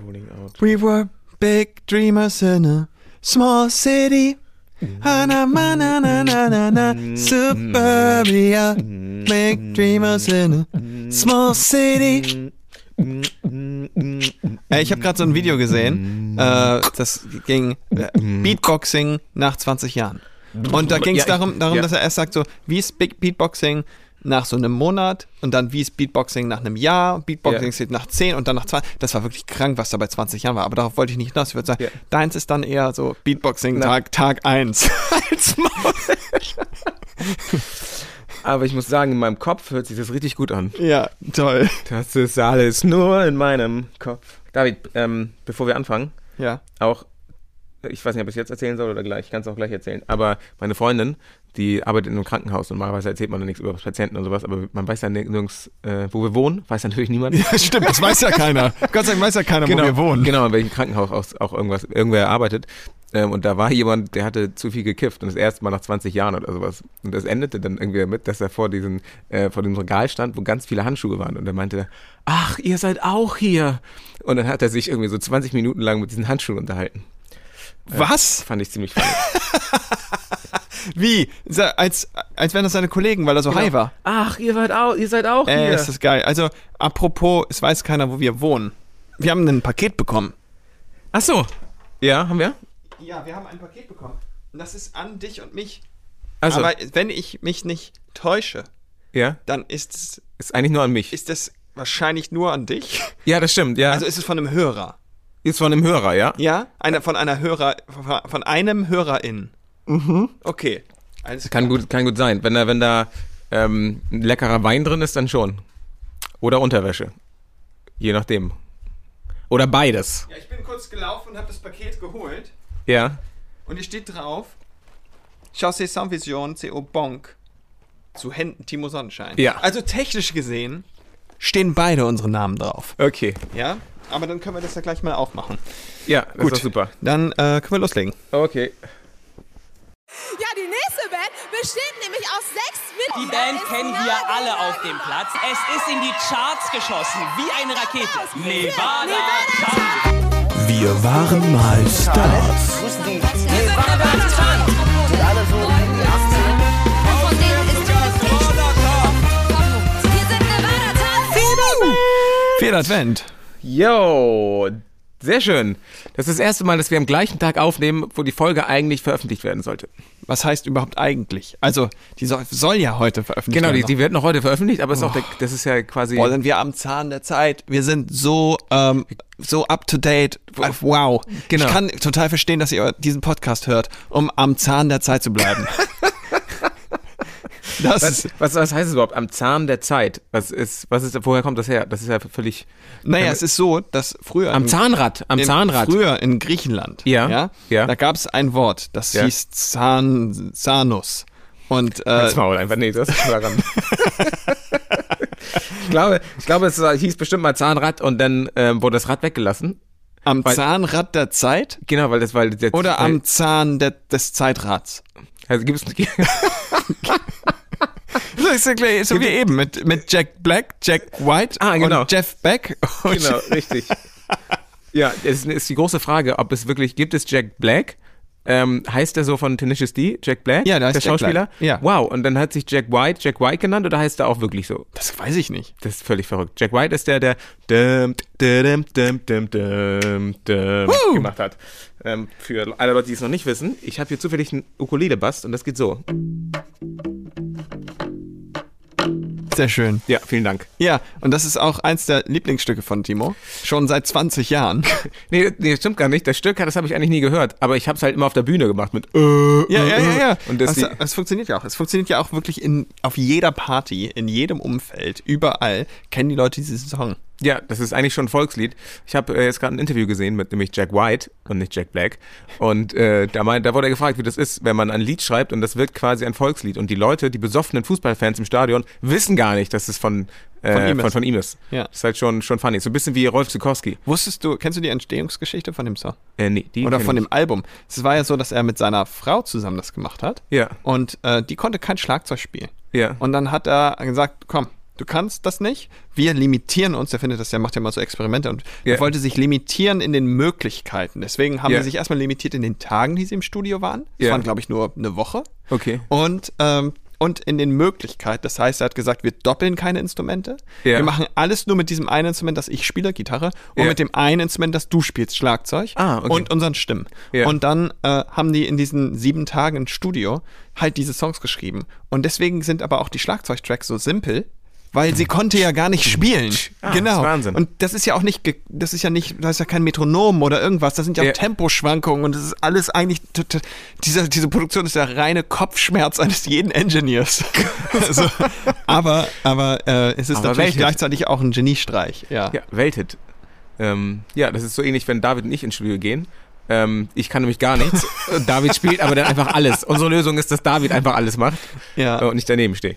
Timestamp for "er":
21.92-22.00, 68.40-68.50, 71.46-71.54, 74.62-74.68, 83.36-83.42, 234.20-234.28, 273.86-273.90, 288.50-288.64, 293.68-293.96, 298.94-299.00, 308.80-308.84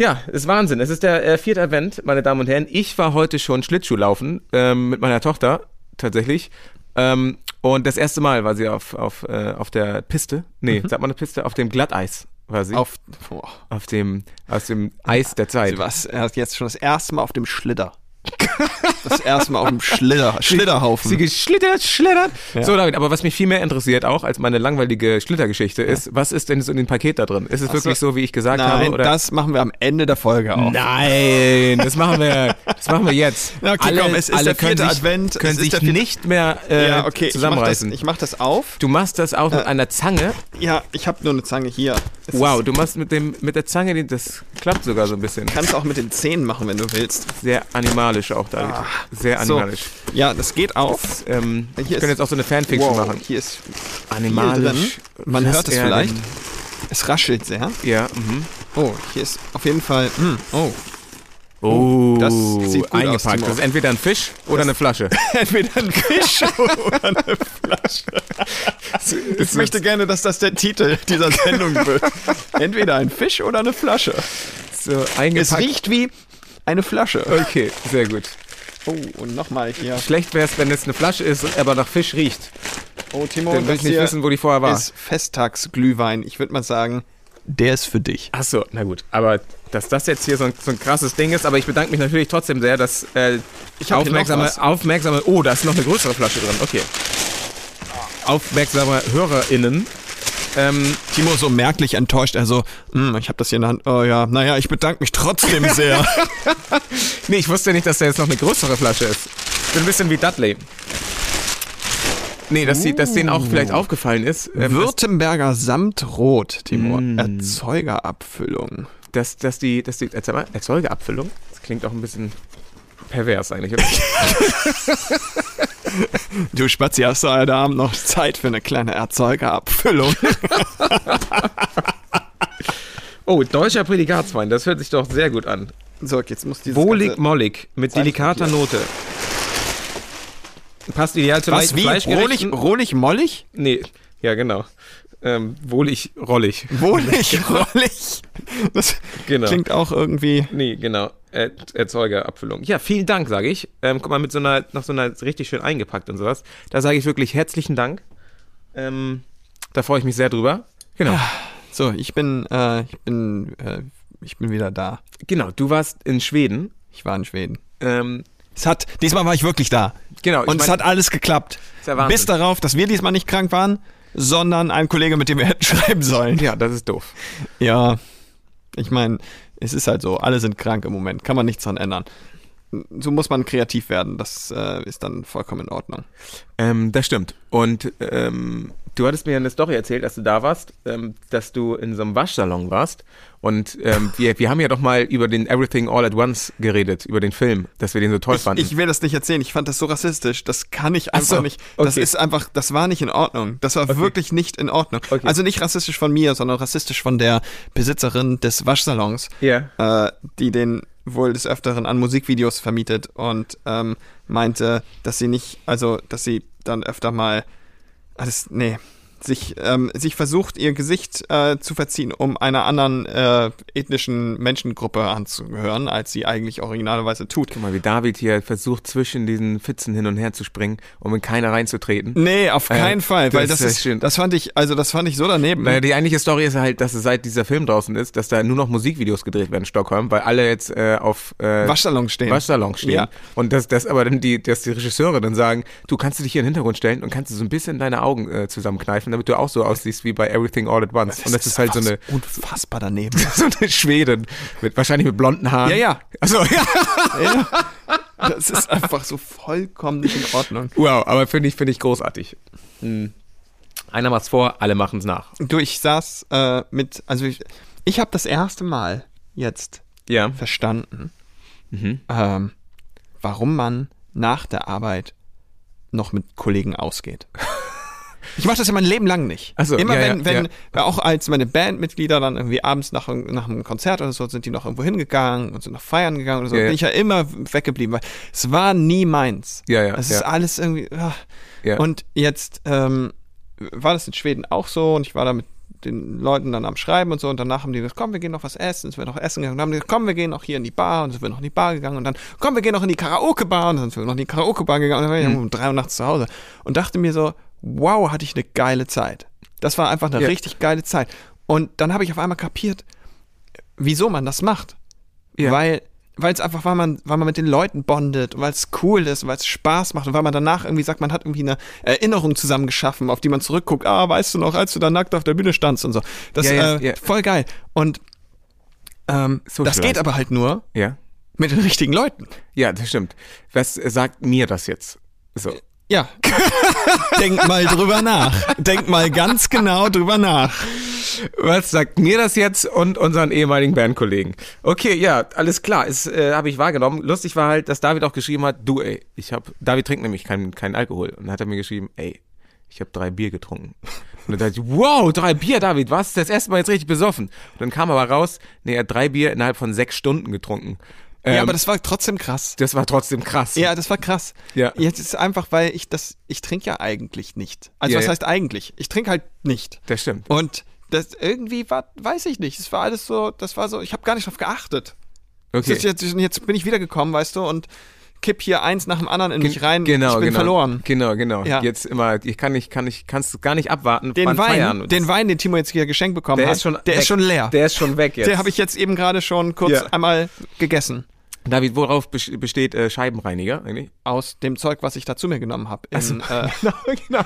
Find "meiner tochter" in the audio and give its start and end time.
5.02-5.66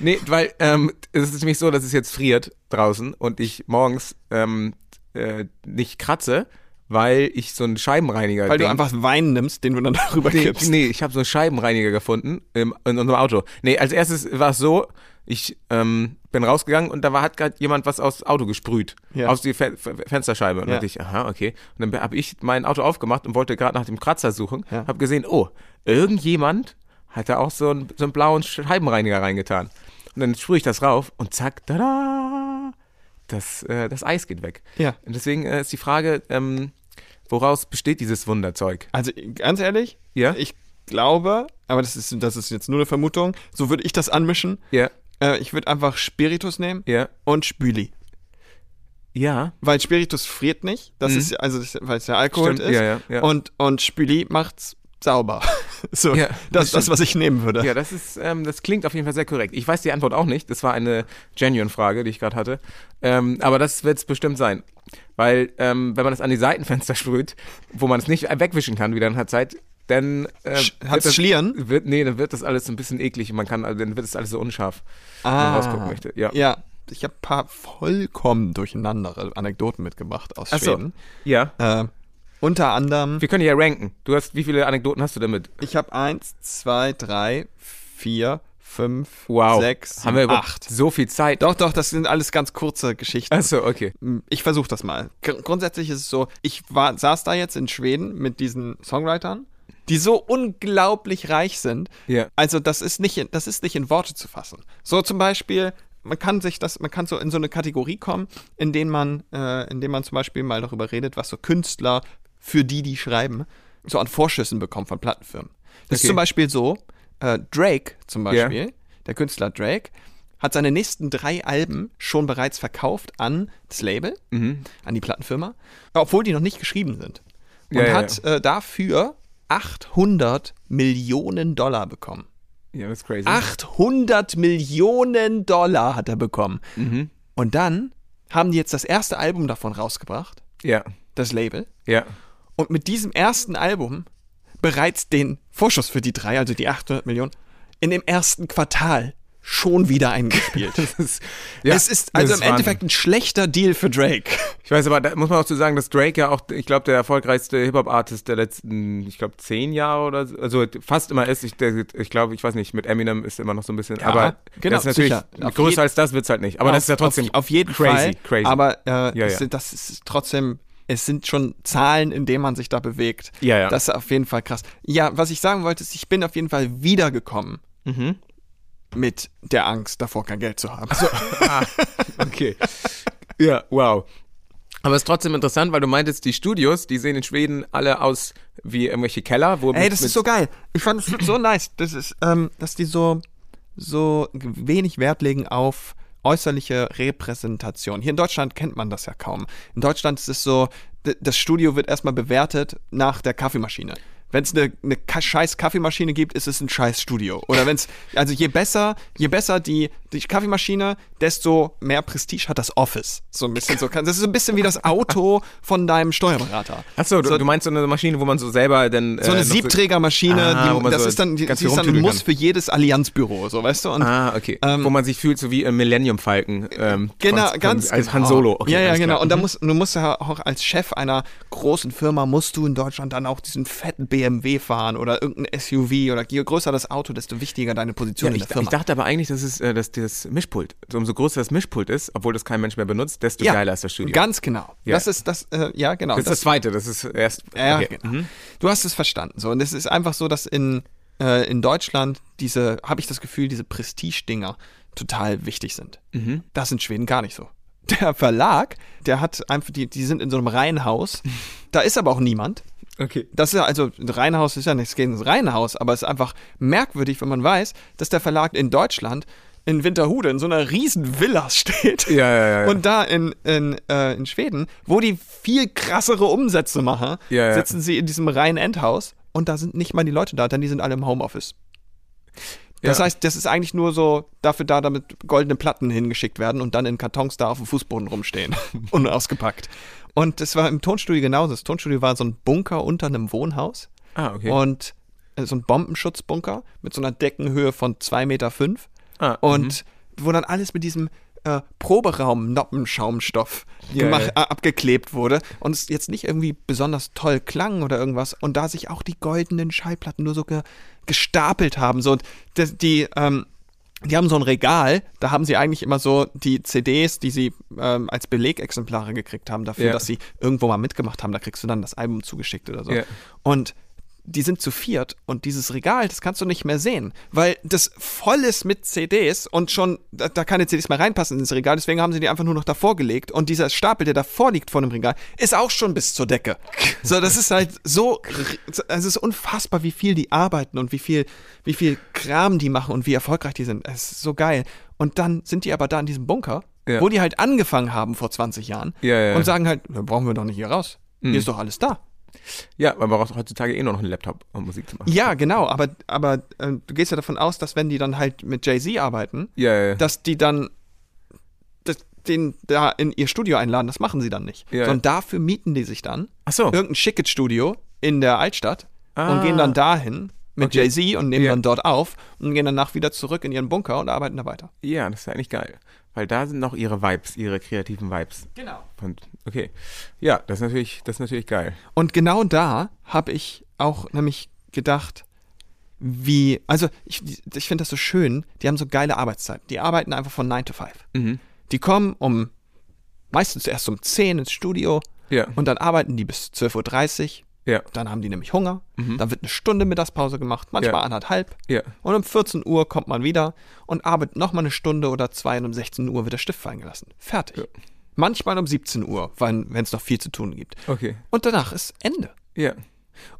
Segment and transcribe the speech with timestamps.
[0.00, 4.16] Nee, weil ähm, es ist nämlich so, dass es jetzt friert draußen und ich morgens
[4.30, 4.74] ähm,
[5.12, 6.46] äh, nicht kratze,
[6.88, 10.42] weil ich so einen Scheibenreiniger weil du einfach Wein nimmst, den du dann darüber Nee,
[10.44, 10.70] kippst.
[10.70, 13.42] nee ich habe so einen Scheibenreiniger gefunden im, in unserem Auto.
[13.62, 14.86] Nee, als erstes war es so,
[15.26, 18.94] ich ähm, bin rausgegangen und da war, hat gerade jemand was aufs Auto gesprüht.
[19.14, 19.28] Ja.
[19.28, 20.60] Aus die Fe Fe Fensterscheibe.
[20.60, 20.74] Und Ja.
[20.74, 21.54] dann dachte ich, aha, okay.
[21.78, 24.64] Und dann habe ich mein Auto aufgemacht und wollte gerade nach dem Kratzer suchen.
[24.70, 24.86] Ja.
[24.86, 25.48] Habe gesehen, oh,
[25.84, 26.76] irgendjemand
[27.08, 29.70] hat da auch so einen, so einen blauen Scheibenreiniger reingetan.
[30.14, 32.72] Und dann sprühe ich das rauf und zack, tada,
[33.28, 34.62] das, äh, das Eis geht weg.
[34.76, 34.94] Ja.
[35.06, 36.72] Und deswegen äh, ist die Frage, ähm,
[37.28, 38.88] woraus besteht dieses Wunderzeug?
[38.92, 40.34] Also ganz ehrlich, Ja?
[40.36, 40.54] ich
[40.86, 44.58] glaube, aber das ist, das ist jetzt nur eine Vermutung, so würde ich das anmischen.
[44.70, 44.90] Ja,
[45.24, 47.90] Äh, ich würde einfach Spiritus nehmen ja, und Spüli.
[49.12, 49.52] ja.
[49.60, 50.92] Weil Spiritus friert nicht.
[50.98, 51.18] Das Mhm.
[51.18, 52.74] ist, also das, weil es ja Alkohol Stimmt, ist.
[52.76, 53.22] ja, ja, ja.
[53.22, 55.42] Und, und Spüli macht's sauber.
[55.92, 56.92] so, Ja, das das ist das, stimmt.
[56.92, 57.64] was ich nehmen würde.
[57.64, 59.54] Ja, das ist, ähm, das klingt auf jeden Fall sehr korrekt.
[59.54, 60.48] Ich weiß die Antwort auch nicht.
[60.50, 61.04] Das war eine
[61.36, 62.58] genuine Frage, die ich gerade hatte.
[63.02, 64.62] Ähm, aber das wird es bestimmt sein.
[65.16, 67.36] Weil, ähm, wenn man das an die Seitenfenster sprüht,
[67.72, 70.56] wo man es nicht wegwischen kann, wieder in der Zeit, dann äh,
[70.88, 71.68] hat's das- Schlieren?
[71.68, 74.06] Wird, nee, dann wird das alles ein bisschen eklig und man kann, also dann wird
[74.06, 74.82] es alles so unscharf,
[75.22, 76.12] wenn man rausgucken möchte.
[76.16, 76.28] Ja.
[76.30, 76.34] Ah.
[76.34, 76.56] Ja,
[76.90, 80.72] ich habe ein paar vollkommen durcheinandere Anekdoten mitgebracht aus Ach so.
[80.76, 80.92] Schweden.
[81.24, 81.52] ja.
[81.58, 81.84] Äh,
[82.40, 83.92] unter anderem, Wir können ja ranken.
[84.04, 85.48] Du hast, wie viele Anekdoten hast du damit?
[85.60, 89.62] ich habe eins, zwei, drei, vier, fünf, Wow.
[89.62, 90.64] sechs, Haben wir acht.
[90.64, 91.40] so viel Zeit?
[91.42, 93.32] Doch, doch, das sind alles ganz kurze Geschichten.
[93.32, 93.94] Achso, okay.
[94.28, 95.08] Ich versuche das mal.
[95.22, 99.46] Gr- Grundsätzlich ist es so, ich war, saß da jetzt in Schweden mit diesen Songwritern,
[99.88, 101.88] die so unglaublich reich sind.
[102.06, 102.28] Ja.
[102.36, 104.58] Also das ist nicht, in, das ist nicht in Worte zu fassen.
[104.82, 105.72] So zum Beispiel,
[106.02, 109.22] man kann sich das, man kann so in so eine Kategorie kommen, in denen man,
[109.32, 112.02] äh, in dem man zum Beispiel mal darüber redet, was so Künstler
[112.38, 113.44] für die, die schreiben,
[113.84, 115.50] so an Vorschüssen bekommen von Plattenfirmen.
[115.88, 116.08] Das ist Okay.
[116.08, 116.78] zum Beispiel so,
[117.20, 118.72] äh, Drake zum Beispiel,
[119.06, 119.90] der Künstler Drake,
[120.38, 124.60] hat seine nächsten drei Alben schon bereits verkauft an das Label, Mhm.
[124.84, 125.54] an die Plattenfirma,
[125.94, 127.22] obwohl die noch nicht geschrieben sind.
[127.70, 129.16] Und Ja, ja, hat Äh, dafür
[129.48, 132.26] 800 Millionen Dollar bekommen.
[132.72, 133.28] Ja, das ist crazy.
[133.28, 136.60] 800 Millionen Dollar hat er bekommen.
[136.76, 137.10] Mhm.
[137.34, 137.92] Und dann
[138.30, 140.84] haben die jetzt das erste Album davon rausgebracht, Ja,
[141.14, 141.66] das Label.
[141.86, 142.04] ja.
[142.56, 144.04] Und mit diesem ersten Album
[144.62, 147.32] bereits den Vorschuss für die drei, also die 800 Millionen,
[147.80, 149.14] in dem ersten Quartal
[149.46, 150.72] schon wieder eingespielt.
[150.84, 151.22] Das ist,
[151.62, 152.42] ja, es ist also im.
[152.42, 154.30] Endeffekt ein schlechter Deal für Drake.
[154.64, 156.84] Ich weiß aber, da muss man auch zu sagen, dass Drake ja auch, ich glaube,
[156.84, 161.44] der erfolgreichste Hip-Hop-Artist der letzten, ich glaube, zehn Jahre oder so, also fast immer ist.
[161.44, 163.96] Ich, der, ich glaube, ich weiß nicht, mit Eminem ist immer noch so ein bisschen,
[163.96, 165.46] Ja, aber genau, das ist natürlich, sicher.
[165.46, 166.60] Auf größer als das wird's halt nicht.
[166.60, 168.14] Aber das ist ja trotzdem auf, auf jeden crazy, Fall.
[168.24, 168.46] crazy.
[168.46, 169.46] Aber äh, Ja, es ja.
[169.46, 173.30] Das ist trotzdem, es sind schon Zahlen, in denen man sich da bewegt.
[173.42, 173.68] Ja, ja.
[173.68, 174.62] Das ist auf jeden Fall krass.
[174.86, 178.16] Ja, was ich sagen wollte, ist, ich bin auf jeden Fall wiedergekommen Mhm.
[178.94, 180.90] Mit der Angst davor, kein Geld zu haben.
[182.18, 182.56] Okay.
[183.38, 184.04] ja, wow.
[184.82, 188.00] Aber es ist trotzdem interessant, weil du meintest, die Studios, die sehen in Schweden alle
[188.00, 190.48] aus wie irgendwelche Keller, wo Ey, das ist so geil.
[190.74, 191.70] Ich fand es so nice.
[191.76, 193.20] Das ist, ähm, dass die so,
[193.76, 198.02] so wenig Wert legen auf äußerliche Repräsentation.
[198.02, 199.46] Hier in Deutschland kennt man das ja kaum.
[199.74, 200.68] In Deutschland ist es so,
[201.02, 203.94] das Studio wird erstmal bewertet nach der Kaffeemaschine.
[204.34, 207.40] Wenn es eine, eine scheiß Kaffeemaschine gibt, ist es ein scheiß Studio.
[207.46, 207.86] Oder wenn es,
[208.16, 213.22] also je besser, je besser die, die Kaffeemaschine, desto mehr Prestige hat das Office.
[213.30, 213.86] So ein bisschen so.
[213.86, 216.82] Das ist so ein bisschen wie das Auto von deinem Steuerberater.
[216.96, 219.20] Achso, du, so- du meinst so eine Maschine, wo man so selber dann.
[219.22, 222.00] so eine äh, Siebträgermaschine, Ah, die, das so ist dann, die, die ist dann ein
[222.00, 222.24] Muss kann.
[222.24, 223.92] für jedes Allianzbüro, so weißt du?
[223.92, 224.58] Und Ah, okay.
[224.62, 226.68] Ähm, wo man sich fühlt, so wie im Millennium Falcon.
[226.76, 228.14] Ähm, Genau, von, ganz Als genau.
[228.14, 228.56] Han Solo.
[228.58, 229.06] Okay, ja, ja, genau.
[229.14, 229.20] klar.
[229.20, 229.42] Und da Mhm.
[229.42, 233.26] musst, du musst ja auch als Chef einer großen Firma musst du in Deutschland dann
[233.26, 237.74] auch diesen fetten BMW fahren oder irgendein SUV oder je größer das Auto, desto wichtiger
[237.74, 238.62] deine Position ja, in ich, der Firma.
[238.62, 241.90] ich dachte aber eigentlich, dass es äh, dass das Mischpult, so umso größer das Mischpult
[241.90, 244.14] ist, obwohl das kein Mensch mehr benutzt, desto geiler ist das Studio.
[244.14, 244.74] Ganz genau.
[244.84, 244.94] Ja.
[244.94, 246.16] Das ist das, äh, ja, genau.
[246.16, 247.42] das ist das zweite, das ist erst.
[247.56, 247.98] Ja, okay.
[248.00, 248.14] genau.
[248.14, 248.26] Mhm.
[248.58, 249.38] Du hast es verstanden.
[249.40, 249.50] So.
[249.50, 250.82] Und es ist einfach so, dass in,
[251.20, 254.56] äh, in Deutschland diese, habe ich das Gefühl, diese Prestige-Dinger
[254.94, 256.00] total wichtig sind.
[256.12, 256.42] Mhm.
[256.52, 257.48] Das ist in Schweden gar nicht so.
[258.00, 261.22] Der Verlag, der hat einfach, die, die sind in so einem Reihenhaus.
[261.72, 262.62] Da ist aber auch niemand.
[262.98, 263.26] Okay.
[263.32, 266.08] Das ist ja, also, ein Reihenhaus ist ja nichts gegen das Reihenhaus, aber es ist
[266.08, 269.26] einfach merkwürdig, wenn man weiß, dass der Verlag in Deutschland
[269.66, 272.06] in Winterhude in so einer riesen Villa steht.
[272.08, 272.70] Ja, ja, ja.
[272.70, 277.54] Und da in, in, äh, in Schweden, wo die viel krassere Umsätze machen, Ja, ja.
[277.54, 280.60] sitzen sie in diesem reinen Endhaus und da sind nicht mal die Leute da, denn
[280.60, 281.54] die sind alle im Homeoffice.
[282.82, 283.04] Das Ja.
[283.04, 286.84] heißt, das ist eigentlich nur so dafür da, damit goldene Platten hingeschickt werden und dann
[286.84, 288.54] in Kartons da auf dem Fußboden rumstehen,
[288.90, 289.68] unausgepackt.
[290.14, 291.52] Und das war im Tonstudio genauso.
[291.52, 294.50] Das Tonstudio war so ein Bunker unter einem Wohnhaus Ah, okay.
[294.50, 294.94] und
[295.36, 298.50] äh, so ein Bombenschutzbunker mit so einer Deckenhöhe von 2,5 Meter.
[298.50, 298.88] Fünf.
[299.18, 299.84] Ah, Und
[300.20, 301.08] wo dann alles mit diesem
[301.44, 303.66] äh, Proberaum-Noppenschaumstoff.
[303.94, 308.68] Äh, abgeklebt wurde und es jetzt nicht irgendwie besonders toll klang oder irgendwas und da
[308.68, 310.62] sich auch die goldenen Schallplatten nur so ge
[311.06, 312.00] gestapelt haben.
[312.00, 312.22] So, und
[312.54, 313.44] das, die, ähm,
[314.04, 317.52] die haben so ein Regal, da haben sie eigentlich immer so die CDs, die sie
[317.78, 319.92] ähm, als Belegexemplare gekriegt haben, dafür, Ja.
[319.92, 321.32] dass sie irgendwo mal mitgemacht haben.
[321.32, 322.92] Da kriegst du dann das Album zugeschickt oder so.
[322.92, 323.04] Ja.
[323.42, 323.74] Und
[324.26, 327.90] die sind zu viert und dieses Regal, das kannst du nicht mehr sehen, weil das
[327.98, 332.00] voll ist mit CDs und schon, da, da keine CDs mehr reinpassen ins Regal, deswegen
[332.00, 334.80] haben sie die einfach nur noch davor gelegt und dieser Stapel, der davor liegt vor
[334.80, 336.56] dem Regal, ist auch schon bis zur Decke.
[337.02, 338.22] So, das ist halt so,
[338.66, 341.26] also es ist unfassbar, wie viel die arbeiten und wie viel,
[341.64, 343.86] wie viel Kram die machen und wie erfolgreich die sind.
[343.86, 344.64] Es ist so geil.
[344.96, 347.02] Und dann sind die aber da in diesem Bunker, Ja.
[347.02, 350.26] wo die halt angefangen haben vor 20 Jahren Ja, ja, und sagen halt, "Ja, brauchen
[350.26, 350.98] wir doch nicht hier raus.
[351.20, 352.00] Hier ist doch alles da.
[352.76, 355.10] Ja, man braucht heutzutage eh nur noch einen Laptop, um Musik zu machen.
[355.12, 358.42] Ja, genau, aber, aber äh, du gehst ja davon aus, dass wenn die dann halt
[358.42, 359.94] mit Jay-Z arbeiten, Ja, ja, ja.
[359.94, 360.68] dass die dann
[361.84, 363.86] das, den da in ihr Studio einladen.
[363.86, 364.66] Das machen sie dann nicht.
[364.70, 366.64] Sondern dafür mieten die sich dann Ach so.
[366.64, 369.32] irgendein schickes Studio in der Altstadt Ah.
[369.32, 370.86] und gehen dann dahin mit Okay.
[370.88, 374.08] Jay-Z und nehmen dann dort auf und gehen danach wieder zurück in ihren Bunker und
[374.08, 374.70] arbeiten da weiter.
[374.82, 375.78] Ja, das ist eigentlich geil.
[376.14, 378.46] Weil da sind noch ihre Vibes, ihre kreativen Vibes.
[378.54, 378.78] Genau.
[379.02, 379.70] Und, okay.
[380.20, 381.74] Ja, das ist natürlich, das ist natürlich geil.
[381.94, 385.24] Und genau da habe ich auch nämlich gedacht,
[385.98, 387.22] wie, also ich,
[387.54, 389.66] ich finde das so schön, die haben so geile Arbeitszeiten.
[389.70, 390.90] Die arbeiten einfach von 9 to 5.
[391.14, 391.38] Mhm.
[391.72, 392.50] Die kommen um,
[393.30, 395.00] meistens erst um 10 ins Studio
[395.30, 395.48] Ja.
[395.56, 397.43] und dann arbeiten die bis 12.30 Uhr.
[397.66, 397.80] Ja.
[397.94, 398.82] Dann haben die nämlich Hunger.
[398.96, 401.02] Dann wird eine Stunde Mittagspause gemacht, manchmal Ja.
[401.02, 401.56] anderthalb.
[401.68, 401.80] Ja.
[402.02, 403.54] Und um 14 Uhr kommt man wieder
[403.86, 406.80] und arbeitet nochmal eine Stunde oder zwei und um 16 Uhr wird der Stift fallen
[406.80, 407.08] gelassen.
[407.18, 407.56] Fertig.
[407.56, 407.64] Ja.
[408.16, 410.76] Manchmal um 17 Uhr, wenn es noch viel zu tun gibt.
[410.86, 411.16] Okay.
[411.30, 412.30] Und danach ist Ende.
[412.54, 412.74] Ja.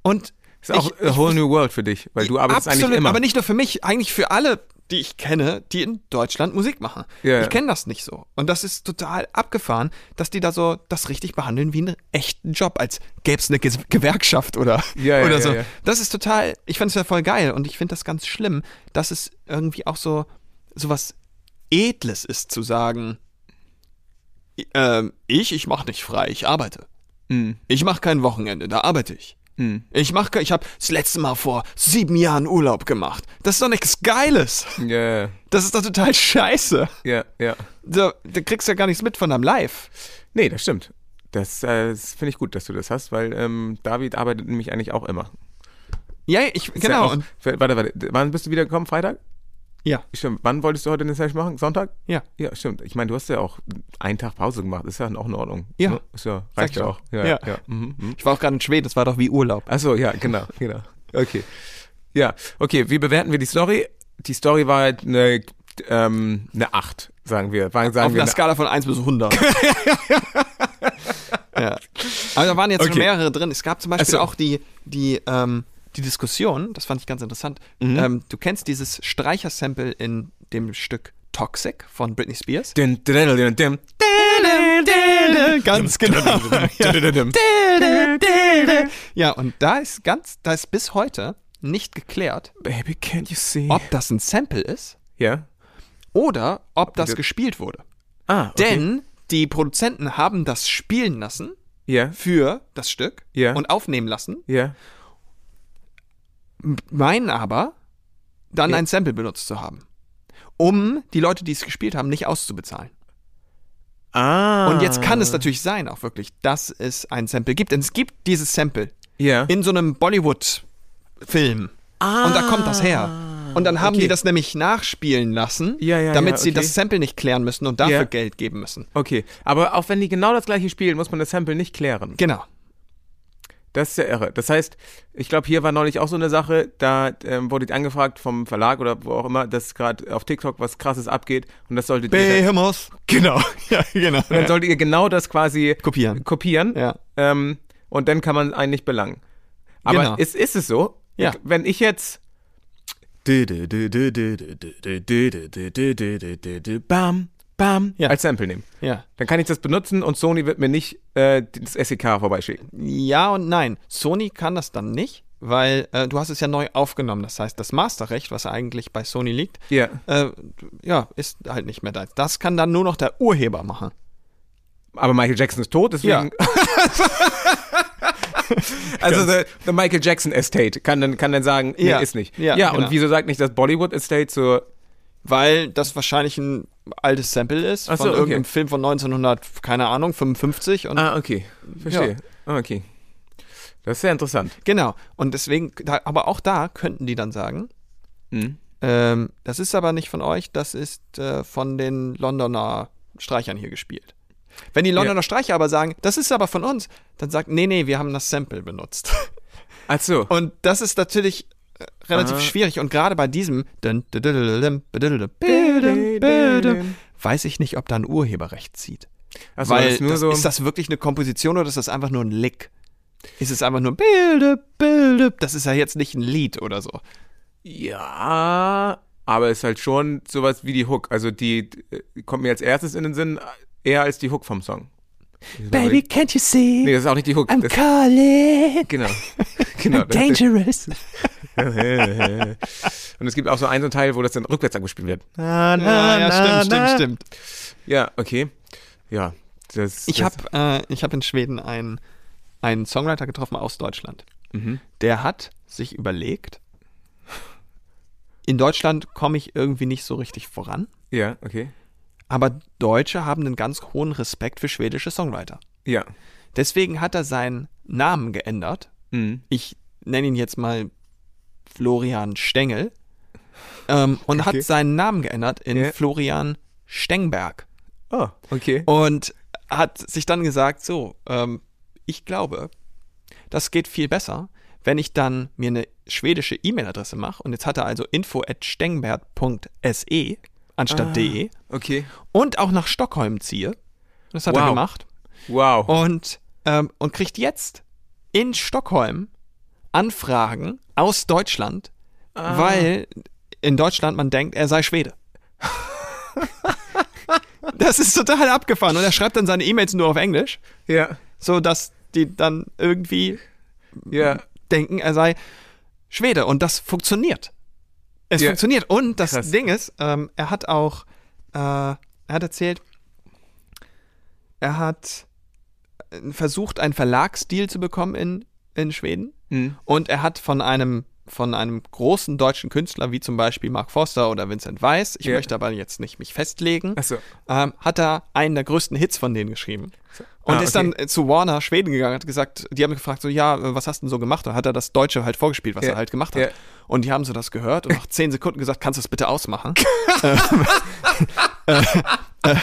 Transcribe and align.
Und 0.03 0.33
Ist 0.63 0.73
auch 0.73 0.91
ich- 1.01 1.07
a 1.11 1.17
whole 1.17 1.35
new 1.35 1.49
world 1.49 1.73
für 1.73 1.85
dich, 1.85 2.09
weil 2.15 2.27
du 2.27 2.39
arbeitest 2.39 2.69
Absolut, 2.69 2.87
eigentlich 2.87 2.99
immer. 2.99 3.11
aber 3.11 3.21
nicht 3.21 3.35
nur 3.37 3.45
für 3.45 3.55
mich, 3.55 3.85
eigentlich 3.85 4.13
für 4.13 4.31
alle 4.31 4.61
die 4.91 5.01
ich 5.01 5.17
kenne, 5.17 5.63
die 5.73 5.83
in 5.83 6.01
Deutschland 6.11 6.55
Musik 6.55 6.81
machen. 6.81 7.05
Ja. 7.23 7.41
Ich 7.43 7.49
kenne 7.49 7.67
das 7.69 7.87
nicht 7.87 8.05
so. 8.05 8.27
Und 8.35 8.49
das 8.49 8.65
ist 8.65 8.85
total 8.87 9.27
abgefahren, 9.33 9.91
dass 10.17 10.31
die 10.31 10.41
da 10.41 10.53
so 10.53 10.77
das 10.89 11.09
richtig 11.09 11.35
behandeln 11.35 11.73
wie 11.73 11.79
einen 11.79 11.97
echten 12.13 12.53
Job, 12.53 12.79
als 12.79 13.01
gäbe 13.23 13.39
es 13.41 13.49
eine 13.49 13.59
Ge 13.59 13.73
Gewerkschaft 13.89 14.57
oder, 14.57 14.83
Ja, 14.97 15.21
ja, 15.21 15.25
oder 15.27 15.41
so. 15.41 15.53
ja. 15.55 15.65
Das 15.85 16.01
ist 16.01 16.11
total, 16.11 16.55
ich 16.67 16.77
finde 16.79 16.89
es 16.89 16.95
ja 16.95 17.05
voll 17.05 17.23
geil 17.23 17.53
und 17.53 17.67
ich 17.67 17.79
finde 17.79 17.93
das 17.93 18.05
ganz 18.05 18.27
schlimm, 18.27 18.63
dass 18.93 19.11
es 19.11 19.31
irgendwie 19.47 19.87
auch 19.87 19.97
so, 19.97 20.27
so 20.75 20.89
was 20.91 21.15
Edles 21.71 22.25
ist 22.25 22.53
zu 22.53 22.63
sagen, 22.63 23.19
ähm, 24.75 25.13
ich, 25.27 25.53
ich 25.53 25.67
mache 25.67 25.87
nicht 25.87 26.05
frei, 26.05 26.29
ich 26.29 26.47
arbeite. 26.47 26.87
Mhm. 27.29 27.57
Ich 27.69 27.85
mache 27.85 28.01
kein 28.01 28.23
Wochenende, 28.23 28.69
da 28.69 28.83
arbeite 28.83 29.15
ich. 29.15 29.37
Mhm. 29.57 29.85
Ich 29.91 30.13
mache, 30.13 30.41
ich 30.41 30.51
habe 30.53 30.67
das 30.79 30.91
letzte 30.91 31.21
Mal 31.21 31.35
vor 31.35 31.63
sieben 31.77 32.17
Jahren 32.17 32.47
Urlaub 32.47 32.87
gemacht. 32.87 33.25
Das 33.43 33.57
ist 33.57 33.63
doch 33.63 33.69
nichts 33.69 34.01
Geiles. 34.03 34.67
Ja, 34.79 35.21
ja, 35.23 35.29
Das 35.51 35.65
ist 35.65 35.75
doch 35.75 35.83
total 35.83 36.13
scheiße. 36.15 36.89
ja, 37.05 37.25
ja. 37.39 37.57
Da, 37.85 38.15
da 38.25 38.41
kriegst 38.41 38.67
du 38.67 38.73
ja 38.73 38.77
gar 38.77 38.87
nichts 38.87 39.03
mit 39.03 39.17
von 39.17 39.31
deinem 39.31 39.43
Live. 39.43 39.91
Nee, 40.33 40.49
das 40.49 40.63
stimmt. 40.63 40.93
Das, 41.31 41.63
äh, 41.63 41.91
das 41.91 42.15
finde 42.15 42.31
ich 42.31 42.39
gut, 42.39 42.55
dass 42.55 42.65
du 42.65 42.73
das 42.73 42.91
hast, 42.91 43.13
weil 43.13 43.33
ähm, 43.33 43.79
David 43.83 44.17
arbeitet 44.17 44.47
nämlich 44.49 44.73
eigentlich 44.73 44.93
auch 44.93 45.05
immer. 45.05 45.31
Ja, 46.27 46.41
ich, 46.53 46.69
Ist 46.71 46.83
ja 46.83 46.89
genau. 46.89 47.05
auch, 47.07 47.17
warte, 47.43 47.77
warte. 47.77 47.93
Wann 48.11 48.31
bist 48.31 48.47
du 48.47 48.51
wiedergekommen? 48.51 48.87
Freitag? 48.87 49.19
Ja, 49.85 50.03
Stimmt. 50.15 50.41
Wann 50.43 50.63
wolltest 50.63 50.87
du 50.87 50.91
heute 50.91 51.05
eine 51.05 51.15
Session 51.15 51.43
machen? 51.43 51.59
Sonntag? 51.59 51.91
ja. 52.07 52.23
Ja, 52.39 52.55
stimmt. 52.57 52.81
Ich 52.83 52.95
meine, 52.95 53.09
du 53.09 53.15
hast 53.15 53.29
ja 53.29 53.39
auch 53.39 53.59
einen 54.01 54.19
Tag 54.19 54.35
Pause 54.35 54.63
gemacht. 54.63 54.85
Ist 54.87 54.99
ja 54.99 55.07
auch 55.15 55.27
in 55.27 55.35
Ordnung. 55.35 55.67
Ja. 55.79 55.91
Ne? 55.91 56.01
Ist 56.15 56.25
ja, 56.25 56.43
reicht 56.57 56.71
ich 56.75 56.81
ja 56.81 56.87
auch. 56.87 57.01
Ja, 57.13 57.25
Ja. 57.27 57.39
ja. 57.47 57.59
Mhm, 57.67 57.95
mhm. 57.99 58.15
Ich 58.17 58.25
war 58.25 58.33
auch 58.33 58.41
gerade 58.41 58.55
in 58.55 58.61
Schweden, 58.61 58.85
das 58.85 58.97
war 58.97 59.05
doch 59.05 59.19
wie 59.19 59.29
Urlaub. 59.31 59.63
Achso, 59.71 59.95
ja, 59.95 60.13
genau, 60.13 60.45
genau. 60.59 60.81
Okay. 61.13 61.45
Ja, 62.15 62.35
okay, 62.59 62.89
wie 62.89 62.99
bewerten 62.99 63.31
wir 63.31 63.39
die 63.39 63.47
Story? 63.47 63.87
Die 64.19 64.33
Story 64.35 64.67
war 64.67 64.81
halt 64.81 65.03
eine, 65.03 65.43
ähm, 65.89 66.49
eine 66.55 66.73
8, 66.73 67.13
sagen 67.25 67.53
wir. 67.53 67.73
War, 67.75 67.93
sagen 67.93 68.07
Auf 68.07 68.13
wir 68.15 68.23
einer 68.23 68.23
eine 68.23 68.31
Skala 68.31 68.55
von 68.55 68.67
1 68.67 68.87
bis 68.87 68.99
100. 68.99 69.35
ja. 71.59 71.77
Aber 72.37 72.47
da 72.47 72.57
waren 72.57 72.71
jetzt 72.71 72.83
schon 72.83 72.93
Okay. 72.93 73.01
mehrere 73.01 73.31
drin. 73.31 73.51
Es 73.51 73.63
gab 73.63 73.81
zum 73.83 73.91
Beispiel 73.91 74.07
Ach 74.07 74.11
so. 74.11 74.21
auch 74.21 74.35
die, 74.35 74.61
die, 74.85 75.21
ähm, 75.27 75.65
die 75.97 76.03
Diskussion, 76.03 76.73
das 76.73 76.85
fand 76.85 77.01
ich 77.01 77.07
ganz 77.07 77.23
interessant. 77.23 77.61
Mhm. 77.81 77.99
Ähm, 77.99 78.23
du 78.29 78.37
kennst 78.37 78.67
dieses 78.69 79.01
Streichersample 79.05 79.91
in 79.93 80.31
dem 80.53 80.75
Stück 80.75 81.13
Toxic 81.33 81.85
von 81.93 82.15
Britney 82.15 82.35
Spears? 82.35 82.75
Dun, 82.75 83.03
dun, 83.05 83.57
dun. 83.57 83.79
Ganz 85.65 85.99
genau. 85.99 86.41
Ja, 89.15 89.31
und 89.33 89.55
da 89.59 89.79
ist 89.79 90.05
ganz, 90.05 90.39
da 90.43 90.53
ist 90.53 90.71
bis 90.71 90.95
heute 90.95 91.37
nicht 91.61 91.95
geklärt, 91.95 92.53
Baby, 92.63 92.93
can't 93.01 93.31
you 93.31 93.37
see? 93.37 93.67
ob 93.71 93.89
das 93.91 94.11
ein 94.11 94.19
Sample 94.19 94.61
ist 94.61 94.99
Ja. 95.19 95.47
oder 96.13 96.63
ob 96.75 96.95
das 96.97 97.15
gespielt 97.17 97.59
wurde. 97.61 97.79
Ah, 98.27 98.51
okay. 98.51 98.71
Denn 98.71 99.03
die 99.31 99.47
Produzenten 99.47 100.17
haben 100.17 100.45
das 100.45 100.69
spielen 100.69 101.21
lassen 101.21 101.53
Ja, 101.87 102.11
für 102.13 102.61
das 102.75 102.91
Stück 102.91 103.23
Ja. 103.33 103.55
und 103.55 103.71
aufnehmen 103.71 104.09
lassen, 104.09 104.43
ja. 104.47 104.75
Meinen 106.91 107.31
aber, 107.31 107.73
dann 108.53 108.71
Ja. 108.71 108.77
ein 108.77 108.87
Sample 108.87 109.13
benutzt 109.13 109.47
zu 109.47 109.61
haben. 109.61 109.81
Um 110.57 111.03
die 111.13 111.21
Leute, 111.21 111.45
die 111.45 111.53
es 111.53 111.65
gespielt 111.65 111.95
haben, 111.95 112.09
nicht 112.09 112.27
auszubezahlen. 112.27 112.91
Ah. 114.13 114.69
Und 114.69 114.81
jetzt 114.83 115.03
kann 115.03 115.21
es 115.21 115.33
natürlich 115.33 115.61
sein, 115.61 115.89
auch 115.89 116.03
wirklich, 116.03 116.29
dass 116.43 116.71
es 116.71 117.11
ein 117.11 117.27
Sample 117.27 117.55
gibt. 117.57 117.73
Denn 117.73 117.81
es 117.81 117.93
gibt 117.93 118.15
dieses 118.29 118.53
Sample 118.55 118.91
Ja. 119.19 119.43
in 119.45 119.63
so 119.65 119.71
einem 119.71 119.95
Bollywood-Film. 119.97 121.71
Und 122.01 122.35
da 122.35 122.43
kommt 122.49 122.67
das 122.67 122.83
her. 122.83 123.11
Und 123.55 123.65
dann 123.65 123.81
haben 123.81 123.95
Okay. 123.95 124.03
die 124.03 124.09
das 124.09 124.25
nämlich 124.25 124.55
nachspielen 124.55 125.33
lassen, 125.33 125.77
Ja, 125.81 125.99
ja, 126.01 126.13
damit 126.13 126.33
ja, 126.33 126.37
sie 126.39 126.51
okay. 126.51 126.61
das 126.61 126.75
Sample 126.75 126.99
nicht 126.99 127.17
klären 127.17 127.45
müssen 127.45 127.67
und 127.67 127.79
dafür. 127.81 128.05
Geld 128.05 128.37
geben 128.37 128.61
müssen. 128.61 128.87
Okay, 128.95 129.25
aber 129.45 129.75
auch 129.75 129.89
wenn 129.89 130.01
die 130.01 130.09
genau 130.09 130.33
das 130.33 130.45
gleiche 130.45 130.69
spielen, 130.69 130.97
muss 130.97 131.11
man 131.11 131.19
das 131.21 131.31
Sample 131.31 131.55
nicht 131.55 131.73
klären. 131.75 132.15
Genau. 132.17 132.43
Das 133.75 133.91
ist 133.91 133.99
ja 133.99 134.05
irre. 134.05 134.33
Das 134.33 134.49
heißt, 134.49 134.77
ich 135.13 135.29
glaube, 135.29 135.47
hier 135.47 135.63
war 135.63 135.73
neulich 135.73 135.99
auch 135.99 136.09
so 136.09 136.15
eine 136.17 136.31
Sache, 136.31 136.73
da 136.79 137.11
ähm, 137.25 137.51
wurde 137.51 137.67
ich 137.67 137.75
angefragt 137.75 138.19
vom 138.19 138.47
Verlag 138.47 138.79
oder 138.81 139.05
wo 139.05 139.11
auch 139.13 139.25
immer, 139.27 139.47
dass 139.47 139.75
gerade 139.75 140.15
auf 140.15 140.25
TikTok 140.25 140.59
was 140.61 140.79
krasses 140.79 141.09
abgeht 141.09 141.47
und 141.69 141.77
das 141.77 141.89
solltet 141.89 142.15
ihr. 142.15 142.19
Behemoth. 142.19 142.89
Genau. 143.07 143.41
Ja, 143.69 143.85
genau. 143.93 144.19
Und 144.19 144.31
dann 144.31 144.47
solltet 144.47 144.71
ihr 144.71 144.77
genau 144.77 145.09
das 145.09 145.29
quasi 145.29 145.77
Kopieren. 145.83 146.25
kopieren. 146.25 146.75
Ja. 146.77 146.99
Ähm, 147.17 147.59
und 147.89 148.09
dann 148.09 148.21
kann 148.21 148.35
man 148.35 148.55
einen 148.55 148.71
nicht 148.71 148.85
belangen. 148.85 149.21
Aber 149.83 149.99
Genau. 149.99 150.17
ist, 150.17 150.35
ist 150.35 150.57
es 150.57 150.67
so? 150.67 151.01
Ja. 151.17 151.33
Wenn 151.43 151.67
ich 151.67 151.81
jetzt 151.81 152.21
Bam, 156.89 157.29
bam 157.65 157.95
Ja. 157.99 158.09
als 158.09 158.23
Sample 158.23 158.47
nehme, 158.47 158.63
Ja. 158.81 159.05
dann 159.17 159.27
kann 159.27 159.41
ich 159.41 159.47
das 159.47 159.59
benutzen 159.59 160.03
und 160.03 160.17
Sony 160.17 160.47
wird 160.47 160.59
mir 160.59 160.69
nicht 160.69 160.99
äh, 161.15 161.43
das 161.61 161.73
SEK 161.75 162.03
vorbeischicken. 162.21 162.69
Ja 162.73 163.31
und 163.31 163.49
nein. 163.49 163.77
Sony 163.89 164.31
kann 164.31 164.55
das 164.55 164.73
dann 164.73 164.93
nicht, 164.93 165.25
weil 165.41 165.89
äh, 165.93 166.09
du 166.09 166.19
hast 166.19 166.31
es 166.31 166.41
ja 166.41 166.49
neu 166.49 166.69
aufgenommen. 166.73 167.23
Das 167.23 167.39
heißt, 167.39 167.59
das 167.59 167.73
Masterrecht, 167.73 168.31
was 168.31 168.47
eigentlich 168.47 168.93
bei 168.93 169.05
Sony 169.05 169.33
liegt, 169.33 169.59
Ja. 169.71 169.89
äh, 170.07 170.27
ja, 170.83 171.09
ist 171.17 171.39
halt 171.49 171.67
nicht 171.67 171.83
mehr 171.83 171.93
da. 171.93 172.07
Das 172.15 172.39
kann 172.39 172.57
dann 172.57 172.73
nur 172.73 172.85
noch 172.85 172.97
der 172.97 173.21
Urheber 173.21 173.63
machen. 173.63 173.91
Aber 174.97 175.13
Michael 175.13 175.39
Jackson 175.39 175.61
ist 175.63 175.73
tot, 175.73 175.93
deswegen. 175.93 176.31
also 179.01 179.25
the, 179.27 179.45
the 179.67 179.73
Michael 179.73 180.01
Jackson 180.03 180.33
Estate 180.33 180.81
kann 180.81 181.01
dann, 181.01 181.17
kann 181.17 181.33
dann 181.33 181.43
sagen, 181.43 181.75
nee, 181.77 181.89
Ja. 181.89 181.99
ist 181.99 182.15
nicht. 182.15 182.37
Ja, 182.39 182.57
Ja, 182.57 182.71
genau. 182.71 182.85
und 182.85 182.91
wieso 182.91 183.09
sagt 183.09 183.27
nicht 183.27 183.41
das 183.41 183.51
Bollywood 183.55 183.93
Estate 183.93 184.33
so, 184.33 184.61
Weil 185.25 185.69
das 185.69 185.97
wahrscheinlich 185.97 186.37
ein 186.39 186.69
altes 187.03 187.33
Sample 187.33 187.67
ist 187.73 187.87
so, 187.87 187.97
von 187.97 188.09
okay. 188.11 188.19
irgendeinem 188.19 188.45
Film 188.45 188.69
von 188.69 188.85
1900, 188.85 189.63
keine 189.63 189.87
Ahnung, 189.89 190.13
55 190.13 190.89
und 190.89 190.99
ah, 190.99 191.17
okay, 191.17 191.47
verstehe. 191.81 192.17
Ah, 192.47 192.59
okay. 192.59 192.83
Das 193.85 193.99
ist 193.99 194.01
sehr 194.03 194.13
interessant. 194.13 194.53
genau. 194.65 194.95
Und 195.17 195.33
deswegen, 195.35 195.73
aber 195.87 196.29
auch 196.29 196.41
da 196.41 196.69
könnten 196.69 197.07
die 197.07 197.15
dann 197.15 197.33
sagen, 197.33 197.69
Mhm. 198.31 198.57
ähm, 198.83 199.31
das 199.45 199.59
ist 199.59 199.75
aber 199.75 199.93
nicht 199.93 200.09
von 200.09 200.21
euch, 200.21 200.51
das 200.51 200.75
ist 200.75 201.19
äh, 201.19 201.45
von 201.45 201.79
den 201.79 202.15
Londoner 202.17 202.91
Streichern 203.19 203.57
hier 203.57 203.71
gespielt. 203.71 204.15
Wenn 204.73 204.85
die 204.85 204.91
Londoner 204.91 205.23
Streicher 205.23 205.55
aber 205.55 205.69
sagen, 205.69 205.95
das 206.03 206.17
ist 206.17 206.33
aber 206.33 206.49
von 206.49 206.65
uns, 206.65 206.89
dann 207.19 207.31
sagt, 207.31 207.49
nee, 207.49 207.67
nee, 207.67 207.87
wir 207.87 207.99
haben 207.99 208.13
das 208.13 208.31
Sample 208.31 208.63
benutzt. 208.63 209.13
Ach 209.89 210.01
so. 210.01 210.27
Und 210.29 210.53
das 210.63 210.81
ist 210.81 210.97
natürlich 210.99 211.47
relativ 212.09 212.37
Ah. 212.37 212.41
schwierig. 212.41 212.79
Und 212.81 212.91
gerade 212.91 213.17
bei 213.17 213.27
diesem 213.27 213.65
weiß 217.23 217.45
ich 217.45 217.59
nicht, 217.61 217.77
ob 217.77 217.89
da 217.89 217.97
ein 217.97 218.07
Urheberrecht 218.09 218.77
zieht. 218.77 219.09
Ach 219.57 219.65
so, 219.67 219.71
Weil 219.75 219.85
das 219.85 219.95
ist 219.95 220.01
nur 220.01 220.11
das, 220.11 220.21
so. 220.21 220.31
ist 220.31 220.45
das 220.45 220.65
wirklich 220.65 220.89
eine 220.89 220.97
Komposition 220.97 221.59
oder 221.59 221.69
ist 221.69 221.77
das 221.77 221.89
einfach 221.89 222.11
nur 222.11 222.23
ein 222.25 222.31
Lick? 222.31 222.71
Ist 223.41 223.51
es 223.51 223.63
einfach 223.63 223.81
nur 223.81 223.97
Bilde, 223.97 224.63
Bilde? 224.79 225.33
Das 225.41 225.55
ist 225.55 225.67
ja 225.67 225.73
jetzt 225.73 225.97
nicht 225.97 226.15
ein 226.15 226.21
Lied 226.21 226.61
oder 226.63 226.83
so. 226.83 226.91
ja, 227.63 229.01
aber 229.27 229.49
es 229.49 229.59
ist 229.59 229.65
halt 229.65 229.79
schon 229.79 230.21
sowas 230.31 230.65
wie 230.65 230.75
die 230.75 230.87
Hook. 230.87 231.09
Also 231.11 231.31
die 231.31 231.71
äh, 231.91 232.23
kommt 232.27 232.43
mir 232.43 232.51
als 232.51 232.61
erstes 232.61 232.95
in 232.95 233.05
den 233.05 233.15
Sinn 233.15 233.41
eher 233.83 234.03
als 234.03 234.19
die 234.19 234.31
Hook 234.31 234.45
vom 234.45 234.61
Song. 234.61 234.89
Baby, 235.71 235.99
can't 236.01 236.33
you 236.35 236.41
see? 236.41 236.83
Nee, 236.85 236.93
das 236.93 237.03
ist 237.03 237.07
auch 237.07 237.15
nicht 237.15 237.27
die 237.27 237.35
Hook. 237.35 237.51
I'm 237.51 237.63
Das, 237.63 237.73
calling. 237.73 238.85
genau. 238.89 239.09
genau. 239.83 240.05
das- 240.05 240.17
Dangerous. 240.17 240.89
Und 243.21 243.27
es 243.27 243.35
gibt 243.35 243.49
auch 243.49 243.59
so 243.59 243.67
einen 243.67 243.91
Teil, 243.91 244.15
wo 244.15 244.23
das 244.23 244.33
dann 244.33 244.45
rückwärts 244.45 244.77
abgespielt 244.77 245.07
wird. 245.09 245.23
Ja, 245.37 245.77
ja, 245.77 246.31
stimmt, 246.33 246.65
stimmt, 246.67 246.91
stimmt. 246.91 247.25
Ja, 247.87 248.11
okay. 248.17 248.49
Ja. 249.11 249.35
Das, 249.75 250.07
Ich 250.09 250.19
das, 250.19 250.25
habe 250.53 250.83
äh, 250.87 250.93
ich 250.93 251.03
hab 251.05 251.13
in 251.13 251.23
Schweden 251.23 251.59
einen, 251.59 252.01
einen 252.61 252.87
Songwriter 252.87 253.27
getroffen 253.27 253.57
aus 253.57 253.79
Deutschland. 253.79 254.25
Mhm. 254.53 254.81
Der 255.01 255.23
hat 255.23 255.51
sich 255.67 255.95
überlegt, 255.97 256.61
in 258.47 258.59
Deutschland 258.59 259.15
komme 259.15 259.37
ich 259.39 259.55
irgendwie 259.57 259.87
nicht 259.87 260.05
so 260.05 260.15
richtig 260.17 260.49
voran, 260.49 260.87
Ja, 261.11 261.37
okay. 261.41 261.71
aber 262.29 262.59
Deutsche 262.79 263.25
haben 263.25 263.47
einen 263.47 263.57
ganz 263.57 263.81
hohen 263.93 264.13
Respekt 264.13 264.61
für 264.61 264.69
schwedische 264.69 265.11
Songwriter. 265.11 265.59
Ja. 265.87 266.05
Deswegen 266.57 267.01
hat 267.01 267.15
er 267.15 267.25
seinen 267.25 267.69
Namen 267.85 268.33
geändert. 268.33 268.91
Mhm. 269.11 269.43
Ich 269.49 269.77
nenne 270.05 270.27
ihn 270.29 270.37
jetzt 270.37 270.57
mal 270.59 270.91
Florian 271.75 272.37
Stengel. 272.37 272.93
Ähm, 273.89 274.19
und 274.27 274.41
Okay. 274.41 274.59
hat 274.59 274.65
seinen 274.65 274.97
Namen 274.97 275.23
geändert 275.23 275.61
in 275.61 275.77
Ja. 275.77 275.93
Florian 275.93 276.57
Stengberg. 276.87 277.67
Oh, 278.11 278.29
okay. 278.51 278.83
Und 278.87 279.35
hat 279.71 279.99
sich 279.99 280.25
dann 280.27 280.43
gesagt, 280.45 280.85
so, 280.85 281.17
ähm, 281.29 281.61
ich 282.07 282.25
glaube, 282.25 282.71
das 283.51 283.71
geht 283.71 283.89
viel 283.89 284.09
besser, 284.09 284.49
wenn 284.85 284.99
ich 284.99 285.13
dann 285.13 285.49
mir 285.57 285.69
eine 285.69 285.87
schwedische 286.07 286.55
E-Mail-Adresse 286.57 287.17
mache. 287.17 287.43
Und 287.43 287.53
jetzt 287.53 287.67
hat 287.67 287.77
er 287.79 287.87
also 287.87 288.05
info 288.11 288.43
at 288.47 288.65
stengberg.se 288.65 290.37
anstatt 290.77 291.09
Ah. 291.09 291.13
de 291.13 291.51
Okay. 291.69 292.05
und 292.33 292.59
auch 292.59 292.71
nach 292.73 292.87
Stockholm 292.87 293.41
ziehe. 293.41 293.73
Das 294.33 294.47
hat 294.47 294.57
er 294.57 294.63
Wow. 294.63 294.69
gemacht. 294.71 295.07
Wow. 295.49 295.89
Und, 295.89 296.41
ähm, 296.65 296.91
und 296.99 297.13
kriegt 297.13 297.39
jetzt 297.39 297.83
in 298.33 298.55
Stockholm 298.55 299.29
Anfragen 299.95 300.81
aus 300.95 301.27
Deutschland, 301.27 301.91
Ah. 302.35 302.59
weil 302.59 303.07
in 303.61 303.77
Deutschland 303.77 304.17
man 304.17 304.29
denkt, 304.31 304.55
er 304.57 304.67
sei 304.69 304.83
Schwede. 304.83 305.15
das 307.79 307.99
ist 307.99 308.15
total 308.15 308.49
abgefahren. 308.49 308.97
Und 308.97 309.05
er 309.05 309.13
schreibt 309.13 309.37
dann 309.37 309.47
seine 309.47 309.65
E-Mails 309.65 309.95
nur 309.95 310.09
auf 310.09 310.17
Englisch, 310.17 310.59
Ja. 310.87 311.17
so 311.39 311.61
dass 311.61 311.93
die 312.15 312.35
dann 312.35 312.67
irgendwie 312.79 313.39
Ja. 314.11 314.41
denken, 314.71 314.99
er 314.99 315.15
sei 315.15 315.35
Schwede. 316.09 316.47
Und 316.47 316.63
das 316.63 316.79
funktioniert. 316.79 317.53
Es 318.29 318.41
Ja. 318.43 318.49
funktioniert. 318.51 318.85
Und 318.91 319.21
das 319.21 319.31
Krass. 319.33 319.51
Ding 319.51 319.69
ist, 319.69 319.93
ähm, 319.99 320.31
er 320.37 320.51
hat 320.51 320.69
auch, 320.69 321.05
äh, 321.55 321.59
er 321.59 321.99
hat 322.29 322.43
erzählt, 322.43 322.83
er 324.61 324.77
hat 324.79 325.27
äh, 326.11 326.33
versucht, 326.33 326.81
einen 326.81 326.93
Verlagsdeal 326.95 327.69
zu 327.69 327.79
bekommen 327.81 328.15
in, 328.15 328.45
in 328.75 328.93
Schweden. 328.93 329.33
Mhm. 329.55 329.77
Und 329.85 330.09
er 330.09 330.23
hat 330.23 330.39
von 330.39 330.61
einem 330.61 331.05
von 331.27 331.55
einem 331.55 331.83
großen 331.91 332.37
deutschen 332.37 332.69
Künstler 332.69 333.11
wie 333.11 333.19
zum 333.19 333.39
Beispiel 333.39 333.71
Mark 333.71 333.91
Forster 333.91 334.31
oder 334.31 334.47
Vincent 334.51 334.83
Weiss, 334.83 335.17
ich 335.19 335.25
Ja. 335.25 335.35
möchte 335.37 335.55
aber 335.55 335.71
jetzt 335.71 335.99
nicht 335.99 336.19
mich 336.19 336.35
festlegen, 336.35 336.93
Achso. 336.99 337.17
ähm, 337.49 337.73
hat 337.79 337.99
er 337.99 338.25
einen 338.35 338.55
der 338.55 338.65
größten 338.65 338.95
Hits 338.95 339.17
von 339.17 339.33
denen 339.33 339.49
geschrieben. 339.49 339.91
Und 340.43 340.57
Ah, 340.57 340.61
ist 340.61 340.77
okay. 340.77 340.91
dann 340.91 341.03
äh, 341.03 341.07
zu 341.07 341.27
Warner 341.27 341.63
Schweden 341.63 341.91
gegangen, 341.91 342.15
hat 342.15 342.27
gesagt, 342.27 342.67
die 342.71 342.85
haben 342.85 342.93
gefragt, 342.93 343.23
so, 343.23 343.29
ja, 343.29 343.55
äh, 343.57 343.75
was 343.75 343.87
hast 343.87 344.03
du 344.03 344.05
denn 344.05 344.11
so 344.11 344.19
gemacht? 344.19 344.47
Da 344.47 344.53
hat 344.53 344.67
er 344.67 344.75
das 344.75 344.93
Deutsche 344.93 345.25
halt 345.25 345.39
vorgespielt, 345.39 345.77
was 345.77 345.87
Ja. 345.87 345.93
er 345.93 345.97
halt 345.97 346.11
gemacht 346.11 346.35
hat. 346.37 346.43
Ja. 346.43 346.49
Und 346.89 347.07
die 347.07 347.11
haben 347.13 347.25
so 347.25 347.33
das 347.33 347.51
gehört 347.51 347.87
und 347.87 347.95
nach 347.95 348.07
zehn 348.07 348.31
Sekunden 348.31 348.59
gesagt, 348.59 348.83
kannst 348.83 348.99
du 348.99 349.01
es 349.01 349.09
bitte 349.09 349.27
ausmachen? 349.29 349.73
ähm, 350.23 350.39
äh, 351.67 351.83
äh, 352.43 352.57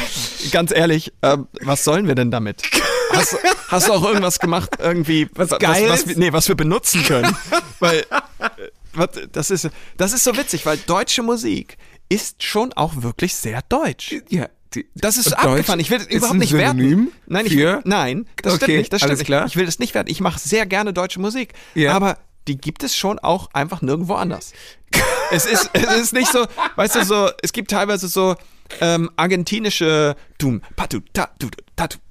ganz 0.51 0.71
ehrlich, 0.71 1.11
äh, 1.21 1.37
was 1.63 1.83
sollen 1.83 2.07
wir 2.07 2.13
denn 2.13 2.29
damit? 2.29 2.61
Hast, 3.13 3.37
hast 3.67 3.87
du 3.87 3.93
auch 3.93 4.03
irgendwas 4.03 4.39
gemacht, 4.39 4.71
irgendwie, 4.79 5.27
was, 5.35 5.51
was, 5.51 5.61
was, 5.61 6.07
wir- 6.07 6.17
nee, 6.17 6.33
was 6.33 6.47
wir 6.47 6.55
benutzen 6.55 7.03
können? 7.03 7.35
Weil, 7.79 7.99
äh, 7.99 9.07
das, 9.31 9.49
ist, 9.51 9.69
das 9.97 10.13
ist 10.13 10.23
so 10.23 10.35
witzig, 10.37 10.65
weil 10.65 10.77
deutsche 10.77 11.23
Musik 11.23 11.77
ist 12.09 12.43
schon 12.43 12.73
auch 12.73 13.01
wirklich 13.03 13.35
sehr 13.35 13.61
deutsch. 13.69 14.15
Ja. 14.29 14.47
Die, 14.73 14.87
Das 14.95 15.17
ist 15.17 15.33
abgefahren. 15.33 15.79
Deutsch 15.79 15.85
Ich 15.85 15.89
will 15.91 15.97
das 15.99 16.07
überhaupt 16.07 16.39
nicht 16.39 16.49
Synonym 16.51 16.97
werten. 17.07 17.11
Nein, 17.27 17.45
ich, 17.45 17.53
für? 17.53 17.81
nein, 17.83 18.25
das 18.41 18.53
stimmt 18.55 18.63
Okay, 18.63 18.77
nicht. 18.77 18.93
Das 18.93 19.01
stimmt 19.01 19.17
nicht. 19.17 19.25
klar. 19.25 19.45
Ich 19.45 19.55
will 19.57 19.65
das 19.65 19.79
nicht 19.79 19.93
werten. 19.93 20.09
Ich 20.09 20.21
mache 20.21 20.39
sehr 20.39 20.65
gerne 20.65 20.93
deutsche 20.93 21.19
Musik, 21.19 21.53
Ja. 21.75 21.93
aber 21.93 22.17
die 22.47 22.57
gibt 22.57 22.81
es 22.83 22.95
schon 22.95 23.19
auch 23.19 23.49
einfach 23.53 23.81
nirgendwo 23.81 24.13
anders. 24.15 24.53
es 25.31 25.45
ist 25.45 25.69
es 25.73 25.83
ist 25.97 26.13
nicht 26.13 26.31
so, 26.31 26.45
weißt 26.77 26.95
du 26.95 27.03
so, 27.05 27.29
es 27.41 27.51
gibt 27.53 27.71
teilweise 27.71 28.07
so 28.07 28.35
ähm, 28.79 29.09
argentinische 29.15 30.15
Dum, 30.37 30.61
patu, 30.75 30.99
ta, 31.13 31.29
du, 31.39 31.47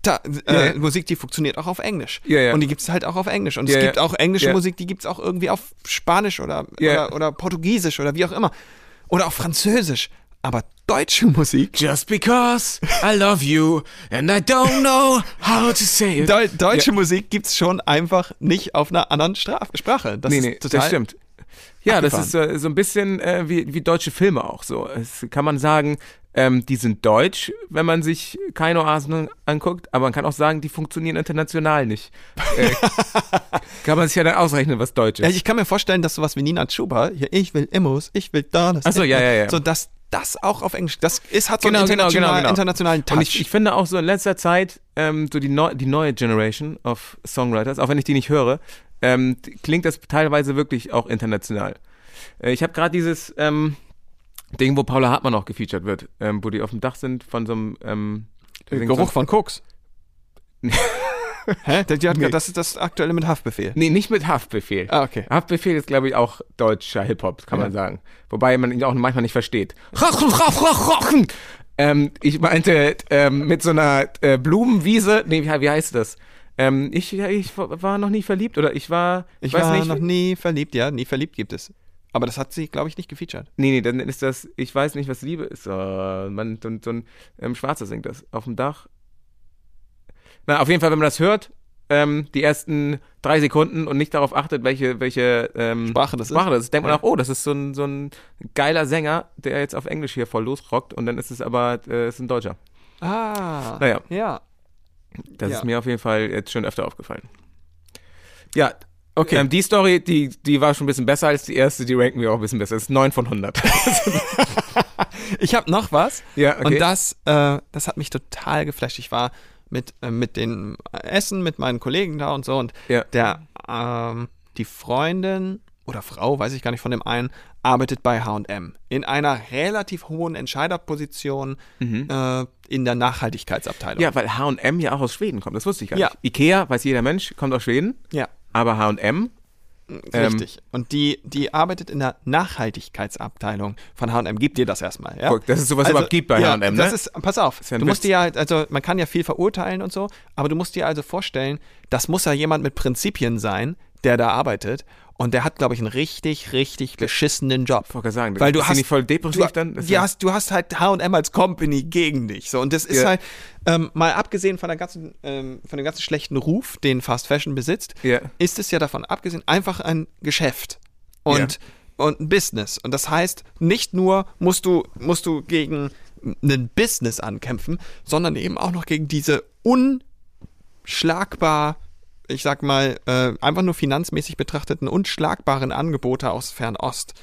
ta, 0.03 0.21
äh, 0.47 0.67
Ja. 0.73 0.79
Musik, 0.79 1.07
die 1.07 1.17
funktioniert 1.17 1.59
auch 1.59 1.67
auf 1.67 1.79
Englisch. 1.79 2.21
Ja, 2.27 2.41
ja. 2.41 2.55
Und 2.55 2.61
die 2.61 2.67
gibt 2.67 2.81
es 2.81 2.89
halt 2.89 3.05
auch 3.05 3.17
auf 3.17 3.27
Englisch. 3.27 3.57
Und 3.59 3.69
Ja, 3.69 3.79
es 3.79 3.85
gibt 3.85 3.97
ja. 3.97 4.03
auch 4.03 4.15
englische 4.15 4.47
Ja. 4.47 4.53
Musik, 4.53 4.77
die 4.77 4.87
gibt 4.87 5.01
es 5.01 5.07
auch 5.07 5.19
irgendwie 5.19 5.51
auf 5.51 5.61
Spanisch 5.87 6.41
oder, 6.41 6.67
Ja. 6.79 7.07
oder, 7.07 7.15
oder 7.17 7.33
Portugiesisch 7.33 8.01
oder 8.01 8.15
wie 8.15 8.25
auch 8.25 8.33
immer. 8.33 8.51
Oder 9.09 9.27
auf 9.27 9.35
Französisch. 9.35 10.11
Aber 10.43 10.65
deutsche 10.87 11.27
Musik 11.27 11.79
Just 11.79 12.07
because 12.07 12.81
I 13.03 13.15
love 13.15 13.45
you 13.45 13.83
and 14.11 14.31
I 14.31 14.37
don't 14.37 14.81
know 14.81 15.21
how 15.47 15.69
to 15.73 15.85
say 15.85 16.23
it. 16.23 16.31
Deu 16.31 16.49
deutsche 16.57 16.93
Musik 16.93 17.29
gibt's 17.31 17.57
schon 17.57 17.81
einfach 17.83 18.33
nicht 18.41 18.75
auf 18.75 18.91
einer 18.91 19.11
anderen 19.13 19.35
Straf 19.35 19.69
Sprache. 19.75 20.17
Das 20.19 20.33
nee, 20.33 20.41
nee, 20.41 20.55
total 20.55 20.81
das 20.81 20.87
stimmt. 20.89 21.17
Ja, 21.83 22.01
das 22.01 22.15
ist 22.15 22.33
so, 22.33 22.59
so 22.59 22.69
ein 22.69 22.75
bisschen 22.75 23.21
äh, 23.21 23.49
wie, 23.49 23.73
wie 23.73 23.81
deutsche 23.81 24.11
Filme 24.11 24.45
auch 24.45 24.63
so. 24.63 24.89
Es 24.89 25.27
kann 25.31 25.45
man 25.45 25.59
sagen, 25.59 25.99
ähm, 26.35 26.65
die 26.65 26.77
sind 26.77 27.05
deutsch, 27.05 27.53
wenn 27.71 27.87
man 27.87 28.03
sich 28.03 28.39
keine 28.55 28.81
Oasen 28.81 29.29
anguckt, 29.47 29.93
aber 29.93 30.05
man 30.07 30.13
kann 30.13 30.25
auch 30.25 30.33
sagen, 30.33 30.61
die 30.61 30.69
funktionieren 30.69 31.17
international 31.17 31.87
nicht. 31.87 32.13
Äh, 32.57 32.71
kann 33.85 33.99
man 33.99 34.07
sich 34.07 34.15
ja 34.15 34.25
dann 34.25 34.37
ausrechnen, 34.37 34.79
was 34.79 34.95
deutsch 34.95 35.21
ist. 35.21 35.35
ich 35.35 35.43
kann 35.43 35.57
mir 35.57 35.65
vorstellen, 35.65 36.03
dass 36.03 36.15
sowas 36.15 36.37
wie 36.37 36.43
Nina 36.43 36.67
Chuba, 36.67 37.11
hier, 37.15 37.33
ich 37.33 37.53
will 37.55 37.69
Immos, 37.73 38.11
ich 38.13 38.33
will. 38.33 38.47
Ach 38.53 38.81
so, 38.93 39.03
ja, 39.03 39.21
ja, 39.21 39.33
ja. 39.33 39.51
So, 39.51 39.59
dass 39.59 39.91
das 40.11 40.41
auch 40.43 40.63
auf 40.63 40.75
Englisch, 40.75 40.99
das 40.99 41.21
ist, 41.31 41.51
hat 41.51 41.63
so 41.63 41.69
Genau, 41.69 41.81
einen 41.81 41.89
genau, 41.89 42.05
international, 42.05 42.31
genau, 42.31 42.39
genau. 42.41 42.51
internationalen 42.51 43.05
Touch. 43.05 43.17
Und 43.17 43.23
ich, 43.23 43.41
ich 43.41 43.51
finde 43.51 43.75
auch 43.75 43.87
so 43.87 43.99
in 43.99 44.05
letzter 44.05 44.37
Zeit, 44.37 44.81
ähm, 44.97 45.29
so 45.33 45.39
die, 45.39 45.49
neu, 45.49 45.75
die 45.75 45.87
neue 45.87 46.13
Generation 46.13 46.79
of 46.85 47.17
Songwriters, 47.27 47.79
auch 47.79 47.89
wenn 47.89 47.99
ich 47.99 48.05
die 48.05 48.15
nicht 48.15 48.29
höre, 48.29 48.61
ähm, 49.03 49.37
klingt 49.63 49.85
das 49.85 50.01
teilweise 50.01 50.57
wirklich 50.57 50.93
auch 50.93 51.07
international. 51.07 51.75
Äh, 52.43 52.53
ich 52.53 52.63
habe 52.63 52.73
gerade 52.73 52.93
dieses 52.93 53.35
ähm, 53.37 53.77
Ding, 54.59 54.77
wo 54.77 54.83
Paula 54.83 55.11
Hartmann 55.11 55.35
auch 55.35 55.45
gefeatured 55.45 55.85
wird, 55.85 56.09
ähm, 56.21 56.43
wo 56.43 56.51
die 56.51 56.63
auf 56.63 56.71
dem 56.71 56.81
Dach 56.81 56.97
sind 56.97 57.25
von 57.25 57.47
so 57.47 57.53
einem 57.53 57.77
ähm, 57.85 58.27
Geruch 58.69 58.99
so, 58.99 59.07
von 59.07 59.27
Koks. 59.27 59.63
Hä? 61.65 61.85
Die 61.85 62.09
hat, 62.09 62.17
Nee. 62.19 62.29
Das 62.29 62.49
ist 62.49 62.57
das 62.57 62.77
aktuelle 62.77 63.13
mit 63.13 63.27
Haftbefehl. 63.27 63.73
Nee, 63.75 63.91
nicht 63.91 64.11
mit 64.11 64.27
Haftbefehl. 64.27 64.87
Ah, 64.91 65.03
okay. 65.03 65.25
Haftbefehl 65.31 65.77
ist, 65.77 65.87
glaube 65.87 66.09
ich, 66.09 66.15
auch 66.15 66.41
deutscher 66.57 67.03
Hip-Hop, 67.03 67.47
kann 67.47 67.59
man 67.59 67.69
Ja. 67.69 67.73
sagen. 67.73 68.01
Wobei 68.29 68.57
man 68.59 68.73
ihn 68.73 68.85
auch 68.85 68.95
manchmal 68.95 69.23
nicht 69.23 69.33
versteht. 69.33 69.75
Ähm, 71.79 72.11
ich 72.23 72.41
meinte, 72.41 72.97
ähm, 73.09 73.47
mit 73.47 73.63
so 73.63 73.71
einer 73.71 74.09
äh, 74.21 74.37
Blumenwiese, 74.37 75.25
nee, 75.27 75.43
wie, 75.43 75.61
wie 75.61 75.71
heißt 75.71 75.95
das? 75.95 76.17
Ähm, 76.63 76.91
ich, 76.93 77.19
ich 77.19 77.53
war 77.57 77.97
noch 77.97 78.11
nie 78.11 78.23
verliebt 78.23 78.59
oder 78.59 78.77
ich 78.77 78.91
war, 78.91 79.25
ich, 79.41 79.55
war 79.55 79.75
nicht. 79.77 79.87
noch 79.87 79.99
nie 79.99 80.37
verliebt, 80.37 80.75
ja, 80.75 80.91
nie 80.91 81.07
verliebt 81.07 81.35
gibt 81.35 81.55
es. 81.55 81.73
Aber 82.13 82.27
das 82.27 82.37
hat 82.37 82.53
sie, 82.53 82.69
glaube 82.69 82.89
ich, 82.89 82.97
nicht 82.99 83.09
gefeatured. 83.09 83.47
Nee, 83.57 83.71
nee, 83.71 83.81
dann 83.81 83.99
ist 84.01 84.21
das, 84.21 84.47
ich 84.57 84.75
weiß 84.75 84.95
nicht, 84.97 85.09
was 85.09 85.23
Liebe 85.23 85.45
ist. 85.45 85.67
Oh, 85.67 85.71
man, 86.29 86.59
so, 86.63 86.69
ein- 86.69 86.83
so 86.85 86.91
ein 86.91 87.05
ähm, 87.39 87.55
Schwarzer 87.55 87.87
singt 87.87 88.05
das. 88.05 88.27
Auf 88.33 88.45
dem 88.45 88.57
Dach. 88.57 88.89
Na, 90.47 90.61
auf 90.61 90.69
jeden 90.69 90.81
Fall, 90.81 90.91
wenn 90.91 90.99
man 90.99 91.07
das 91.07 91.19
hört, 91.21 91.51
ähm, 91.89 92.27
die 92.35 92.43
ersten 92.43 92.99
drei 93.23 93.41
Sekunden 93.41 93.87
und 93.87 93.97
nicht 93.97 94.13
darauf 94.13 94.37
achtet, 94.37 94.63
welche, 94.65 95.01
welche 95.01 95.51
ähm, 95.55 95.89
Sprache 95.89 96.17
das 96.17 96.31
ist. 96.31 96.37
Sprache 96.37 96.51
das 96.51 96.65
ist, 96.65 96.75
denkt 96.75 96.83
man 96.87 96.93
Ja. 96.95 96.99
auch, 96.99 97.03
oh, 97.05 97.17
das 97.17 97.29
ist 97.29 97.43
so 97.43 97.53
ein, 97.53 97.75
so 97.75 97.85
ein 97.85 98.11
geiler 98.55 98.87
Sänger, 98.87 99.29
der 99.37 99.61
jetzt 99.61 99.75
auf 99.75 99.87
Englisch 99.87 100.15
hier 100.15 100.27
voll 100.27 100.45
losrockt 100.45 100.93
und 100.95 101.07
dann 101.07 101.17
ist 101.17 101.31
es 101.31 101.41
aber 101.41 101.81
äh, 101.89 102.09
ist 102.09 102.19
ein 102.21 102.29
Deutscher. 102.29 102.57
Ah. 103.01 103.79
Naja. 103.81 104.01
Ja. 104.09 104.41
Das 105.39 105.51
Ja. 105.51 105.57
ist 105.59 105.65
mir 105.65 105.79
auf 105.79 105.87
jeden 105.87 105.99
Fall 105.99 106.31
jetzt 106.31 106.51
schon 106.53 106.65
öfter 106.65 106.87
aufgefallen. 106.87 107.29
Ja, 108.55 108.73
Okay. 109.17 109.37
ähm, 109.37 109.49
die 109.49 109.61
Story, 109.61 110.03
die, 110.03 110.29
die 110.29 110.61
war 110.61 110.73
schon 110.73 110.85
ein 110.85 110.87
bisschen 110.87 111.05
besser 111.05 111.29
als 111.29 111.43
die 111.43 111.57
erste, 111.57 111.85
die 111.85 111.95
ranken 111.95 112.21
wir 112.21 112.31
auch 112.31 112.37
ein 112.37 112.41
bisschen 112.41 112.61
besser. 112.61 112.77
Das 112.77 112.85
ist 112.85 112.91
9 112.91 113.11
von 113.13 113.27
100. 113.27 113.61
Ich 115.39 115.55
habe 115.55 115.71
noch 115.71 115.93
was. 115.93 116.23
ja, 116.37 116.57
okay. 116.57 116.65
Und 116.67 116.79
das, 116.81 117.17
äh, 117.25 117.59
das 117.73 117.87
hat 117.89 117.97
mich 117.97 118.11
total 118.11 118.65
geflasht. 118.65 118.99
Ich 118.99 119.13
war 119.13 119.31
mit, 119.69 119.95
äh, 120.03 120.11
mit 120.11 120.37
den 120.37 120.77
Essen, 120.93 121.43
mit 121.43 121.59
meinen 121.59 121.79
Kollegen 121.81 122.19
da 122.19 122.33
und 122.35 122.45
so. 122.45 122.59
Und 122.59 122.73
Ja. 122.89 123.05
der, 123.05 123.43
ähm, 123.69 124.29
die 124.57 124.65
Freundin 124.65 125.61
oder 125.87 126.03
Frau, 126.03 126.39
weiß 126.39 126.53
ich 126.53 126.63
gar 126.63 126.71
nicht 126.73 126.81
von 126.81 126.91
dem 126.91 127.03
einen, 127.03 127.31
arbeitet 127.63 128.03
bei 128.03 128.23
HM 128.23 128.75
in 128.89 129.05
einer 129.05 129.39
relativ 129.53 130.09
hohen 130.09 130.35
Entscheiderposition 130.35 131.57
äh, 131.81 132.45
in 132.69 132.85
der 132.85 132.95
Nachhaltigkeitsabteilung. 132.95 133.99
Mhm. 133.99 134.03
Ja, 134.03 134.15
weil 134.15 134.39
H&M 134.39 134.81
ja 134.81 134.93
auch 134.93 135.01
aus 135.01 135.15
Schweden 135.15 135.41
kommt, 135.41 135.57
das 135.57 135.67
wusste 135.67 135.85
ich 135.85 135.91
gar 135.91 135.99
Ja. 135.99 136.09
nicht. 136.09 136.19
Ikea, 136.37 136.69
weiß 136.69 136.85
jeder 136.85 137.03
Mensch, 137.03 137.35
kommt 137.37 137.53
aus 137.55 137.63
Schweden, 137.65 137.95
ja 138.13 138.29
aber 138.53 138.79
H&M, 138.79 139.31
Ähm, 140.13 140.25
richtig. 140.25 140.59
Und 140.73 140.93
die, 140.93 141.21
die 141.25 141.53
arbeitet 141.53 141.91
in 141.91 141.99
der 141.99 142.17
Nachhaltigkeitsabteilung 142.25 143.77
von 143.95 144.13
HM. 144.13 144.39
Gib 144.39 144.55
dir 144.55 144.67
das 144.67 144.83
erstmal. 144.83 145.19
Ja? 145.19 145.29
Guck, 145.29 145.47
dass 145.47 145.61
es 145.61 145.69
sowas 145.69 145.89
überhaupt 145.89 146.11
gibt 146.11 146.29
bei 146.29 146.41
ja, 146.41 146.51
H&M, 146.53 146.61
ne? 146.61 146.73
Das 146.83 146.93
ist, 146.93 147.13
pass 147.13 147.39
auf, 147.39 147.61
Ist 147.61 147.71
ja 147.71 147.79
du 147.79 147.85
musst 147.87 148.03
Witz. 148.05 148.09
dir 148.09 148.19
halt, 148.21 148.37
also 148.37 148.67
man 148.71 148.83
kann 148.83 148.99
ja 148.99 149.07
viel 149.07 149.25
verurteilen 149.25 149.83
und 149.83 149.93
so, 149.93 150.09
aber 150.37 150.49
du 150.49 150.57
musst 150.57 150.75
dir 150.77 150.87
also 150.87 151.03
vorstellen, 151.03 151.59
das 151.91 152.09
muss 152.09 152.25
ja 152.25 152.33
jemand 152.33 152.63
mit 152.63 152.75
Prinzipien 152.75 153.39
sein, 153.39 153.77
der 154.05 154.17
da 154.17 154.29
arbeitet. 154.29 154.85
Und 155.21 155.35
der 155.35 155.45
hat, 155.45 155.57
glaube 155.57 155.75
ich, 155.75 155.81
einen 155.81 155.89
richtig, 155.89 156.55
richtig 156.55 156.97
beschissenen 156.97 157.67
Job. 157.67 157.85
Ich 157.91 157.95
wollte 157.95 158.11
sagen, 158.11 158.41
Weil 158.41 158.53
du 158.53 158.67
hast 158.67 158.79
nicht 158.79 158.87
voll 158.87 159.05
depressiv 159.05 159.49
du, 159.49 159.53
dann? 159.53 159.75
Ja, 159.75 159.81
ja- 159.83 160.01
hast, 160.01 160.23
du 160.23 160.33
hast 160.33 160.51
halt 160.51 160.81
H&M 160.81 161.15
als 161.15 161.31
Company 161.31 161.83
gegen 161.83 162.27
dich. 162.27 162.49
So 162.51 162.59
und 162.59 162.73
das 162.73 162.87
ist 162.87 163.03
Ja. 163.03 163.09
halt 163.11 163.21
ähm, 163.67 163.91
mal 163.93 164.15
abgesehen 164.15 164.57
von 164.57 164.69
der 164.71 164.79
ganzen, 164.79 165.15
ähm, 165.23 165.61
von 165.69 165.77
dem 165.77 165.85
ganzen 165.85 166.01
schlechten 166.01 166.39
Ruf, 166.39 166.79
den 166.79 167.03
Fast 167.03 167.27
Fashion 167.27 167.55
besitzt, 167.55 167.93
Ja. 168.03 168.23
ist 168.39 168.59
es 168.59 168.71
ja 168.71 168.79
davon 168.79 169.05
abgesehen 169.05 169.43
einfach 169.45 169.81
ein 169.81 170.07
Geschäft 170.23 170.79
und 171.23 171.59
und 171.99 172.19
ein 172.19 172.31
Business. 172.31 172.79
Und 172.79 172.95
das 172.95 173.11
heißt, 173.11 173.45
nicht 173.59 173.93
nur 173.93 174.25
musst 174.39 174.65
du 174.65 174.85
musst 174.99 175.27
du 175.27 175.43
gegen 175.43 175.91
ein 176.43 176.71
Business 176.75 177.21
ankämpfen, 177.21 177.79
sondern 178.05 178.37
eben 178.37 178.57
auch 178.57 178.71
noch 178.73 178.87
gegen 178.87 179.07
diese 179.07 179.45
unschlagbar 180.83 181.77
ich 182.31 182.43
sag 182.43 182.63
mal, 182.63 182.99
äh, 183.07 183.33
einfach 183.41 183.63
nur 183.63 183.75
finanzmäßig 183.75 184.37
betrachteten 184.37 184.89
unschlagbaren 184.89 185.73
Angebote 185.73 186.31
aus 186.31 186.51
Fernost. 186.51 187.15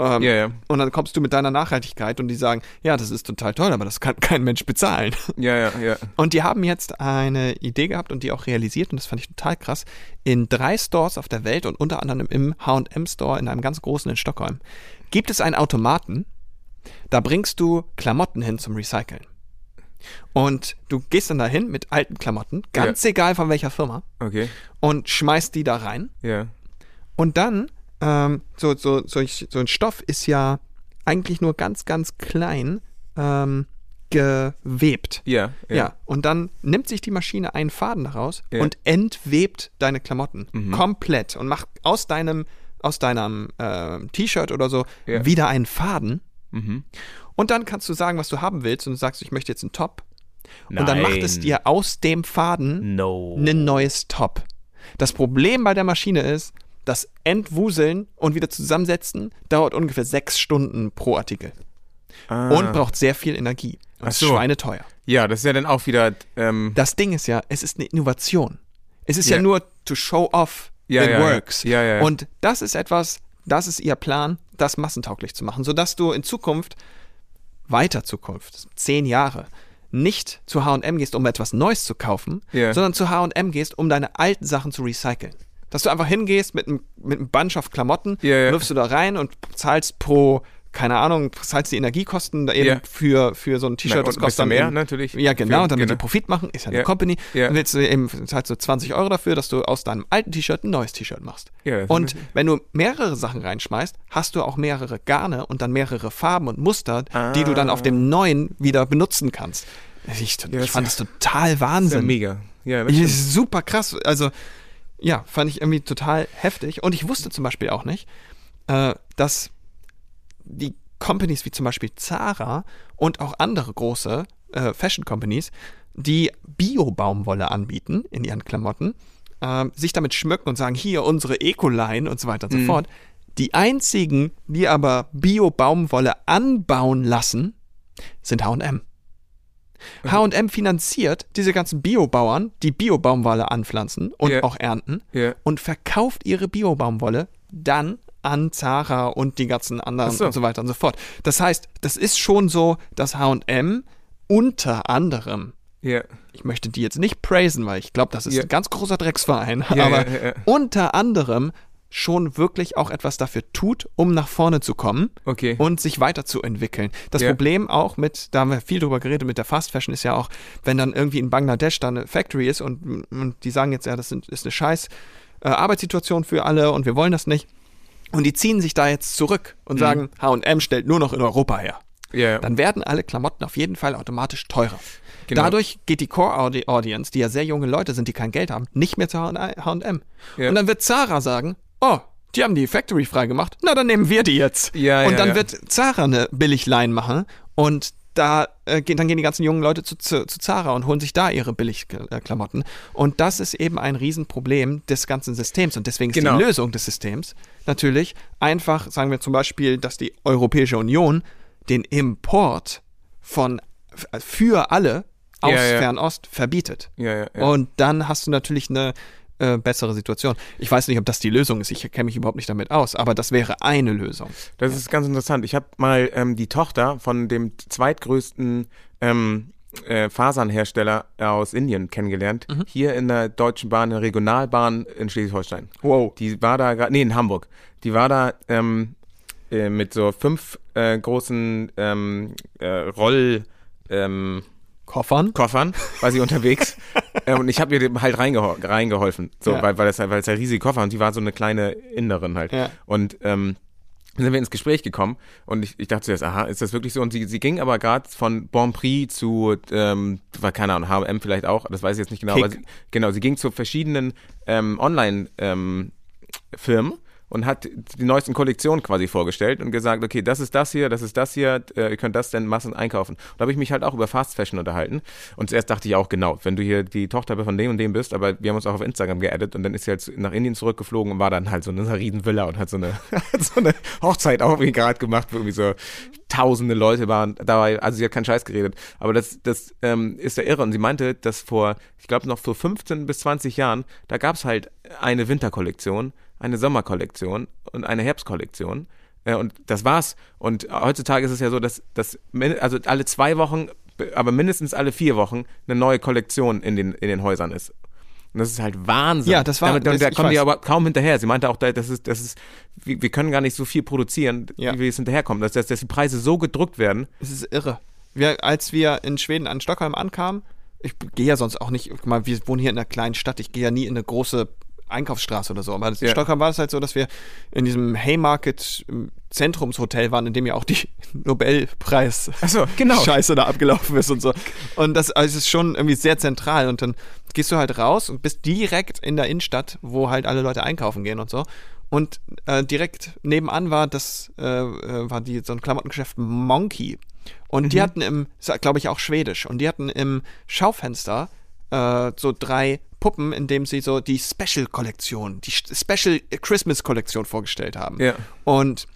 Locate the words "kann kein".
4.00-4.42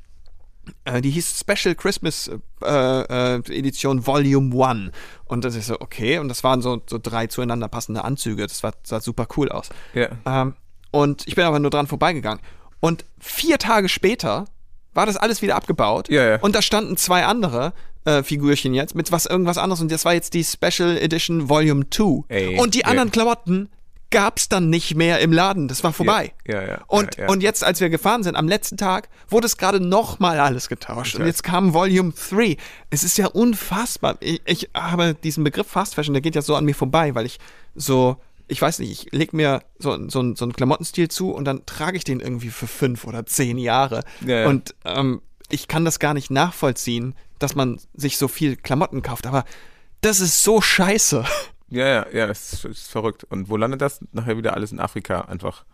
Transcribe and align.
äh, 0.85 1.01
die 1.01 1.11
hieß 1.11 1.41
Special 1.41 1.75
Christmas 1.75 2.31
äh, 2.63 2.69
äh, 2.69 3.35
Edition 3.37 4.07
Volume 4.07 4.67
1. 4.67 4.93
Und 5.25 5.45
das 5.45 5.55
ist 5.55 5.67
so, 5.67 5.81
okay. 5.81 6.19
Und 6.19 6.29
das 6.29 6.45
waren 6.45 6.63
so, 6.63 6.83
so 6.89 6.99
drei 7.03 7.27
zueinander 7.27 7.69
passende 7.69 8.05
Anzüge. 8.05 8.47
Das 8.47 8.63
war, 8.63 8.73
sah 8.83 9.01
super 9.01 9.27
cool 9.37 9.49
aus. 9.49 9.71
Ja. 9.95 10.09
Ähm, 10.27 10.55
und 10.91 11.27
ich 11.27 11.35
bin 11.35 11.45
aber 11.45 11.59
nur 11.59 11.71
dran 11.71 11.87
vorbeigegangen. 11.87 12.41
Und 12.81 13.05
vier 13.19 13.59
Tage 13.59 13.89
später 13.89 14.45
war 14.93 15.07
das 15.07 15.17
alles 15.17 15.43
wieder 15.43 15.57
abgebaut. 15.57 16.09
Ja, 16.09 16.25
ja. 16.25 16.41
Und 16.41 16.55
da 16.55 16.63
standen 16.63 16.97
zwei 16.97 17.25
andere 17.25 17.73
äh, 18.05 18.23
Figürchen 18.23 18.75
jetzt 18.75 18.95
mit 18.95 19.13
was 19.13 19.27
irgendwas 19.27 19.59
anderes. 19.59 19.81
Und 19.81 19.91
das 19.91 20.05
war 20.05 20.15
jetzt 20.15 20.35
die 20.35 20.45
Special 20.45 20.97
Edition 20.97 21.49
Volume 21.49 21.89
2. 21.91 22.25
Ey, 22.29 22.59
und 22.59 22.75
die 22.75 22.81
ja. 22.81 22.87
anderen 22.87 23.11
Klamotten 23.11 23.69
gab's 24.11 24.49
dann 24.49 24.71
nicht 24.71 24.95
mehr 24.95 25.19
im 25.19 25.33
Laden. 25.33 25.67
Das 25.67 25.83
war 25.83 25.93
vorbei. 25.93 26.33
Ja, 26.47 26.63
ja, 26.63 26.85
Und, 26.87 27.17
ja, 27.17 27.25
ja. 27.25 27.29
und 27.29 27.43
jetzt, 27.43 27.65
als 27.65 27.81
wir 27.81 27.91
gefahren 27.91 28.23
sind, 28.23 28.37
am 28.37 28.47
letzten 28.47 28.77
Tag, 28.77 29.09
wurde 29.29 29.47
es 29.47 29.57
gerade 29.57 29.81
nochmal 29.81 30.39
alles 30.39 30.69
getauscht. 30.69 31.17
Und 31.17 31.23
Okay. 31.23 31.29
jetzt 31.31 31.43
kam 31.43 31.75
Volume 31.75 32.13
3. 32.31 32.57
Es 32.91 33.03
ist 33.03 33.19
ja 33.19 33.27
unfassbar. 33.27 34.17
Ich, 34.21 34.41
ich 34.45 34.71
habe 34.73 35.17
diesen 35.25 35.43
Begriff 35.43 35.67
Fast 35.67 35.97
Fashion, 35.97 36.15
der 36.15 36.21
geht 36.21 36.37
ja 36.37 36.43
so 36.43 36.55
an 36.55 36.65
mir 36.65 36.77
vorbei, 36.77 37.17
weil 37.17 37.27
ich 37.27 37.41
so, 37.75 38.17
ich 38.47 38.63
weiß 38.63 38.79
nicht, 38.79 39.07
ich 39.07 39.13
leg 39.13 39.33
mir 39.33 39.63
so, 39.81 39.99
so, 40.09 40.35
so 40.37 40.45
einen 40.45 40.53
Klamottenstil 40.53 41.09
zu 41.09 41.33
und 41.33 41.45
dann 41.45 41.67
trage 41.67 41.97
ich 41.97 42.05
den 42.05 42.21
irgendwie 42.21 42.51
für 42.51 42.69
fünf 42.69 43.05
oder 43.07 43.27
zehn 43.27 43.59
Jahre. 43.59 44.05
Ja, 44.25 44.43
ja. 44.43 44.47
Und 44.49 44.77
ähm, 44.85 45.23
ich 45.51 45.69
kann 45.69 45.85
das 45.85 45.99
gar 45.99 46.15
nicht 46.15 46.31
nachvollziehen, 46.31 47.15
dass 47.39 47.55
man 47.55 47.79
sich 47.95 48.19
so 48.19 48.29
viel 48.29 48.57
Klamotten 48.57 49.03
kauft. 49.03 49.27
Aber 49.27 49.45
das 50.01 50.21
ist 50.21 50.43
so 50.43 50.61
scheiße. 50.61 51.25
Ja, 51.71 51.87
ja, 51.87 52.07
ja, 52.13 52.25
ist, 52.27 52.65
ist 52.65 52.89
verrückt. 52.91 53.25
Und 53.25 53.49
wo 53.49 53.57
landet 53.57 53.81
das? 53.81 54.01
Nachher 54.13 54.37
wieder 54.37 54.55
alles 54.55 54.71
in 54.73 54.81
Afrika 54.81 55.23
einfach. 55.23 55.65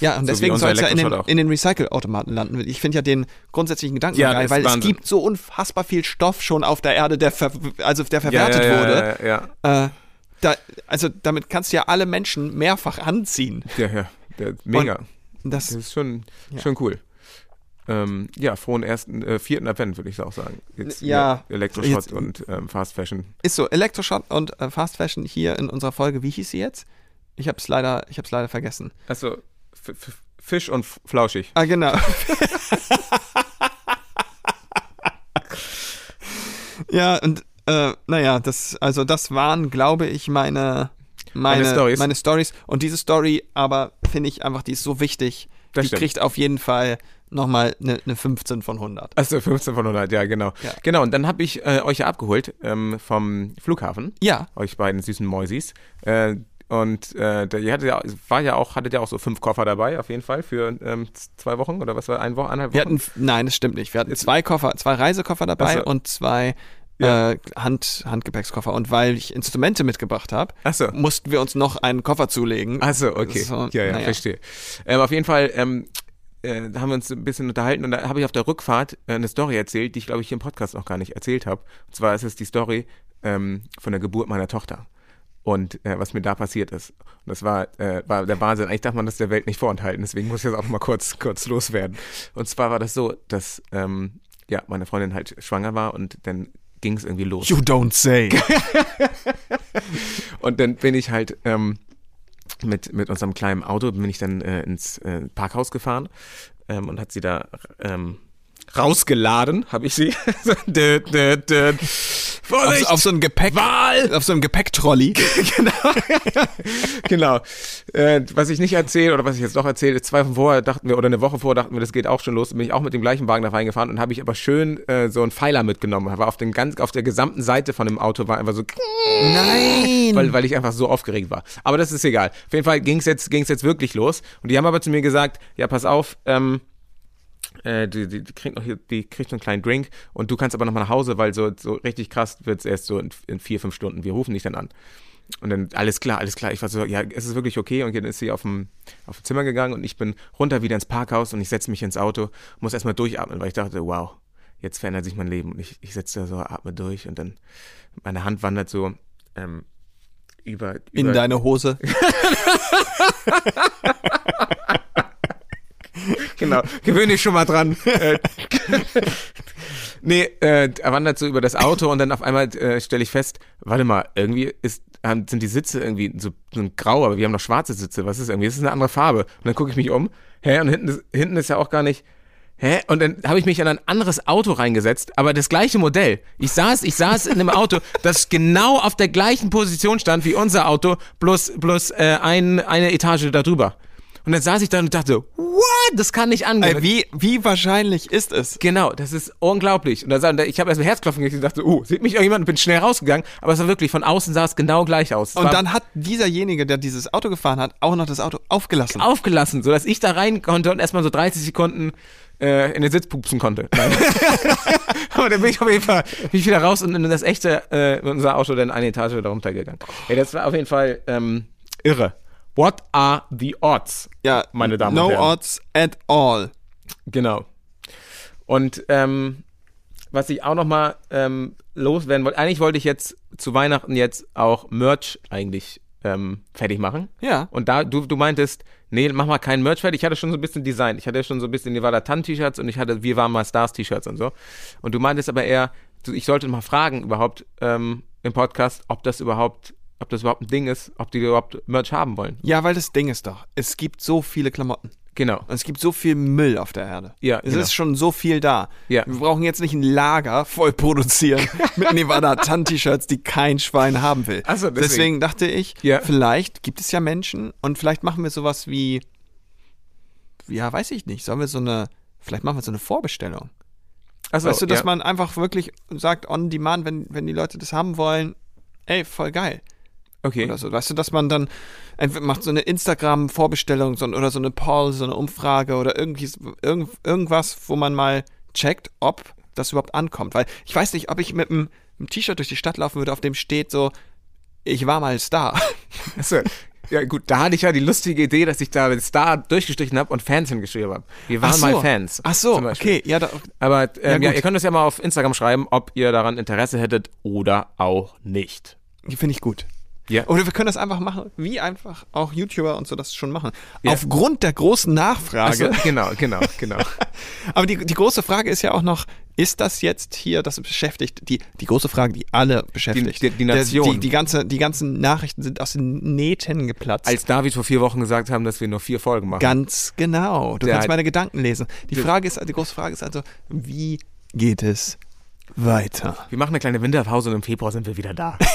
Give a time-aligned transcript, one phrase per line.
[0.00, 2.60] Ja, und So deswegen soll es ja in den, in den Recycle-Automaten landen.
[2.66, 4.92] Ich finde ja den grundsätzlichen Gedanken Ja, geil, weil ist es Wahnsinn.
[4.92, 7.52] gibt so unfassbar viel Stoff schon auf der Erde, der, ver
[7.82, 9.16] also der verwertet ja, ja, wurde.
[9.22, 9.88] Ja, ja, Äh,
[10.40, 10.54] da,
[10.86, 13.64] also damit kannst du ja alle Menschen mehrfach anziehen.
[13.76, 15.00] ja, ja, der, mega.
[15.44, 16.24] Das, Das ist schon,
[16.60, 16.98] schon cool.
[17.86, 20.60] Ähm, ja, frohen ersten, äh, vierten Advent, würde ich auch sagen.
[20.76, 23.24] Jetzt, Ja, Elektroschrott und ähm, Fast Fashion.
[23.42, 23.68] ist so.
[23.68, 26.22] Elektroshop und äh, Fast Fashion hier in unserer Folge.
[26.22, 26.86] Wie hieß sie jetzt?
[27.36, 28.92] Ich habe es leider, ich leider vergessen.
[29.08, 29.36] Achso,
[30.40, 31.50] Fisch und Flauschig.
[31.54, 31.92] Ah, genau.
[36.90, 40.90] ja, und äh, naja, das, also das waren, glaube ich, meine,
[41.32, 41.98] meine, Meine Storys.
[41.98, 42.52] meine Stories.
[42.66, 45.48] Und diese Story, aber finde ich einfach, die ist so wichtig.
[45.72, 46.00] Das die stimmt.
[46.00, 46.98] kriegt auf jeden Fall
[47.34, 49.16] nochmal eine ne 15 von 100.
[49.18, 50.52] Achso, 15 von 100, ja, genau.
[50.62, 50.72] Ja.
[50.82, 54.14] Genau, und dann habe ich äh, euch ja abgeholt ähm, vom Flughafen.
[54.22, 54.46] Ja.
[54.56, 55.74] Euch beiden süßen Mäusis.
[56.02, 56.36] Äh,
[56.68, 59.64] und äh, der, ihr hattet ja, war ja auch, hattet ja auch so fünf Koffer
[59.66, 62.74] dabei, auf jeden Fall, für ähm, zwei Wochen oder was war, ein Woche, eineinhalb Wochen?
[62.74, 63.92] Wir hatten, nein, das stimmt nicht.
[63.92, 65.90] Wir hatten zwei Koffer, zwei Reisekoffer dabei Ach so.
[65.90, 66.54] und zwei
[66.98, 67.32] Ja.
[67.32, 68.72] äh, Hand, Handgepäckskoffer.
[68.72, 70.88] Und weil ich Instrumente mitgebracht habe, so.
[70.92, 72.80] mussten wir uns noch einen Koffer zulegen.
[72.80, 74.04] Also okay, So, ja, ja, naja.
[74.04, 74.38] verstehe.
[74.86, 75.86] Ähm, auf jeden Fall ähm,
[76.44, 78.98] äh, da haben wir uns ein bisschen unterhalten und da habe ich auf der Rückfahrt
[79.06, 81.46] äh, eine Story erzählt, die ich glaube ich hier im Podcast noch gar nicht erzählt
[81.46, 81.62] habe.
[81.86, 82.86] Und zwar ist es die Story
[83.22, 84.86] ähm, von der Geburt meiner Tochter
[85.42, 86.90] und äh, was mir da passiert ist.
[86.90, 88.68] Und das war, äh, war der Wahnsinn.
[88.68, 91.18] Eigentlich darf man das der Welt nicht vorenthalten, deswegen muss ich jetzt auch mal kurz,
[91.18, 91.96] kurz loswerden.
[92.34, 96.48] Und zwar war das so, dass ähm, ja, meine Freundin halt schwanger war und dann
[96.80, 97.48] ging es irgendwie los.
[97.48, 98.28] You don't say.
[100.40, 101.78] Und dann bin ich halt ähm,
[102.62, 106.08] mit, mit unserem kleinen Auto, bin ich dann äh, ins äh, Parkhaus gefahren
[106.68, 107.48] ähm, und hat sie da
[107.80, 108.18] ähm,
[108.76, 110.12] rausgeladen, habe ich sie.
[110.66, 111.72] dö, dö, dö.
[112.50, 114.14] Auf, auf so ein Gepäck, Wahl!
[114.14, 115.14] auf so einem Gepäcktrolley.
[117.08, 117.40] genau.
[117.92, 120.88] Äh, was ich nicht erzähle oder was ich jetzt doch erzähle, zwei Wochen vorher dachten
[120.88, 122.50] wir, oder eine Woche vorher dachten wir, das geht auch schon los.
[122.50, 125.08] Bin ich auch mit dem gleichen Wagen da reingefahren und habe ich aber schön äh,
[125.08, 126.16] so einen Pfeiler mitgenommen.
[126.18, 128.62] War auf, den ganz, auf der gesamten Seite von dem Auto war einfach so
[129.22, 130.14] Nein.
[130.14, 131.44] weil, weil ich einfach so aufgeregt war.
[131.62, 132.28] Aber das ist egal.
[132.28, 134.22] Auf jeden Fall ging es jetzt, ging's jetzt wirklich los.
[134.42, 136.60] Und die haben aber zu mir gesagt, ja, pass auf, ähm,
[137.64, 140.36] äh, die, die, die, kriegt noch hier, die kriegt so einen kleinen Drink und du
[140.36, 142.98] kannst aber noch mal nach Hause, weil so, so richtig krass wird es erst so
[142.98, 144.04] in, in vier, fünf Stunden.
[144.04, 144.68] Wir rufen dich dann an.
[145.40, 146.52] Und dann, alles klar, alles klar.
[146.52, 147.82] Ich war so, ja, es ist wirklich okay.
[147.82, 148.68] Und dann ist sie auf dem,
[149.06, 151.82] auf dem Zimmer gegangen und ich bin runter wieder ins Parkhaus und ich setze mich
[151.82, 152.28] ins Auto,
[152.60, 154.16] muss erstmal durchatmen, weil ich dachte, wow,
[154.60, 155.52] jetzt verändert sich mein Leben.
[155.52, 157.34] Und ich, ich sitze da so, atme durch und dann
[158.02, 158.92] meine Hand wandert so
[159.36, 159.64] ähm,
[160.44, 161.78] über, In über deine Hose.
[166.38, 167.76] genau, gewöhne dich schon mal dran.
[170.06, 173.10] Nee, äh, er wandert so über das Auto und dann auf einmal äh, stelle ich
[173.10, 177.24] fest, warte mal, irgendwie ist, haben, sind die Sitze irgendwie so, so grau, aber wir
[177.24, 178.04] haben noch schwarze Sitze.
[178.04, 178.46] Was ist irgendwie?
[178.46, 179.20] Das ist eine andere Farbe.
[179.20, 180.10] Und dann gucke ich mich um,
[180.42, 182.04] hä, und hinten ist, hinten ist ja auch gar nicht.
[182.56, 182.80] Hä?
[182.86, 186.20] Und dann habe ich mich in ein anderes Auto reingesetzt, aber das gleiche Modell.
[186.38, 190.34] Ich saß, ich saß in einem Auto, das genau auf der gleichen Position stand wie
[190.34, 193.76] unser Auto, bloß, bloß äh, ein, eine Etage darüber.
[194.26, 195.73] Und dann saß ich da und dachte, what?
[195.94, 196.76] Das kann nicht angehen.
[196.76, 198.58] Ey, wie, wie wahrscheinlich ist es?
[198.60, 200.04] Genau, das ist unglaublich.
[200.04, 202.42] Und da, sah- ich habe erst mal Herzklopfen gekriegt und dachte, oh, sieht mich irgendjemand
[202.42, 203.24] und bin schnell rausgegangen.
[203.40, 205.30] Aber es war wirklich, von außen sah es genau gleich aus.
[205.30, 209.00] Es Und dann hat dieserjenige, der dieses Auto gefahren hat, auch noch das Auto aufgelassen.
[209.00, 211.92] aufgelassen, sodass ich da rein konnte und erstmal so 30 Sekunden
[212.40, 213.68] äh, in den Sitz pupsen konnte.
[215.14, 217.62] Aber dann bin ich auf jeden Fall bin ich wieder raus und in das echte,
[217.70, 219.78] äh, unser Auto dann eine Etage wieder runtergegangen.
[220.08, 221.44] Ja, das war auf jeden Fall ähm,
[221.82, 222.14] irre.
[222.56, 224.08] What are the odds?
[224.24, 225.24] ja, meine Damen no und Herren.
[225.24, 226.50] odds at all.
[227.06, 227.44] Genau.
[228.46, 229.44] Und ähm,
[230.12, 234.26] was ich auch noch mal ähm, loswerden wollte, eigentlich wollte ich jetzt zu Weihnachten jetzt
[234.34, 237.08] auch Merch eigentlich ähm, fertig machen.
[237.20, 237.48] Ja.
[237.50, 240.02] Und da, du, du meintest, nee, mach mal keinen Merch fertig.
[240.02, 240.98] Ich hatte schon so ein bisschen Design.
[240.98, 243.44] Ich hatte schon so ein bisschen Nevada Tan T-Shirts und ich hatte Wir waren mal
[243.44, 244.32] Stars T-Shirts und so.
[244.82, 245.72] Und du meintest aber eher,
[246.04, 250.42] du, ich sollte mal fragen überhaupt ähm, im Podcast, ob das überhaupt, ob das überhaupt
[250.42, 252.38] ein Ding ist, ob die überhaupt Merch haben wollen.
[252.42, 254.90] Ja, weil das Ding ist doch, es gibt so viele Klamotten.
[255.16, 255.38] Genau.
[255.46, 257.14] Und es gibt so viel Müll auf der Erde.
[257.20, 257.62] Ja, Es genau.
[257.62, 258.68] ist schon so viel da.
[258.88, 259.04] Ja.
[259.06, 264.02] Wir brauchen jetzt nicht ein Lager voll produzieren mit Nevada Tan T-Shirts, die kein Schwein
[264.02, 264.42] haben will.
[264.44, 264.88] Ach so, deswegen.
[264.88, 266.00] deswegen dachte ich, Ja.
[266.00, 269.02] vielleicht gibt es ja Menschen und vielleicht machen wir sowas wie,
[270.48, 271.86] ja, weiß ich nicht, sollen wir so eine,
[272.18, 273.50] vielleicht machen wir so eine Vorbestellung.
[274.32, 274.84] Achso, weißt du, dass ja.
[274.84, 278.34] man einfach wirklich sagt, on demand, wenn, wenn die Leute das haben wollen,
[278.86, 279.62] ey, voll geil.
[280.24, 280.46] Okay.
[280.46, 280.72] Oder so.
[280.72, 281.48] Weißt du, dass man dann
[281.98, 286.28] entweder macht so eine Instagram-Vorbestellung so, oder so eine Poll, so eine Umfrage oder irgendwie,
[286.62, 289.22] irgend, irgendwas, wo man mal checkt, ob
[289.54, 290.34] das überhaupt ankommt.
[290.34, 291.68] Weil ich weiß nicht, ob ich mit einem,
[291.98, 293.92] einem T-Shirt durch die Stadt laufen würde, auf dem steht so,
[294.64, 295.60] ich war mal Star.
[296.18, 296.40] Achso.
[296.90, 299.98] Ja gut, da hatte ich ja die lustige Idee, dass ich da den Star durchgestrichen
[299.98, 301.04] habe und Fans hingeschrieben habe.
[301.28, 301.60] Wir waren so.
[301.60, 302.20] mal Fans.
[302.24, 303.02] Ach so, okay.
[303.06, 305.92] Ja, da, Aber ähm, Ja, ja, ihr könnt uns ja mal auf Instagram schreiben, ob
[305.94, 308.76] ihr daran Interesse hättet oder auch nicht.
[309.16, 309.66] finde ich gut.
[310.08, 310.26] Ja.
[310.26, 313.52] Oder wir können das einfach machen, wie einfach auch YouTuber und so das schon machen.
[313.82, 313.92] Ja.
[313.92, 315.66] Aufgrund der großen Nachfrage.
[315.70, 316.76] Also, genau, genau, genau.
[317.54, 321.28] Aber die, die große Frage ist ja auch noch, ist das jetzt hier, das beschäftigt,
[321.28, 323.22] die, die große Frage, die alle beschäftigt.
[323.22, 323.92] Die- die- die Nation.
[323.94, 327.08] Die, die, ganze, die ganzen Nachrichten sind aus den Nähten geplatzt.
[327.08, 329.40] Als David vor vier Wochen gesagt haben, dass wir nur vier Folgen machen.
[329.40, 330.58] Ganz genau.
[330.58, 331.66] Du Der kannst meine Gedanken lesen.
[331.90, 333.98] Die Frage ist, die große Frage ist also, wie
[334.34, 334.98] geht es
[335.56, 336.16] weiter?
[336.30, 338.38] wir machen eine kleine Winterpause und im Februar sind wir wieder da.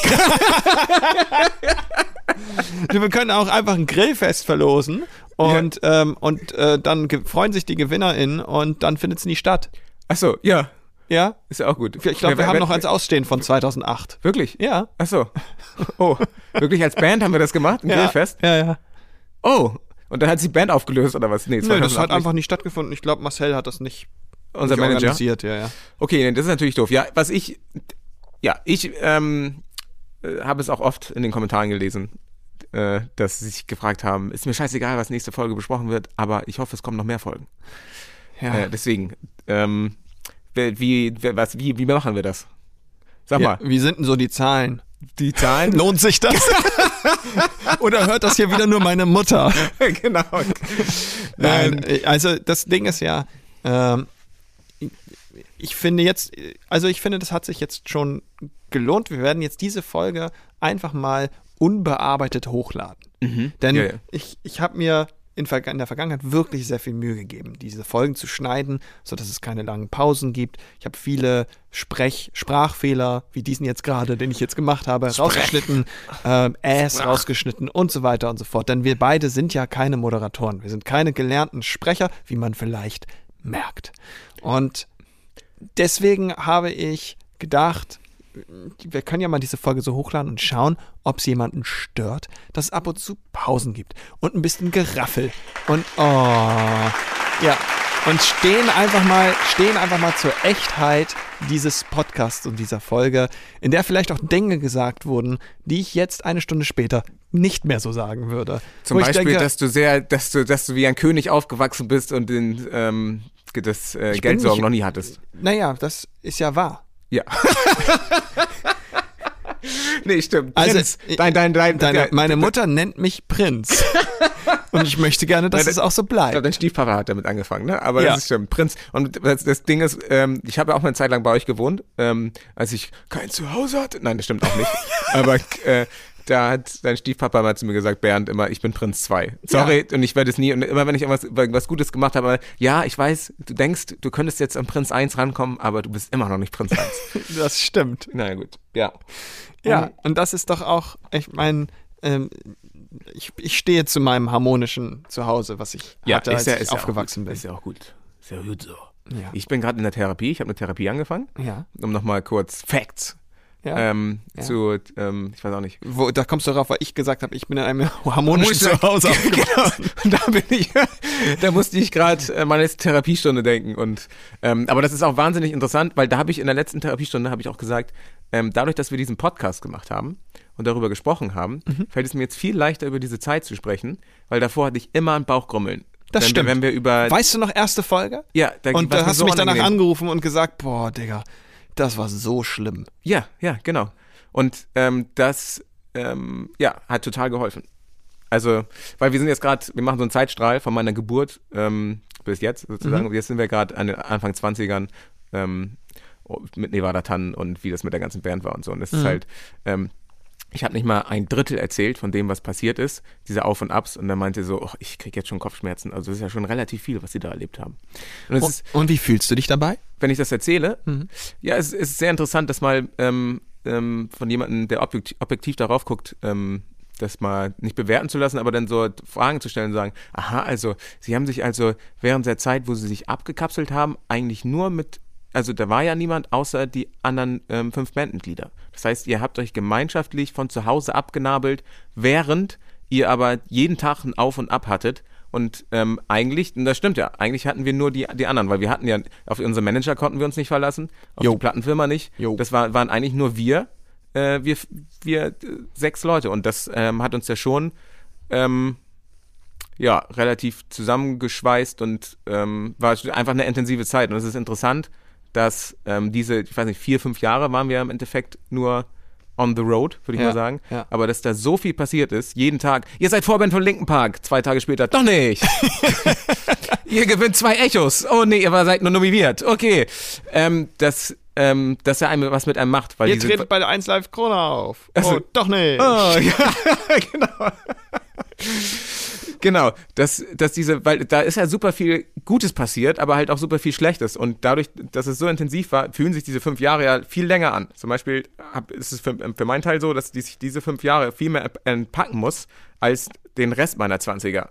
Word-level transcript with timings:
Wir 2.91 3.09
können 3.09 3.31
auch 3.31 3.47
einfach 3.47 3.73
ein 3.73 3.85
Grillfest 3.85 4.45
verlosen 4.45 5.03
und, 5.35 5.79
ähm, 5.83 6.15
und 6.19 6.51
äh, 6.53 6.79
dann 6.79 7.09
freuen 7.25 7.51
sich 7.53 7.65
die 7.65 7.75
GewinnerInnen 7.75 8.39
und 8.39 8.83
dann 8.83 8.97
findet 8.97 9.19
es 9.19 9.25
nie 9.25 9.35
statt. 9.35 9.69
Achso, 10.07 10.37
ja, 10.41 10.69
Ja? 11.09 11.35
ist 11.49 11.59
ja 11.59 11.67
auch 11.67 11.75
gut. 11.75 11.95
Ich 12.05 12.19
glaube, 12.19 12.37
wir 12.37 12.47
haben 12.47 12.59
noch 12.59 12.69
eins 12.69 12.85
ausstehen 12.85 13.25
von 13.25 13.41
2008. 13.41 14.19
Wirklich? 14.21 14.57
Ja. 14.59 14.87
Achso. 14.97 15.27
Oh, 15.97 16.17
wirklich 16.53 16.81
als 16.83 16.95
Band 16.95 17.23
haben 17.23 17.31
wir 17.33 17.39
das 17.39 17.51
gemacht? 17.53 17.83
Ein 17.83 17.89
Ja, 17.89 17.95
Grillfest? 17.97 18.39
Ja, 18.43 18.55
ja. 18.57 18.77
Oh, 19.43 19.71
und 20.09 20.21
dann 20.21 20.29
hat 20.29 20.39
sich 20.39 20.49
die 20.49 20.53
Band 20.53 20.71
aufgelöst 20.71 21.15
oder 21.15 21.29
was? 21.29 21.47
Nee, 21.47 21.57
Nee, 21.57 21.61
das 21.61 21.67
2008 21.93 21.99
hat 21.99 22.11
einfach 22.11 22.33
nicht 22.33 22.45
stattgefunden. 22.45 22.93
Ich 22.93 23.01
glaube, 23.01 23.21
Marcel 23.21 23.55
hat 23.55 23.67
das 23.67 23.79
nicht, 23.79 24.07
unser 24.53 24.77
Manager. 24.77 24.95
organisiert. 24.95 25.43
Ja, 25.43 25.55
ja. 25.55 25.71
Okay, 25.99 26.31
das 26.31 26.45
ist 26.45 26.49
natürlich 26.49 26.75
doof. 26.75 26.91
Ja, 26.91 27.07
was 27.13 27.29
ich, 27.29 27.59
ja, 28.41 28.59
ich 28.65 28.91
ähm, 29.01 29.63
äh, 30.21 30.41
habe 30.41 30.61
es 30.61 30.69
auch 30.69 30.79
oft 30.79 31.11
in 31.11 31.23
den 31.23 31.31
Kommentaren 31.31 31.69
gelesen, 31.69 32.09
äh, 32.71 33.01
dass 33.15 33.39
sie 33.39 33.45
sich 33.45 33.67
gefragt 33.67 34.03
haben, 34.03 34.31
ist 34.31 34.45
mir 34.45 34.53
scheißegal, 34.53 34.97
was 34.97 35.09
nächste 35.09 35.31
Folge 35.31 35.55
besprochen 35.55 35.89
wird, 35.89 36.09
aber 36.17 36.47
ich 36.47 36.59
hoffe, 36.59 36.75
es 36.75 36.83
kommen 36.83 36.97
noch 36.97 37.03
mehr 37.03 37.19
Folgen. 37.19 37.47
ja. 38.41 38.55
Äh, 38.55 38.69
deswegen, 38.69 39.13
ähm, 39.47 39.95
wie, 40.53 41.13
was, 41.21 41.57
wie, 41.57 41.77
wie 41.77 41.85
machen 41.85 42.15
wir 42.15 42.23
das? 42.23 42.47
Sag 43.25 43.41
ja. 43.41 43.57
mal, 43.57 43.59
Wie 43.61 43.79
sind 43.79 43.97
denn 43.99 44.05
so 44.05 44.15
die 44.15 44.29
Zahlen? 44.29 44.81
die 45.17 45.33
Zahlen? 45.33 45.71
Lohnt 45.77 45.99
sich 45.99 46.19
das? 46.19 46.35
Oder 47.79 48.07
hört 48.07 48.23
das 48.23 48.35
hier 48.35 48.51
wieder 48.51 48.67
nur 48.67 48.79
meine 48.79 49.05
Mutter? 49.05 49.53
genau. 50.01 50.23
Nein, 51.37 51.83
äh, 51.83 52.03
also 52.05 52.37
das 52.37 52.65
Ding 52.65 52.85
ist 52.85 52.99
ja, 52.99 53.25
ähm, 53.63 54.07
ich 55.59 55.75
finde 55.75 56.03
jetzt, 56.03 56.31
also 56.69 56.87
ich 56.87 57.01
finde, 57.01 57.19
das 57.19 57.31
hat 57.31 57.45
sich 57.45 57.59
jetzt 57.59 57.89
schon 57.89 58.23
gelohnt. 58.71 59.11
Wir 59.11 59.21
werden 59.21 59.41
jetzt 59.41 59.61
diese 59.61 59.81
Folge 59.81 60.31
einfach 60.59 60.93
mal 60.93 61.29
unbearbeitet 61.59 62.47
hochladen. 62.47 62.97
Denn 63.61 63.75
Mhm. 63.75 63.81
Ja, 63.81 63.87
ja. 63.87 63.93
ich, 64.11 64.37
ich 64.43 64.61
habe 64.61 64.77
mir 64.77 65.07
in, 65.39 65.45
in 65.45 65.77
der 65.77 65.87
Vergangenheit 65.87 66.31
wirklich 66.31 66.67
sehr 66.67 66.79
viel 66.79 66.93
Mühe 66.93 67.15
gegeben, 67.15 67.53
diese 67.59 67.85
Folgen 67.85 68.15
zu 68.15 68.27
schneiden, 68.27 68.79
sodass 69.05 69.29
es 69.29 69.39
keine 69.39 69.63
langen 69.63 69.87
Pausen 69.87 70.33
gibt. 70.33 70.57
Ich 70.79 70.85
habe 70.85 70.97
viele 70.97 71.47
Sprech 71.71 72.29
Sprachfehler, 72.33 73.23
wie 73.31 73.41
diesen 73.41 73.65
jetzt 73.65 73.83
gerade, 73.83 74.17
den 74.17 74.31
ich 74.31 74.41
jetzt 74.41 74.57
gemacht 74.57 74.87
habe, 74.87 75.07
rausgeschnitten, 75.07 75.85
ähm, 76.25 76.57
Äs 76.61 77.05
rausgeschnitten 77.05 77.69
und 77.69 77.89
so 77.89 78.03
weiter 78.03 78.29
und 78.29 78.37
so 78.37 78.43
fort. 78.43 78.67
Denn 78.67 78.83
wir 78.83 78.99
beide 78.99 79.29
sind 79.29 79.53
ja 79.53 79.65
keine 79.65 79.95
Moderatoren. 79.95 80.61
Wir 80.61 80.69
sind 80.69 80.83
keine 80.83 81.13
gelernten 81.13 81.61
Sprecher, 81.61 82.09
wie 82.25 82.35
man 82.35 82.53
vielleicht 82.53 83.07
merkt. 83.41 83.93
Und 84.41 84.88
deswegen 85.77 86.33
habe 86.33 86.71
ich 86.71 87.17
gedacht, 87.39 87.99
wir 88.83 89.01
können 89.01 89.21
ja 89.21 89.27
mal 89.27 89.39
diese 89.39 89.57
Folge 89.57 89.81
so 89.81 89.95
hochladen 89.95 90.29
und 90.29 90.41
schauen, 90.41 90.77
ob 91.03 91.17
es 91.17 91.25
jemanden 91.25 91.63
stört, 91.63 92.27
dass 92.53 92.65
es 92.65 92.71
ab 92.71 92.87
und 92.87 92.99
zu 92.99 93.17
Pausen 93.31 93.73
gibt 93.73 93.93
und 94.19 94.35
ein 94.35 94.41
bisschen 94.41 94.71
Geraffel. 94.71 95.31
Und 95.67 95.85
oh 95.97 96.01
ja. 96.01 97.57
Und 98.05 98.21
stehen 98.21 98.69
einfach 98.69 99.03
mal 99.03 99.33
stehen 99.49 99.75
einfach 99.75 99.97
mal 99.97 100.15
zur 100.15 100.31
Echtheit 100.43 101.15
dieses 101.49 101.83
Podcasts 101.83 102.45
und 102.45 102.57
dieser 102.57 102.79
Folge, 102.79 103.27
in 103.59 103.71
der 103.71 103.83
vielleicht 103.83 104.11
auch 104.11 104.19
Dinge 104.21 104.57
gesagt 104.57 105.05
wurden, 105.05 105.37
die 105.65 105.81
ich 105.81 105.95
jetzt 105.95 106.23
eine 106.23 106.39
Stunde 106.39 106.63
später 106.63 107.03
nicht 107.31 107.65
mehr 107.65 107.79
so 107.79 107.91
sagen 107.91 108.29
würde. 108.31 108.61
Zum 108.83 108.97
Wo 108.97 109.01
Beispiel, 109.01 109.25
denke, 109.25 109.39
dass 109.39 109.57
du 109.57 109.67
sehr, 109.67 110.01
dass 110.01 110.31
du, 110.31 110.43
dass 110.45 110.65
du 110.65 110.75
wie 110.75 110.87
ein 110.87 110.95
König 110.95 111.29
aufgewachsen 111.29 111.87
bist 111.87 112.11
und 112.11 112.29
den, 112.29 112.67
ähm, 112.71 113.21
das 113.53 113.95
äh, 113.95 114.17
Geldsorgen 114.19 114.55
nicht- 114.57 114.61
noch 114.63 114.69
nie 114.69 114.83
hattest. 114.83 115.19
naja, 115.33 115.73
das 115.73 116.07
ist 116.21 116.39
ja 116.39 116.55
wahr. 116.55 116.85
Ja. 117.11 117.23
nee, 120.05 120.21
stimmt. 120.21 120.55
Also, 120.55 120.75
Prinz. 120.75 120.97
dein, 121.17 121.33
dein, 121.33 121.53
dein, 121.53 121.77
Deine, 121.77 121.99
dein, 121.99 122.09
meine 122.11 122.35
Mutter 122.35 122.67
nennt 122.67 122.97
mich 122.97 123.27
Prinz. 123.27 123.83
Und 124.71 124.83
ich 124.87 124.97
möchte 124.99 125.25
gerne, 125.25 125.49
dass 125.49 125.63
Nein, 125.65 125.71
es 125.71 125.79
auch 125.79 125.89
so 125.91 126.03
Ich 126.03 126.09
glaube, 126.09 126.29
bleibt. 126.31 126.45
dein 126.45 126.53
Stiefpapa 126.53 126.93
hat 126.95 127.09
damit 127.09 127.25
angefangen, 127.25 127.65
ne? 127.65 127.81
Aber 127.81 128.03
Ja. 128.03 128.09
das 128.11 128.19
ist 128.19 128.25
stimmt. 128.25 128.51
Prinz. 128.51 128.75
Und 128.91 129.19
das, 129.25 129.43
das 129.43 129.63
Ding 129.63 129.81
ist, 129.81 129.99
ähm, 130.09 130.41
ich 130.45 130.59
habe 130.59 130.71
ja 130.71 130.77
auch 130.77 130.81
mal 130.83 130.89
eine 130.89 130.95
Zeit 130.95 131.09
lang 131.09 131.23
bei 131.23 131.31
euch 131.31 131.45
gewohnt, 131.47 131.83
ähm, 131.97 132.31
als 132.55 132.71
ich 132.71 132.91
kein 133.09 133.29
Zuhause 133.31 133.81
hatte. 133.81 133.99
Nein, 134.01 134.17
das 134.17 134.25
stimmt 134.25 134.43
auch 134.43 134.55
nicht. 134.55 134.69
Aber 135.13 135.35
äh, 135.65 135.87
da 136.29 136.51
hat 136.51 136.83
dein 136.83 136.97
Stiefpapa 136.97 137.41
mal 137.41 137.57
zu 137.57 137.65
mir 137.65 137.73
gesagt, 137.73 138.01
Bernd, 138.01 138.29
immer, 138.29 138.49
ich 138.49 138.61
bin 138.61 138.73
Prinz 138.73 139.01
2. 139.03 139.37
Sorry, 139.43 139.85
und 139.91 140.03
ich 140.03 140.15
werde 140.15 140.29
es 140.29 140.37
nie. 140.37 140.53
Und 140.53 140.61
immer 140.61 140.85
wenn 140.85 140.95
ich 140.95 141.01
irgendwas 141.01 141.27
was 141.31 141.67
Gutes 141.67 141.91
gemacht 141.91 142.15
habe, 142.15 142.39
ja, 142.57 142.83
ich 142.83 142.97
weiß, 142.97 143.33
du 143.39 143.53
denkst, 143.53 143.95
du 143.99 144.11
könntest 144.11 144.39
jetzt 144.39 144.55
an 144.57 144.65
Prinz 144.65 144.91
1 144.91 145.17
rankommen, 145.17 145.59
aber 145.59 145.81
du 145.81 145.89
bist 145.89 146.13
immer 146.13 146.29
noch 146.29 146.37
nicht 146.37 146.53
Prinz 146.53 146.71
1. 146.71 146.81
Das 147.37 147.61
stimmt. 147.61 148.09
Na 148.13 148.33
gut, 148.33 148.59
ja. 148.75 148.93
Ja, 149.63 149.91
und 150.03 150.17
das 150.17 150.33
ist 150.33 150.49
doch 150.49 150.61
auch, 150.61 150.95
ich 151.11 151.31
meine, 151.31 151.67
ähm, 152.01 152.29
ich, 153.13 153.31
ich 153.37 153.57
stehe 153.57 153.85
zu 153.85 153.99
meinem 153.99 154.31
harmonischen 154.31 155.03
Zuhause, 155.09 155.59
was 155.59 155.73
ich 155.73 155.97
hatte, 156.09 156.31
als 156.31 156.47
ich 156.47 156.71
aufgewachsen 156.71 157.23
ja 157.23 157.25
bin. 157.25 157.33
Ist 157.33 157.43
ja 157.43 157.51
auch 157.51 157.61
gut. 157.61 157.93
Ist 158.21 158.31
ja 158.31 158.41
gut 158.41 158.63
so. 158.63 158.75
Ja. 159.11 159.29
Ich 159.33 159.47
bin 159.47 159.61
gerade 159.61 159.77
in 159.77 159.83
der 159.83 159.91
Therapie. 159.91 160.31
Ich 160.31 160.39
habe 160.39 160.49
eine 160.49 160.55
Therapie 160.55 160.89
angefangen. 160.89 161.27
Ja. 161.37 161.65
Um 161.81 161.91
nochmal 161.91 162.21
kurz 162.21 162.63
Facts 162.65 163.18
Ja. 163.63 163.77
ähm, 163.91 164.19
Ja. 164.37 164.43
zu, 164.43 164.77
ähm, 164.95 165.33
ich 165.35 165.43
weiß 165.43 165.53
auch 165.53 165.59
nicht. 165.61 165.79
Wo, 165.85 166.11
da 166.11 166.23
kommst 166.23 166.47
du 166.47 166.51
darauf, 166.51 166.69
weil 166.69 166.77
ich 166.79 166.95
gesagt 166.95 167.23
habe, 167.23 167.35
ich 167.35 167.47
bin 167.47 167.57
in 167.57 167.63
einem 167.65 167.89
harmonischen 168.05 168.55
Zuhause 168.55 169.09
genau. 169.23 169.37
aufgewachsen. 169.41 169.91
Und 170.05 170.13
da 170.13 170.31
bin 170.31 170.43
ich, 170.49 170.69
da 171.41 171.51
musste 171.51 171.77
ich 171.77 171.91
gerade 171.91 172.23
äh, 172.33 172.45
meine 172.45 172.63
letzte 172.63 172.77
Therapiestunde 172.83 173.43
denken. 173.43 173.75
Und 173.75 174.07
ähm, 174.41 174.65
aber 174.69 174.81
das 174.81 174.93
ist 174.93 175.03
auch 175.03 175.17
wahnsinnig 175.17 175.51
interessant, 175.51 175.93
weil 175.95 176.07
da 176.07 176.17
habe 176.17 176.31
ich 176.31 176.39
in 176.39 176.45
der 176.45 176.55
letzten 176.55 176.79
Therapiestunde 176.79 177.29
habe 177.31 177.41
ich 177.41 177.49
auch 177.49 177.57
gesagt, 177.57 177.93
ähm, 178.31 178.51
dadurch, 178.53 178.75
dass 178.75 178.91
wir 178.91 178.97
diesen 178.97 179.17
Podcast 179.17 179.61
gemacht 179.61 179.91
haben 179.91 180.17
und 180.55 180.65
darüber 180.65 180.87
gesprochen 180.87 181.33
haben, 181.35 181.61
Mhm. 181.67 181.87
fällt 181.89 182.05
es 182.05 182.13
mir 182.13 182.21
jetzt 182.21 182.37
viel 182.37 182.55
leichter 182.55 182.87
über 182.87 182.99
diese 182.99 183.19
Zeit 183.19 183.43
zu 183.43 183.55
sprechen, 183.55 183.97
weil 184.29 184.39
davor 184.39 184.67
hatte 184.67 184.77
ich 184.77 184.89
immer 184.93 185.15
ein 185.15 185.25
Bauchgrummeln. 185.25 185.83
Das 186.11 186.23
wenn 186.23 186.29
stimmt. 186.29 186.47
Wir, 186.47 186.51
wenn 186.55 186.61
wir 186.61 186.71
über 186.71 187.11
Weißt 187.11 187.33
du 187.33 187.39
noch 187.39 187.53
erste 187.53 187.83
Folge? 187.83 188.23
ja, 188.33 188.51
da 188.61 188.71
Und 188.71 188.93
da 188.93 189.05
hast 189.05 189.17
so 189.17 189.23
du 189.23 189.25
mich 189.25 189.35
danach 189.35 189.53
unangenehm. 189.53 189.73
angerufen 189.73 190.07
und 190.07 190.21
gesagt, 190.21 190.59
boah, 190.59 190.91
Digga, 190.91 191.23
das 191.79 191.97
war 191.97 192.09
so 192.09 192.43
schlimm. 192.43 192.85
Ja, 193.03 193.27
ja, 193.39 193.57
genau. 193.63 193.91
Und 194.31 194.67
ähm, 194.75 195.07
das 195.15 195.63
ähm, 195.93 196.49
ja, 196.59 196.81
hat 196.87 197.03
total 197.03 197.29
geholfen. 197.29 197.63
Also, 198.29 198.63
weil 198.99 199.11
wir 199.11 199.19
sind 199.19 199.27
jetzt 199.27 199.41
gerade, 199.41 199.65
wir 199.73 199.83
machen 199.83 199.97
so 199.97 200.03
einen 200.03 200.11
Zeitstrahl 200.11 200.59
von 200.59 200.73
meiner 200.73 200.93
Geburt 200.93 201.39
ähm, 201.51 202.01
bis 202.25 202.41
jetzt 202.41 202.67
sozusagen. 202.67 203.07
Und 203.07 203.13
Jetzt 203.13 203.27
sind 203.27 203.37
wir 203.37 203.47
gerade 203.47 203.75
an 203.75 203.87
den 203.87 203.95
Anfang 203.95 204.33
20ern 204.33 204.87
ähm, 205.33 205.77
mit 206.55 206.71
Nevada 206.71 207.01
Tannen 207.01 207.33
und 207.33 207.63
wie 207.63 207.71
das 207.71 207.83
mit 207.83 207.93
der 207.93 207.99
ganzen 207.99 208.21
Band 208.21 208.43
war 208.43 208.53
und 208.53 208.63
so. 208.63 208.71
Und 208.71 208.81
das 208.81 208.93
ist 208.93 209.03
halt, 209.03 209.25
ähm, 209.65 209.89
ich 210.51 210.63
habe 210.63 210.73
nicht 210.73 210.85
mal 210.85 211.01
ein 211.01 211.27
Drittel 211.27 211.57
erzählt 211.57 211.97
von 211.97 212.11
dem, 212.11 212.27
was 212.27 212.41
passiert 212.41 212.79
ist, 212.79 213.03
diese 213.27 213.45
Auf 213.45 213.61
und 213.61 213.71
Abs. 213.71 213.97
Und 213.97 214.07
dann 214.07 214.17
meinte 214.17 214.43
so, 214.43 214.61
oh, 214.61 214.71
ich 214.79 214.97
krieg 214.97 215.15
jetzt 215.15 215.29
schon 215.29 215.39
Kopfschmerzen. 215.39 215.93
Also 215.93 216.11
das 216.11 216.17
ist 216.17 216.21
ja 216.21 216.29
schon 216.29 216.45
relativ 216.45 216.81
viel, 216.81 217.01
was 217.01 217.11
sie 217.11 217.19
da 217.19 217.29
erlebt 217.29 217.59
haben. 217.59 217.77
Und 218.29 218.37
es 218.37 218.49
ist, 218.49 218.63
Und, 218.73 218.81
und 218.81 218.89
wie 218.89 218.97
fühlst 218.97 219.29
du 219.29 219.35
dich 219.35 219.47
dabei? 219.47 219.77
wenn 219.99 220.09
ich 220.09 220.17
das 220.17 220.31
erzähle, 220.31 220.79
ja, 221.41 221.57
es 221.57 221.73
ist 221.73 221.97
sehr 221.97 222.09
interessant, 222.09 222.49
das 222.49 222.61
mal 222.61 222.87
ähm, 222.97 223.41
ähm, 223.65 224.09
von 224.17 224.29
jemandem, 224.29 224.67
der 224.67 224.81
objektiv, 224.81 225.17
objektiv 225.19 225.55
darauf 225.55 225.85
guckt, 225.85 226.15
ähm, 226.21 226.63
das 226.99 227.21
mal 227.21 227.53
nicht 227.59 227.75
bewerten 227.75 228.09
zu 228.09 228.17
lassen, 228.17 228.39
aber 228.39 228.51
dann 228.51 228.67
so 228.67 228.89
Fragen 229.05 229.39
zu 229.41 229.49
stellen 229.49 229.67
und 229.67 229.73
sagen, 229.73 229.93
aha, 230.13 230.41
also 230.41 230.75
Sie 230.99 231.15
haben 231.15 231.25
sich 231.25 231.43
also 231.43 231.73
während 232.01 232.25
der 232.25 232.37
Zeit, 232.37 232.67
wo 232.67 232.75
Sie 232.75 232.87
sich 232.87 233.07
abgekapselt 233.07 233.71
haben, 233.71 233.97
eigentlich 234.09 234.43
nur 234.43 234.69
mit, 234.69 234.99
also 235.33 235.53
da 235.53 235.69
war 235.69 235.83
ja 235.83 235.95
niemand 235.95 236.31
außer 236.31 236.67
die 236.67 236.89
anderen 237.03 237.41
ähm, 237.49 237.71
fünf 237.71 237.93
Bandmitglieder. 237.93 238.51
Das 238.71 238.85
heißt, 238.85 239.07
ihr 239.07 239.21
habt 239.21 239.39
euch 239.39 239.53
gemeinschaftlich 239.53 240.33
von 240.33 240.49
zu 240.49 240.65
Hause 240.65 240.95
abgenabelt, 240.95 241.63
während 241.95 242.59
ihr 242.89 243.09
aber 243.09 243.39
jeden 243.49 243.77
Tag 243.77 244.03
ein 244.03 244.17
Auf 244.17 244.37
und 244.37 244.49
Ab 244.49 244.67
hattet 244.67 245.03
und 245.31 245.65
ähm, 245.71 245.99
eigentlich, 246.07 246.55
und 246.55 246.65
das 246.65 246.77
stimmt 246.77 246.97
ja, 246.97 247.11
eigentlich 247.17 247.45
hatten 247.45 247.65
wir 247.65 247.73
nur 247.73 247.91
die, 247.91 248.07
die 248.15 248.25
anderen, 248.25 248.49
weil 248.49 248.61
wir 248.61 248.69
hatten 248.69 248.87
ja, 248.87 248.97
auf 249.25 249.39
unsere 249.39 249.63
Manager 249.63 249.95
konnten 249.95 250.19
wir 250.19 250.25
uns 250.25 250.37
nicht 250.37 250.47
verlassen, 250.47 250.89
auf 251.15 251.23
Jo. 251.23 251.31
die 251.33 251.37
Plattenfirma 251.37 251.87
nicht. 251.87 252.11
Jo. 252.17 252.35
Das 252.35 252.51
war, 252.51 252.73
waren 252.73 252.89
eigentlich 252.89 253.13
nur 253.13 253.35
wir, 253.35 253.67
äh, 254.13 254.39
wir, 254.43 254.57
wir 255.03 255.27
äh, 255.27 255.33
sechs 255.73 256.03
Leute. 256.03 256.31
Und 256.31 256.45
das 256.45 256.69
ähm, 256.73 257.03
hat 257.03 257.13
uns 257.13 257.27
ja 257.27 257.35
schon 257.35 257.73
ähm, 258.31 258.77
ja, 259.77 259.99
relativ 259.99 260.67
zusammengeschweißt 260.69 261.81
und 261.81 262.17
ähm, 262.25 262.75
war 262.79 262.91
einfach 262.91 263.31
eine 263.31 263.45
intensive 263.45 263.85
Zeit. 263.85 264.09
Und 264.09 264.17
es 264.17 264.23
ist 264.23 264.35
interessant, 264.35 264.89
dass 265.33 265.75
ähm, 265.85 266.11
diese, 266.11 266.41
ich 266.41 266.55
weiß 266.55 266.65
nicht, 266.65 266.79
vier, 266.79 266.99
fünf 266.99 267.21
Jahre 267.21 267.51
waren 267.51 267.69
wir 267.69 267.81
im 267.81 267.89
Endeffekt 267.89 268.37
nur 268.49 268.85
on 269.37 269.55
the 269.55 269.61
road, 269.61 269.99
würde 270.05 270.17
ich 270.17 270.19
Ja, 270.21 270.27
mal 270.27 270.33
sagen. 270.33 270.59
ja. 270.69 270.85
Aber 270.89 271.07
dass 271.07 271.21
da 271.21 271.33
so 271.33 271.55
viel 271.55 271.73
passiert 271.73 272.11
ist, 272.11 272.35
jeden 272.35 272.59
Tag, 272.59 272.85
ihr 272.99 273.09
seid 273.09 273.23
Vorband 273.23 273.53
von 273.53 273.63
Linken 273.63 273.85
Park, 273.85 274.25
zwei 274.25 274.41
Tage 274.41 274.59
später, 274.59 274.87
doch 274.87 275.03
nicht. 275.03 275.43
ihr 276.85 277.05
gewinnt 277.05 277.35
zwei 277.35 277.55
Echos. 277.55 278.05
Oh 278.09 278.25
nee, 278.25 278.41
ihr 278.41 278.51
seid 278.65 278.81
nur 278.81 278.91
nominiert. 278.91 279.43
Okay. 279.43 279.85
Ähm, 280.33 280.69
dass, 280.77 281.15
ähm, 281.35 281.77
dass 281.83 282.01
er 282.01 282.09
einem 282.09 282.31
was 282.31 282.47
mit 282.47 282.57
einem 282.57 282.71
macht. 282.71 282.99
Weil 282.99 283.09
Ihr 283.09 283.19
tretet 283.19 283.47
bei 283.47 283.59
der 283.59 283.69
1 283.69 283.87
Live 283.87 284.11
Krone 284.11 284.35
auf. 284.35 284.89
Also- 284.93 285.17
oh, 285.17 285.19
doch 285.33 285.47
nicht. 285.47 285.79
Oh, 285.79 285.83
ja, 286.19 286.97
genau. 287.11 287.51
Genau, 289.41 289.71
dass, 289.95 290.25
dass 290.35 290.51
diese, 290.51 290.83
weil 290.83 291.05
da 291.05 291.21
ist 291.21 291.35
ja 291.35 291.47
super 291.47 291.71
viel 291.71 292.05
Gutes 292.25 292.51
passiert, 292.51 292.99
aber 292.99 293.15
halt 293.15 293.31
auch 293.31 293.37
super 293.37 293.57
viel 293.57 293.71
Schlechtes. 293.71 294.17
Und 294.17 294.39
dadurch, 294.41 294.69
dass 294.91 295.07
es 295.07 295.17
so 295.17 295.27
intensiv 295.27 295.71
war, 295.71 295.93
fühlen 295.93 296.11
sich 296.11 296.23
diese 296.23 296.41
fünf 296.41 296.59
Jahre 296.59 296.83
ja 296.83 297.01
viel 297.03 297.25
länger 297.25 297.53
an. 297.53 297.69
Zum 297.73 297.89
Beispiel 297.89 298.27
hab, 298.53 298.71
ist 298.71 298.91
es 298.91 298.99
für, 298.99 299.15
für 299.35 299.45
meinen 299.45 299.61
Teil 299.61 299.79
so, 299.79 299.93
dass 299.93 300.09
sich 300.09 300.39
diese 300.39 300.59
fünf 300.61 300.83
Jahre 300.83 301.11
viel 301.13 301.29
mehr 301.29 301.49
entpacken 301.63 302.19
muss 302.19 302.47
als 302.81 303.07
den 303.37 303.53
Rest 303.53 303.77
meiner 303.77 303.97
20er. 303.97 304.49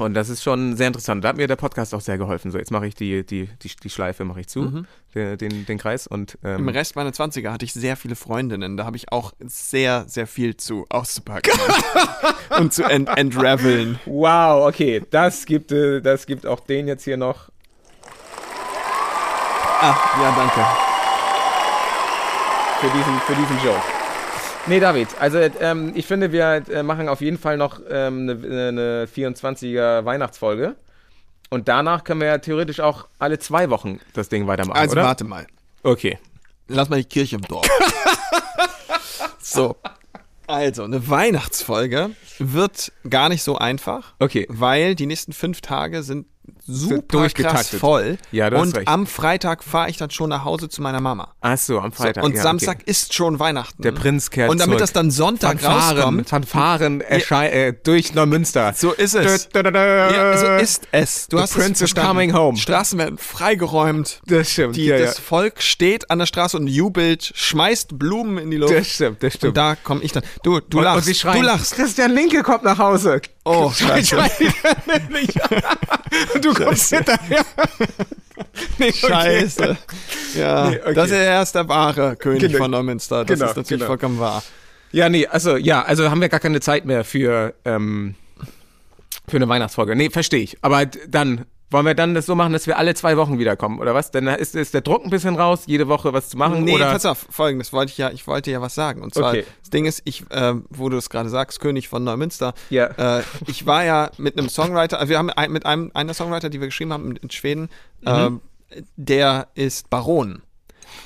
Und 0.00 0.14
das 0.14 0.28
ist 0.28 0.42
schon 0.42 0.76
sehr 0.76 0.88
interessant. 0.88 1.24
Da 1.24 1.28
hat 1.28 1.36
mir 1.36 1.46
der 1.46 1.56
Podcast 1.56 1.94
auch 1.94 2.00
sehr 2.00 2.18
geholfen. 2.18 2.50
So, 2.50 2.58
jetzt 2.58 2.70
mache 2.70 2.86
ich 2.86 2.94
die, 2.94 3.24
die, 3.24 3.48
die, 3.62 3.70
die 3.82 3.90
Schleife 3.90 4.24
mache 4.24 4.40
ich 4.40 4.48
zu, 4.48 4.84
den, 5.14 5.38
den, 5.38 5.66
den 5.66 5.78
Kreis. 5.78 6.06
Und 6.06 6.38
ähm, 6.42 6.60
Im 6.60 6.68
Rest 6.68 6.96
meiner 6.96 7.10
20er 7.10 7.50
hatte 7.50 7.64
ich 7.64 7.72
sehr 7.72 7.96
viele 7.96 8.16
Freundinnen. 8.16 8.76
Da 8.76 8.84
habe 8.84 8.96
ich 8.96 9.12
auch 9.12 9.32
sehr, 9.40 10.04
sehr 10.08 10.26
viel 10.26 10.56
zu 10.56 10.86
auszupacken 10.88 11.52
und 12.58 12.72
zu 12.72 12.84
ent 12.84 13.08
entraveln. 13.16 13.98
Wow, 14.06 14.68
okay, 14.68 15.02
das 15.10 15.46
gibt, 15.46 15.72
äh, 15.72 16.00
das 16.00 16.26
gibt 16.26 16.46
auch 16.46 16.60
den 16.60 16.88
jetzt 16.88 17.04
hier 17.04 17.16
noch. 17.16 17.50
Ah, 19.82 19.96
ja, 20.20 20.34
danke. 20.36 20.90
für 22.80 22.88
diesen, 22.88 23.20
für 23.20 23.34
diesen 23.34 23.56
Joke. 23.64 23.99
Nee, 24.66 24.78
David, 24.78 25.08
also 25.18 25.38
ähm, 25.38 25.92
ich 25.94 26.06
finde, 26.06 26.32
wir 26.32 26.62
äh, 26.70 26.82
machen 26.82 27.08
auf 27.08 27.20
jeden 27.20 27.38
Fall 27.38 27.56
noch 27.56 27.80
ähm, 27.88 28.28
eine, 28.28 28.68
eine 28.68 29.06
24er 29.06 30.04
Weihnachtsfolge. 30.04 30.76
Und 31.48 31.66
danach 31.66 32.04
können 32.04 32.20
wir 32.20 32.28
ja 32.28 32.38
theoretisch 32.38 32.78
auch 32.78 33.08
alle 33.18 33.38
zwei 33.38 33.70
Wochen 33.70 33.98
das 34.12 34.28
Ding 34.28 34.46
weitermachen, 34.46 34.78
Also 34.78 34.92
oder? 34.92 35.04
warte 35.04 35.24
mal. 35.24 35.46
Okay. 35.82 36.18
Lass 36.68 36.88
mal 36.88 36.98
die 37.02 37.08
Kirche 37.08 37.36
im 37.36 37.42
Dorf. 37.42 37.66
so. 39.40 39.76
Also, 40.46 40.84
eine 40.84 41.08
Weihnachtsfolge 41.08 42.10
wird 42.38 42.92
gar 43.08 43.28
nicht 43.28 43.42
so 43.42 43.56
einfach. 43.56 44.14
Okay. 44.18 44.46
Weil 44.48 44.94
die 44.94 45.06
nächsten 45.06 45.32
fünf 45.32 45.60
Tage 45.60 46.02
sind 46.02 46.26
super 46.66 47.28
krass 47.28 47.68
voll. 47.70 48.18
Ja, 48.32 48.50
du 48.50 48.56
hast 48.56 48.62
Und 48.68 48.76
recht. 48.76 48.88
am 48.88 49.06
Freitag 49.06 49.62
fahre 49.64 49.90
ich 49.90 49.96
dann 49.96 50.10
schon 50.10 50.30
nach 50.30 50.44
Hause 50.44 50.68
zu 50.68 50.82
meiner 50.82 51.00
Mama. 51.00 51.34
Ach 51.40 51.56
so, 51.58 51.78
am 51.80 51.92
Freitag. 51.92 52.24
und 52.24 52.34
ja, 52.36 52.42
Samstag 52.42 52.76
Okay. 52.80 52.90
ist 52.90 53.14
schon 53.14 53.38
Weihnachten. 53.38 53.82
Der 53.82 53.92
Prinz 53.92 54.30
kehrt 54.30 54.50
Und 54.50 54.58
damit 54.58 54.72
zurück. 54.72 54.80
das 54.80 54.92
dann 54.92 55.10
Sonntag 55.10 55.60
Fanfaren, 55.60 55.96
rauskommt. 55.96 56.28
Fanfaren 56.28 57.00
erschei- 57.02 57.48
äh, 57.50 57.72
durch 57.82 58.14
Neumünster. 58.14 58.72
So 58.76 58.92
ist 58.92 59.14
es. 59.14 59.48
Da, 59.50 59.62
da, 59.62 59.70
da. 59.70 60.10
Ja, 60.10 60.36
so 60.38 60.46
ist 60.62 60.88
es. 60.92 61.28
Du 61.28 61.36
The 61.36 61.42
hast 61.44 61.54
Prince 61.54 61.84
es 61.84 61.90
is 61.92 61.94
coming 61.94 62.34
home. 62.34 62.56
Straßen 62.56 62.98
werden 62.98 63.18
freigeräumt. 63.18 64.20
Das 64.26 64.50
stimmt, 64.50 64.76
Die, 64.76 64.84
ja, 64.86 64.96
ja. 64.96 65.06
das 65.06 65.18
Volk 65.18 65.62
steht 65.62 66.10
an 66.10 66.18
der 66.18 66.26
Straße 66.26 66.56
und 66.56 66.66
jubelt, 66.66 67.32
schmeißt 67.34 67.98
Blumen 67.98 68.38
in 68.38 68.50
die 68.50 68.56
Luft. 68.56 68.74
Das 68.74 68.86
stimmt, 68.88 69.22
das 69.22 69.34
stimmt. 69.34 69.50
Und 69.50 69.56
da 69.56 69.76
komme 69.76 70.02
ich 70.02 70.12
dann. 70.12 70.22
Du, 70.42 70.60
du 70.60 70.78
und, 70.78 70.84
lachst. 70.84 71.08
und 71.08 71.16
schreien, 71.16 71.40
du 71.40 71.46
lachst. 71.46 71.74
Christian 71.74 72.12
Linke 72.12 72.42
kommt 72.42 72.64
nach 72.64 72.78
Hause. 72.78 73.20
Oh, 73.44 73.70
scheiße. 73.70 74.16
du 76.42 76.54
kommst 76.54 76.94
hinterher. 76.94 77.44
nee, 78.78 78.88
okay. 78.88 78.92
Scheiße. 79.08 79.76
Ja, 80.36 80.70
Nee, 80.70 80.78
okay. 80.80 80.94
das 80.94 81.06
ist 81.06 81.12
erst 81.16 81.54
der 81.54 81.68
wahre 81.68 82.16
König 82.16 82.40
Genau. 82.40 82.58
von 82.58 82.70
Neumünster. 82.70 83.24
Das 83.24 83.38
Genau, 83.38 83.50
ist 83.50 83.56
natürlich 83.56 83.80
genau. 83.80 83.86
vollkommen 83.86 84.18
wahr. 84.20 84.42
Ja, 84.92 85.08
nee, 85.08 85.26
also 85.26 85.56
ja, 85.56 85.82
also 85.82 86.10
haben 86.10 86.20
wir 86.20 86.28
gar 86.28 86.40
keine 86.40 86.60
Zeit 86.60 86.84
mehr 86.84 87.04
für, 87.04 87.54
ähm, 87.64 88.14
für 89.28 89.36
eine 89.36 89.48
Weihnachtsfolge. 89.48 89.94
Nee, 89.96 90.10
verstehe 90.10 90.42
ich. 90.42 90.58
Aber 90.62 90.86
dann 90.86 91.46
wollen 91.70 91.86
wir 91.86 91.94
dann 91.94 92.14
das 92.14 92.26
so 92.26 92.34
machen, 92.34 92.52
dass 92.52 92.66
wir 92.66 92.78
alle 92.78 92.94
zwei 92.94 93.16
Wochen 93.16 93.38
wiederkommen, 93.38 93.78
oder 93.78 93.94
was? 93.94 94.10
Dann 94.10 94.26
ist, 94.26 94.54
ist 94.56 94.74
der 94.74 94.80
Druck 94.80 95.04
ein 95.04 95.10
bisschen 95.10 95.36
raus, 95.36 95.62
jede 95.66 95.86
Woche 95.88 96.12
was 96.12 96.28
zu 96.28 96.36
machen, 96.36 96.64
Nee, 96.64 96.74
oder? 96.74 96.90
pass 96.90 97.06
auf, 97.06 97.26
folgendes 97.30 97.72
wollte 97.72 97.92
ich 97.92 97.98
ja, 97.98 98.10
ich 98.10 98.26
wollte 98.26 98.50
ja 98.50 98.60
was 98.60 98.74
sagen. 98.74 99.02
Und 99.02 99.14
zwar, 99.14 99.30
Okay. 99.30 99.44
das 99.60 99.70
Ding 99.70 99.84
ist, 99.86 100.02
ich, 100.04 100.24
ähm, 100.30 100.64
wo 100.70 100.88
du 100.88 100.96
es 100.96 101.10
gerade 101.10 101.28
sagst, 101.28 101.60
König 101.60 101.88
von 101.88 102.02
Neumünster, 102.02 102.54
Ja. 102.70 103.18
äh, 103.18 103.22
ich 103.46 103.66
war 103.66 103.84
ja 103.84 104.10
mit 104.18 104.36
einem 104.38 104.48
Songwriter, 104.48 104.98
also 104.98 105.10
wir 105.10 105.18
haben 105.18 105.30
ein, 105.30 105.52
mit 105.52 105.64
einem 105.64 105.90
einer 105.94 106.14
Songwriter, 106.14 106.50
die 106.50 106.60
wir 106.60 106.66
geschrieben 106.68 106.92
haben 106.92 107.16
in, 107.16 107.30
Schweden, 107.30 107.68
ähm, 108.04 108.40
der 108.96 109.48
ist 109.54 109.90
Baron. 109.90 110.42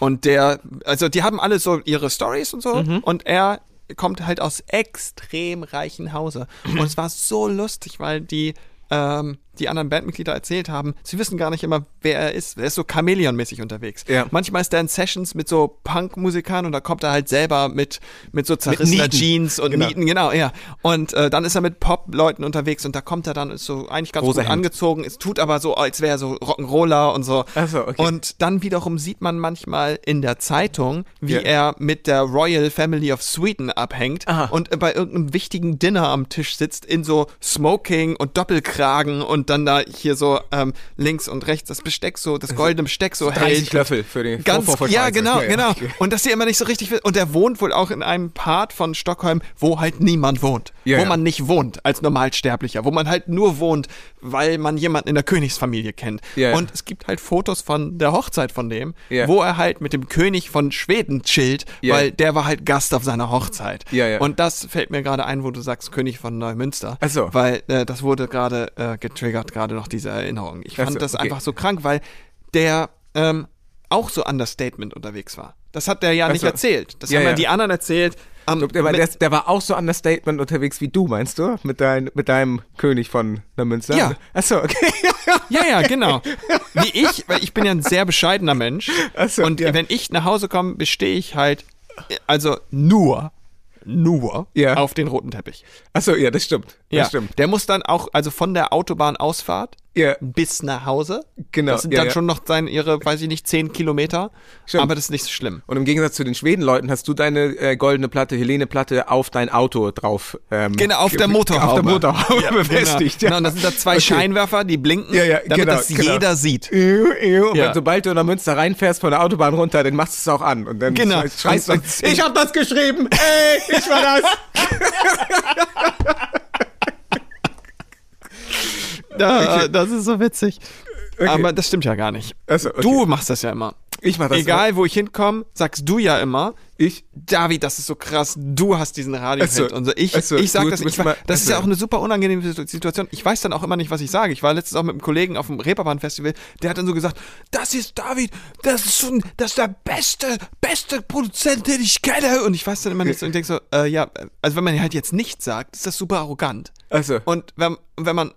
Und 0.00 0.24
der, 0.24 0.60
also 0.86 1.08
die 1.08 1.22
haben 1.22 1.40
alle 1.40 1.58
so 1.58 1.78
ihre 1.84 2.08
Stories 2.10 2.54
und 2.54 2.62
so, 2.62 2.72
und 3.02 3.26
er 3.26 3.60
kommt 3.96 4.26
halt 4.26 4.40
aus 4.40 4.60
extrem 4.66 5.62
reichen 5.62 6.12
Hause. 6.14 6.46
Und 6.64 6.80
es 6.84 6.96
war 6.96 7.10
so 7.10 7.48
lustig, 7.48 8.00
weil 8.00 8.22
die, 8.22 8.54
ähm, 8.90 9.36
die 9.58 9.68
anderen 9.68 9.88
Bandmitglieder 9.88 10.32
erzählt 10.32 10.68
haben, 10.68 10.94
sie 11.02 11.18
wissen 11.18 11.36
gar 11.38 11.50
nicht 11.50 11.62
immer, 11.62 11.86
wer 12.02 12.18
er 12.18 12.32
ist. 12.32 12.58
Er 12.58 12.64
ist 12.64 12.74
so 12.74 12.82
Chamäleon-mäßig 12.82 13.60
unterwegs. 13.62 14.04
Ja. 14.08 14.26
Manchmal 14.30 14.62
ist 14.62 14.72
er 14.74 14.80
in 14.80 14.88
Sessions 14.88 15.34
mit 15.34 15.48
so 15.48 15.78
Punk-Musikern 15.84 16.66
und 16.66 16.72
da 16.72 16.80
kommt 16.80 17.02
er 17.02 17.10
halt 17.12 17.28
selber 17.28 17.68
mit, 17.68 18.00
mit 18.32 18.46
so 18.46 18.56
zerrissener 18.56 19.04
Nieten. 19.04 19.16
Jeans 19.16 19.58
und 19.58 19.70
Genau. 19.72 19.86
Nieten, 19.86 20.06
genau, 20.06 20.30
ja. 20.32 20.52
Und 20.82 21.12
äh, 21.14 21.30
dann 21.30 21.44
ist 21.44 21.54
er 21.54 21.60
mit 21.60 21.80
Pop-Leuten 21.80 22.44
unterwegs 22.44 22.84
und 22.86 22.94
da 22.94 23.00
kommt 23.00 23.26
er 23.26 23.34
dann, 23.34 23.50
ist 23.50 23.64
so 23.64 23.88
eigentlich 23.88 24.12
ganz 24.12 24.24
Rosa 24.26 24.42
gut 24.42 24.48
Hemd. 24.50 24.52
angezogen, 24.52 25.04
es 25.04 25.18
tut 25.18 25.38
aber 25.38 25.58
so, 25.60 25.74
als 25.74 26.00
wäre 26.00 26.12
er 26.12 26.18
so 26.18 26.32
Rock'n'Roller 26.34 27.12
und 27.14 27.22
so. 27.24 27.44
Ach 27.54 27.68
so, 27.68 27.86
okay. 27.86 28.00
Und 28.00 28.40
dann 28.42 28.62
wiederum 28.62 28.98
sieht 28.98 29.20
man 29.20 29.38
manchmal 29.38 29.98
in 30.04 30.22
der 30.22 30.38
Zeitung, 30.38 31.04
wie 31.20 31.34
Ja. 31.34 31.40
er 31.40 31.74
mit 31.78 32.06
der 32.06 32.20
Royal 32.22 32.70
Family 32.70 33.12
of 33.12 33.22
Sweden 33.22 33.70
abhängt 33.70 34.28
Aha. 34.28 34.44
und 34.46 34.78
bei 34.78 34.94
irgendeinem 34.94 35.32
wichtigen 35.32 35.78
Dinner 35.78 36.08
am 36.08 36.28
Tisch 36.28 36.56
sitzt 36.56 36.84
in 36.84 37.02
so 37.04 37.26
Smoking 37.42 38.16
und 38.16 38.36
Doppelkragen 38.36 39.22
und 39.22 39.43
dann 39.50 39.66
da 39.66 39.80
hier 39.80 40.16
so 40.16 40.40
ähm, 40.52 40.72
links 40.96 41.28
und 41.28 41.46
rechts 41.46 41.68
das 41.68 41.82
Besteck 41.82 42.18
so, 42.18 42.38
das 42.38 42.54
goldene 42.54 42.84
Besteck 42.84 43.16
so 43.16 43.30
30 43.30 43.44
hält. 43.44 43.72
Löffel 43.72 44.04
für 44.04 44.22
den 44.22 44.44
Ganz, 44.44 44.68
ja, 44.88 45.10
genau, 45.10 45.40
genau. 45.40 45.70
okay. 45.70 45.90
Und 45.98 46.12
dass 46.12 46.22
sie 46.22 46.30
immer 46.30 46.44
nicht 46.44 46.58
so 46.58 46.64
richtig. 46.64 47.04
Und 47.04 47.16
er 47.16 47.34
wohnt 47.34 47.60
wohl 47.60 47.72
auch 47.72 47.90
in 47.90 48.02
einem 48.02 48.30
Part 48.30 48.72
von 48.72 48.94
Stockholm, 48.94 49.40
wo 49.58 49.80
halt 49.80 50.00
niemand 50.00 50.42
wohnt. 50.42 50.72
Ja, 50.84 50.98
wo 50.98 51.02
ja. 51.02 51.08
man 51.08 51.22
nicht 51.22 51.46
wohnt 51.46 51.84
als 51.84 52.02
Normalsterblicher. 52.02 52.84
Wo 52.84 52.90
man 52.90 53.08
halt 53.08 53.28
nur 53.28 53.58
wohnt, 53.58 53.88
weil 54.24 54.58
man 54.58 54.76
jemanden 54.76 55.08
in 55.08 55.14
der 55.14 55.24
Königsfamilie 55.24 55.92
kennt. 55.92 56.20
Ja. 56.34 56.54
Und 56.56 56.72
es 56.72 56.84
gibt 56.84 57.06
halt 57.06 57.20
Fotos 57.20 57.60
von 57.60 57.98
der 57.98 58.12
Hochzeit 58.12 58.50
von 58.50 58.68
dem, 58.68 58.94
Ja. 59.10 59.28
wo 59.28 59.42
er 59.42 59.56
halt 59.56 59.80
mit 59.80 59.92
dem 59.92 60.08
König 60.08 60.50
von 60.50 60.72
Schweden 60.72 61.22
chillt, 61.22 61.66
Ja. 61.82 61.94
weil 61.94 62.10
der 62.10 62.34
war 62.34 62.46
halt 62.46 62.64
Gast 62.66 62.94
auf 62.94 63.04
seiner 63.04 63.30
Hochzeit. 63.30 63.84
Und 64.20 64.40
das 64.40 64.66
fällt 64.66 64.90
mir 64.90 65.02
gerade 65.02 65.24
ein, 65.26 65.44
wo 65.44 65.50
du 65.50 65.60
sagst 65.60 65.92
König 65.92 66.18
von 66.18 66.38
Neumünster. 66.38 66.96
Ach 67.00 67.08
so. 67.08 67.28
Weil 67.32 67.62
äh, 67.68 67.84
das 67.84 68.02
wurde 68.02 68.26
gerade 68.28 68.72
äh, 68.76 68.96
getriggert, 68.98 69.52
gerade 69.52 69.74
noch 69.74 69.88
diese 69.88 70.08
Erinnerung. 70.10 70.62
Ich 70.64 70.76
fand 70.76 70.92
so, 70.92 70.98
das 70.98 71.14
okay. 71.14 71.24
einfach 71.24 71.40
so 71.40 71.52
krank, 71.52 71.80
weil 71.82 72.00
der 72.54 72.90
ähm, 73.14 73.46
auch 73.90 74.08
so 74.10 74.24
Understatement 74.24 74.94
unterwegs 74.94 75.36
war. 75.36 75.54
Das 75.72 75.88
hat 75.88 76.02
der 76.02 76.12
ja 76.14 76.28
nicht 76.28 76.40
so. 76.40 76.46
erzählt. 76.46 76.96
Das 77.02 77.10
Ja, 77.10 77.18
haben 77.20 77.26
ja. 77.26 77.32
die 77.34 77.48
anderen 77.48 77.70
erzählt. 77.70 78.16
Am- 78.46 78.68
Der 78.68 78.84
war, 78.84 78.92
der, 78.92 79.06
der 79.06 79.30
war 79.30 79.48
auch 79.48 79.60
so 79.60 79.76
Understatement 79.76 80.40
unterwegs 80.40 80.80
wie 80.80 80.88
du, 80.88 81.06
meinst 81.06 81.38
du? 81.38 81.56
Mit, 81.62 81.80
dein, 81.80 82.10
mit 82.14 82.28
deinem 82.28 82.60
König 82.76 83.08
von 83.10 83.40
Neumünster? 83.56 83.96
Ja. 83.96 84.12
Achso, 84.32 84.58
okay. 84.58 84.92
Ja, 85.50 85.60
ja, 85.68 85.82
genau. 85.82 86.22
Wie 86.74 86.88
ich, 86.90 87.24
weil 87.28 87.42
ich 87.42 87.52
bin 87.54 87.64
ja 87.64 87.70
ein 87.70 87.82
sehr 87.82 88.04
bescheidener 88.04 88.54
Mensch. 88.54 88.90
Ach 89.16 89.28
so, 89.28 89.44
und 89.44 89.60
ja. 89.60 89.72
wenn 89.74 89.86
ich 89.88 90.10
nach 90.10 90.24
Hause 90.24 90.48
komme, 90.48 90.74
bestehe 90.74 91.16
ich 91.16 91.34
halt, 91.34 91.64
also 92.26 92.56
nur, 92.70 93.30
nur 93.84 94.46
Ja. 94.54 94.74
auf 94.74 94.94
den 94.94 95.08
roten 95.08 95.30
Teppich. 95.30 95.64
Achso, 95.92 96.14
ja, 96.14 96.30
das 96.30 96.44
stimmt. 96.44 96.66
Das 96.66 96.76
Ja, 96.90 97.04
stimmt. 97.06 97.38
der 97.38 97.46
muss 97.46 97.66
dann 97.66 97.82
auch, 97.82 98.08
also 98.12 98.30
von 98.30 98.54
der 98.54 98.72
Autobahnausfahrt 98.72 99.76
Ja. 99.96 100.16
bis 100.20 100.62
nach 100.62 100.86
Hause. 100.86 101.20
Genau, 101.52 101.72
Das 101.72 101.82
sind 101.82 101.92
ja, 101.92 101.98
dann 101.98 102.06
ja. 102.08 102.12
schon 102.12 102.26
noch 102.26 102.40
seine, 102.44 102.68
ihre, 102.70 103.04
weiß 103.04 103.22
ich 103.22 103.28
nicht, 103.28 103.46
zehn 103.46 103.72
Kilometer. 103.72 104.30
Stimmt. 104.66 104.82
Aber 104.82 104.94
das 104.96 105.04
ist 105.04 105.10
nicht 105.10 105.24
so 105.24 105.30
schlimm. 105.30 105.62
Und 105.66 105.76
im 105.76 105.84
Gegensatz 105.84 106.14
zu 106.16 106.24
den 106.24 106.34
Schwedenleuten 106.34 106.90
hast 106.90 107.06
du 107.06 107.14
deine 107.14 107.44
äh, 107.56 107.76
goldene 107.76 108.08
Platte, 108.08 108.34
Helene-Platte 108.36 109.08
auf 109.08 109.30
dein 109.30 109.48
Auto 109.50 109.90
drauf. 109.92 110.36
Ähm, 110.50 110.74
Genau, 110.76 110.96
auf 110.98 111.12
der 111.16 111.28
Motorhaube. 111.28 111.72
Auf 111.72 112.00
der 112.00 112.12
Motorhaube 112.12 112.52
befestigt. 112.58 113.20
Genau, 113.20 113.36
und 113.36 113.44
da 113.44 113.50
sind 113.52 113.64
da 113.64 113.70
zwei 113.76 113.92
Okay. 113.92 114.00
Scheinwerfer, 114.00 114.64
die 114.64 114.76
blinken, 114.78 115.14
Ja, 115.14 115.24
ja, 115.24 115.38
damit 115.46 115.56
genau, 115.66 115.72
das 115.76 115.88
genau. 115.88 116.12
jeder 116.12 116.34
sieht. 116.36 116.70
Und 116.72 116.76
Ja. 117.56 117.66
wenn, 117.66 117.74
sobald 117.74 118.06
du 118.06 118.10
in 118.10 118.16
der 118.16 118.24
Münster 118.24 118.56
reinfährst 118.56 119.00
von 119.00 119.10
der 119.10 119.22
Autobahn 119.22 119.54
runter, 119.54 119.84
dann 119.84 119.94
machst 119.94 120.14
du 120.14 120.18
es 120.30 120.34
auch 120.34 120.42
an. 120.42 120.66
Und 120.66 120.80
dann 120.80 120.94
Genau. 120.94 121.22
schreist- 121.22 121.68
du, 121.68 122.06
ich 122.08 122.20
hab 122.20 122.34
das 122.34 122.52
geschrieben, 122.52 123.08
ey, 123.12 123.78
ich 123.78 123.88
war 123.88 124.20
das. 124.20 124.24
Ja, 129.18 129.68
das 129.68 129.90
ist 129.90 130.04
so 130.04 130.20
witzig. 130.20 130.58
Okay. 131.16 131.28
Aber 131.28 131.52
das 131.52 131.68
stimmt 131.68 131.84
ja 131.84 131.94
gar 131.94 132.10
nicht. 132.10 132.34
Achso, 132.48 132.70
okay. 132.70 132.80
Du 132.82 133.06
machst 133.06 133.30
das 133.30 133.42
ja 133.42 133.50
immer. 133.50 133.74
Ich 134.00 134.18
mach 134.18 134.28
das 134.28 134.38
Egal, 134.38 134.74
wo 134.76 134.84
ich 134.84 134.92
hinkomme, 134.92 135.46
sagst 135.54 135.88
du 135.88 135.98
ja 135.98 136.18
immer, 136.18 136.52
Ich, 136.76 137.04
David, 137.14 137.62
das 137.62 137.78
ist 137.78 137.86
so 137.86 137.94
krass, 137.94 138.34
du 138.36 138.76
hast 138.76 138.96
diesen 138.98 139.14
Radio 139.14 139.46
Ach 139.48 139.50
so. 139.50 139.66
und 139.70 139.84
so. 139.86 139.92
Ich, 139.96 140.14
Ach 140.14 140.22
so, 140.22 140.36
ich 140.36 140.50
sag 140.50 140.68
das, 140.68 140.80
ich, 140.80 140.98
mal- 140.98 141.16
das 141.26 141.40
ist 141.42 141.48
ja 141.48 141.58
auch 141.58 141.62
eine 141.62 141.76
super 141.76 142.00
unangenehme 142.00 142.42
Situ- 142.42 142.66
Situation. 142.66 143.06
Ich 143.12 143.24
weiß 143.24 143.40
dann 143.42 143.52
auch 143.54 143.62
immer 143.62 143.76
nicht, 143.76 143.90
was 143.90 144.00
ich 144.02 144.10
sage. 144.10 144.32
Ich 144.32 144.42
war 144.42 144.52
letztens 144.52 144.76
auch 144.78 144.82
mit 144.82 144.90
einem 144.94 145.00
Kollegen 145.00 145.36
auf 145.38 145.46
dem 145.46 145.58
Reeperbahn-Festival, 145.60 146.34
der 146.62 146.70
hat 146.70 146.76
dann 146.76 146.86
so 146.86 146.92
gesagt, 146.92 147.16
das 147.52 147.72
ist 147.72 147.96
David, 147.96 148.30
das 148.62 148.84
ist 148.84 148.98
schon, 148.98 149.22
das 149.38 149.52
ist 149.52 149.58
der 149.58 149.74
beste, 149.84 150.26
beste 150.60 151.00
Produzent, 151.00 151.66
den 151.68 151.80
ich 151.80 152.02
kenne. 152.02 152.42
Und 152.42 152.52
ich 152.54 152.66
weiß 152.66 152.82
dann 152.82 152.92
immer 152.92 153.04
nicht 153.04 153.20
so 153.20 153.24
und 153.26 153.34
denk 153.34 153.46
so, 153.46 153.58
äh, 153.72 153.86
ja, 153.86 154.10
also 154.42 154.56
wenn 154.56 154.64
man 154.64 154.78
halt 154.80 154.92
jetzt 154.92 155.12
nichts 155.14 155.44
sagt, 155.44 155.76
ist 155.76 155.86
das 155.86 155.96
super 155.96 156.18
arrogant. 156.18 156.72
also, 156.90 157.20
Und 157.24 157.54
wenn, 157.56 157.76
wenn 157.96 158.16
man 158.16 158.32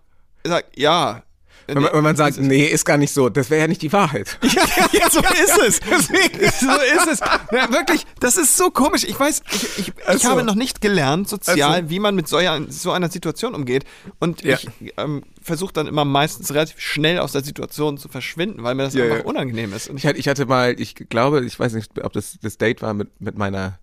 sagt, 0.47 0.77
ja, 0.77 1.23
wenn 1.69 1.81
man, 1.81 1.91
wenn 1.91 2.03
man 2.03 2.15
sagt, 2.15 2.39
nee, 2.39 2.65
ist 2.65 2.85
gar 2.85 2.95
nicht 2.97 3.13
so, 3.13 3.27
das 3.27 3.49
wäre 3.49 3.59
ja 3.63 3.67
nicht 3.67 3.81
die 3.81 3.91
Wahrheit. 3.91 4.37
Ja, 4.93 5.09
so 5.11 5.19
ist 5.19 5.57
es. 5.67 5.77
so 6.61 6.69
ist 7.03 7.07
es. 7.11 7.19
Ja, 7.51 7.69
wirklich, 7.73 8.05
das 8.21 8.37
ist 8.37 8.55
so 8.55 8.69
komisch. 8.69 9.03
Ich 9.03 9.19
weiß, 9.19 9.41
ich, 9.51 9.63
ich, 9.79 9.87
ich 9.89 9.93
Ach 10.05 10.13
so. 10.17 10.29
habe 10.29 10.43
noch 10.43 10.55
nicht 10.55 10.79
gelernt, 10.79 11.27
sozial, 11.27 11.79
Ach 11.81 11.83
so. 11.83 11.89
wie 11.89 11.99
man 11.99 12.15
mit 12.15 12.29
so, 12.29 12.39
ja- 12.39 12.59
so 12.69 12.91
einer 12.91 13.09
Situation 13.09 13.53
umgeht. 13.53 13.83
Und 14.19 14.43
Ja. 14.43 14.55
ich 14.57 14.69
ähm, 14.97 15.23
versuche 15.41 15.73
dann 15.73 15.87
immer 15.87 16.05
meistens 16.05 16.53
relativ 16.53 16.79
schnell 16.79 17.19
aus 17.19 17.33
der 17.33 17.43
Situation 17.43 17.97
zu 17.97 18.07
verschwinden, 18.07 18.63
weil 18.63 18.73
mir 18.75 18.83
das 18.83 18.93
Ja, 18.93 19.03
einfach 19.03 19.17
ja. 19.17 19.23
unangenehm 19.25 19.73
ist. 19.73 19.89
Und 19.89 19.97
Ich 19.97 20.05
hatte, 20.05 20.19
ich 20.19 20.29
hatte 20.29 20.45
mal, 20.45 20.79
ich 20.79 20.95
glaube, 20.95 21.43
ich 21.45 21.59
weiß 21.59 21.73
nicht, 21.73 22.01
ob 22.01 22.13
das 22.13 22.37
das 22.41 22.57
Date 22.57 22.81
war 22.81 22.93
mit, 22.93 23.19
mit 23.19 23.37
meiner 23.37 23.77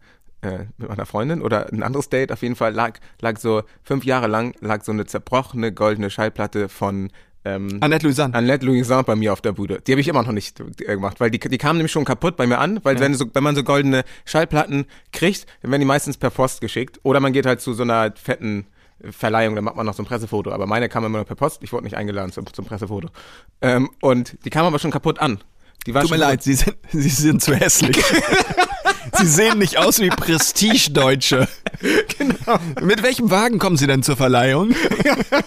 äh, 0.44 0.66
mit 0.76 0.88
meiner 0.88 1.06
Freundin 1.06 1.42
oder 1.42 1.72
ein 1.72 1.82
anderes 1.82 2.08
Date. 2.08 2.32
Auf 2.32 2.42
jeden 2.42 2.56
Fall 2.56 2.72
lag, 2.72 2.98
lag 3.20 3.38
so 3.38 3.62
fünf 3.82 4.04
Jahre 4.04 4.26
lang 4.26 4.54
lag 4.60 4.84
so 4.84 4.92
eine 4.92 5.06
zerbrochene 5.06 5.72
goldene 5.72 6.10
Schallplatte 6.10 6.68
von 6.68 7.10
ähm, 7.44 7.78
Annette 7.80 8.06
Louisanne. 8.06 8.34
Annette 8.34 8.64
Louisan 8.64 9.04
bei 9.04 9.16
mir 9.16 9.32
auf 9.32 9.40
der 9.40 9.52
Bude. 9.52 9.80
Die 9.86 9.92
habe 9.92 10.00
ich 10.00 10.08
immer 10.08 10.22
noch 10.22 10.32
nicht 10.32 10.60
äh, 10.60 10.94
gemacht, 10.94 11.20
weil 11.20 11.30
die, 11.30 11.38
die 11.38 11.58
kamen 11.58 11.78
nämlich 11.78 11.92
schon 11.92 12.04
kaputt 12.04 12.36
bei 12.36 12.46
mir 12.46 12.58
an, 12.58 12.80
weil 12.82 12.98
wenn, 13.00 13.14
so, 13.14 13.26
wenn 13.32 13.42
man 13.42 13.54
so 13.54 13.62
goldene 13.62 14.04
Schallplatten 14.24 14.86
kriegt, 15.12 15.46
dann 15.60 15.70
werden 15.70 15.80
die 15.80 15.86
meistens 15.86 16.16
per 16.16 16.30
Post 16.30 16.60
geschickt. 16.60 17.00
Oder 17.02 17.20
man 17.20 17.32
geht 17.32 17.44
halt 17.44 17.60
zu 17.60 17.74
so 17.74 17.82
einer 17.82 18.12
fetten 18.16 18.66
Verleihung, 19.10 19.54
dann 19.54 19.64
macht 19.64 19.76
man 19.76 19.84
noch 19.84 19.94
so 19.94 20.02
ein 20.02 20.06
Pressefoto. 20.06 20.52
Aber 20.52 20.66
meine 20.66 20.88
kam 20.88 21.04
immer 21.04 21.18
nur 21.18 21.26
per 21.26 21.36
Post, 21.36 21.62
ich 21.62 21.72
wurde 21.72 21.84
nicht 21.84 21.96
eingeladen 21.96 22.32
zum, 22.32 22.50
zum 22.52 22.64
Pressefoto. 22.64 23.08
Ähm, 23.60 23.90
und 24.00 24.36
die 24.44 24.50
kamen 24.50 24.66
aber 24.66 24.78
schon 24.78 24.90
kaputt 24.90 25.18
an. 25.18 25.42
Die 25.86 25.92
war 25.92 26.02
Tut 26.02 26.12
mir 26.12 26.16
leid, 26.16 26.42
Sie 26.42 26.54
sind, 26.54 26.76
Sie 26.92 27.08
sind 27.10 27.42
zu 27.42 27.54
hässlich. 27.54 27.96
Sie 29.12 29.26
sehen 29.26 29.58
nicht 29.58 29.78
aus 29.78 30.00
wie 30.00 30.08
Prestigedeutsche. 30.08 31.48
Genau. 32.18 32.58
Mit 32.80 33.02
welchem 33.02 33.30
Wagen 33.30 33.58
kommen 33.58 33.76
Sie 33.76 33.86
denn 33.86 34.02
zur 34.02 34.16
Verleihung? 34.16 34.74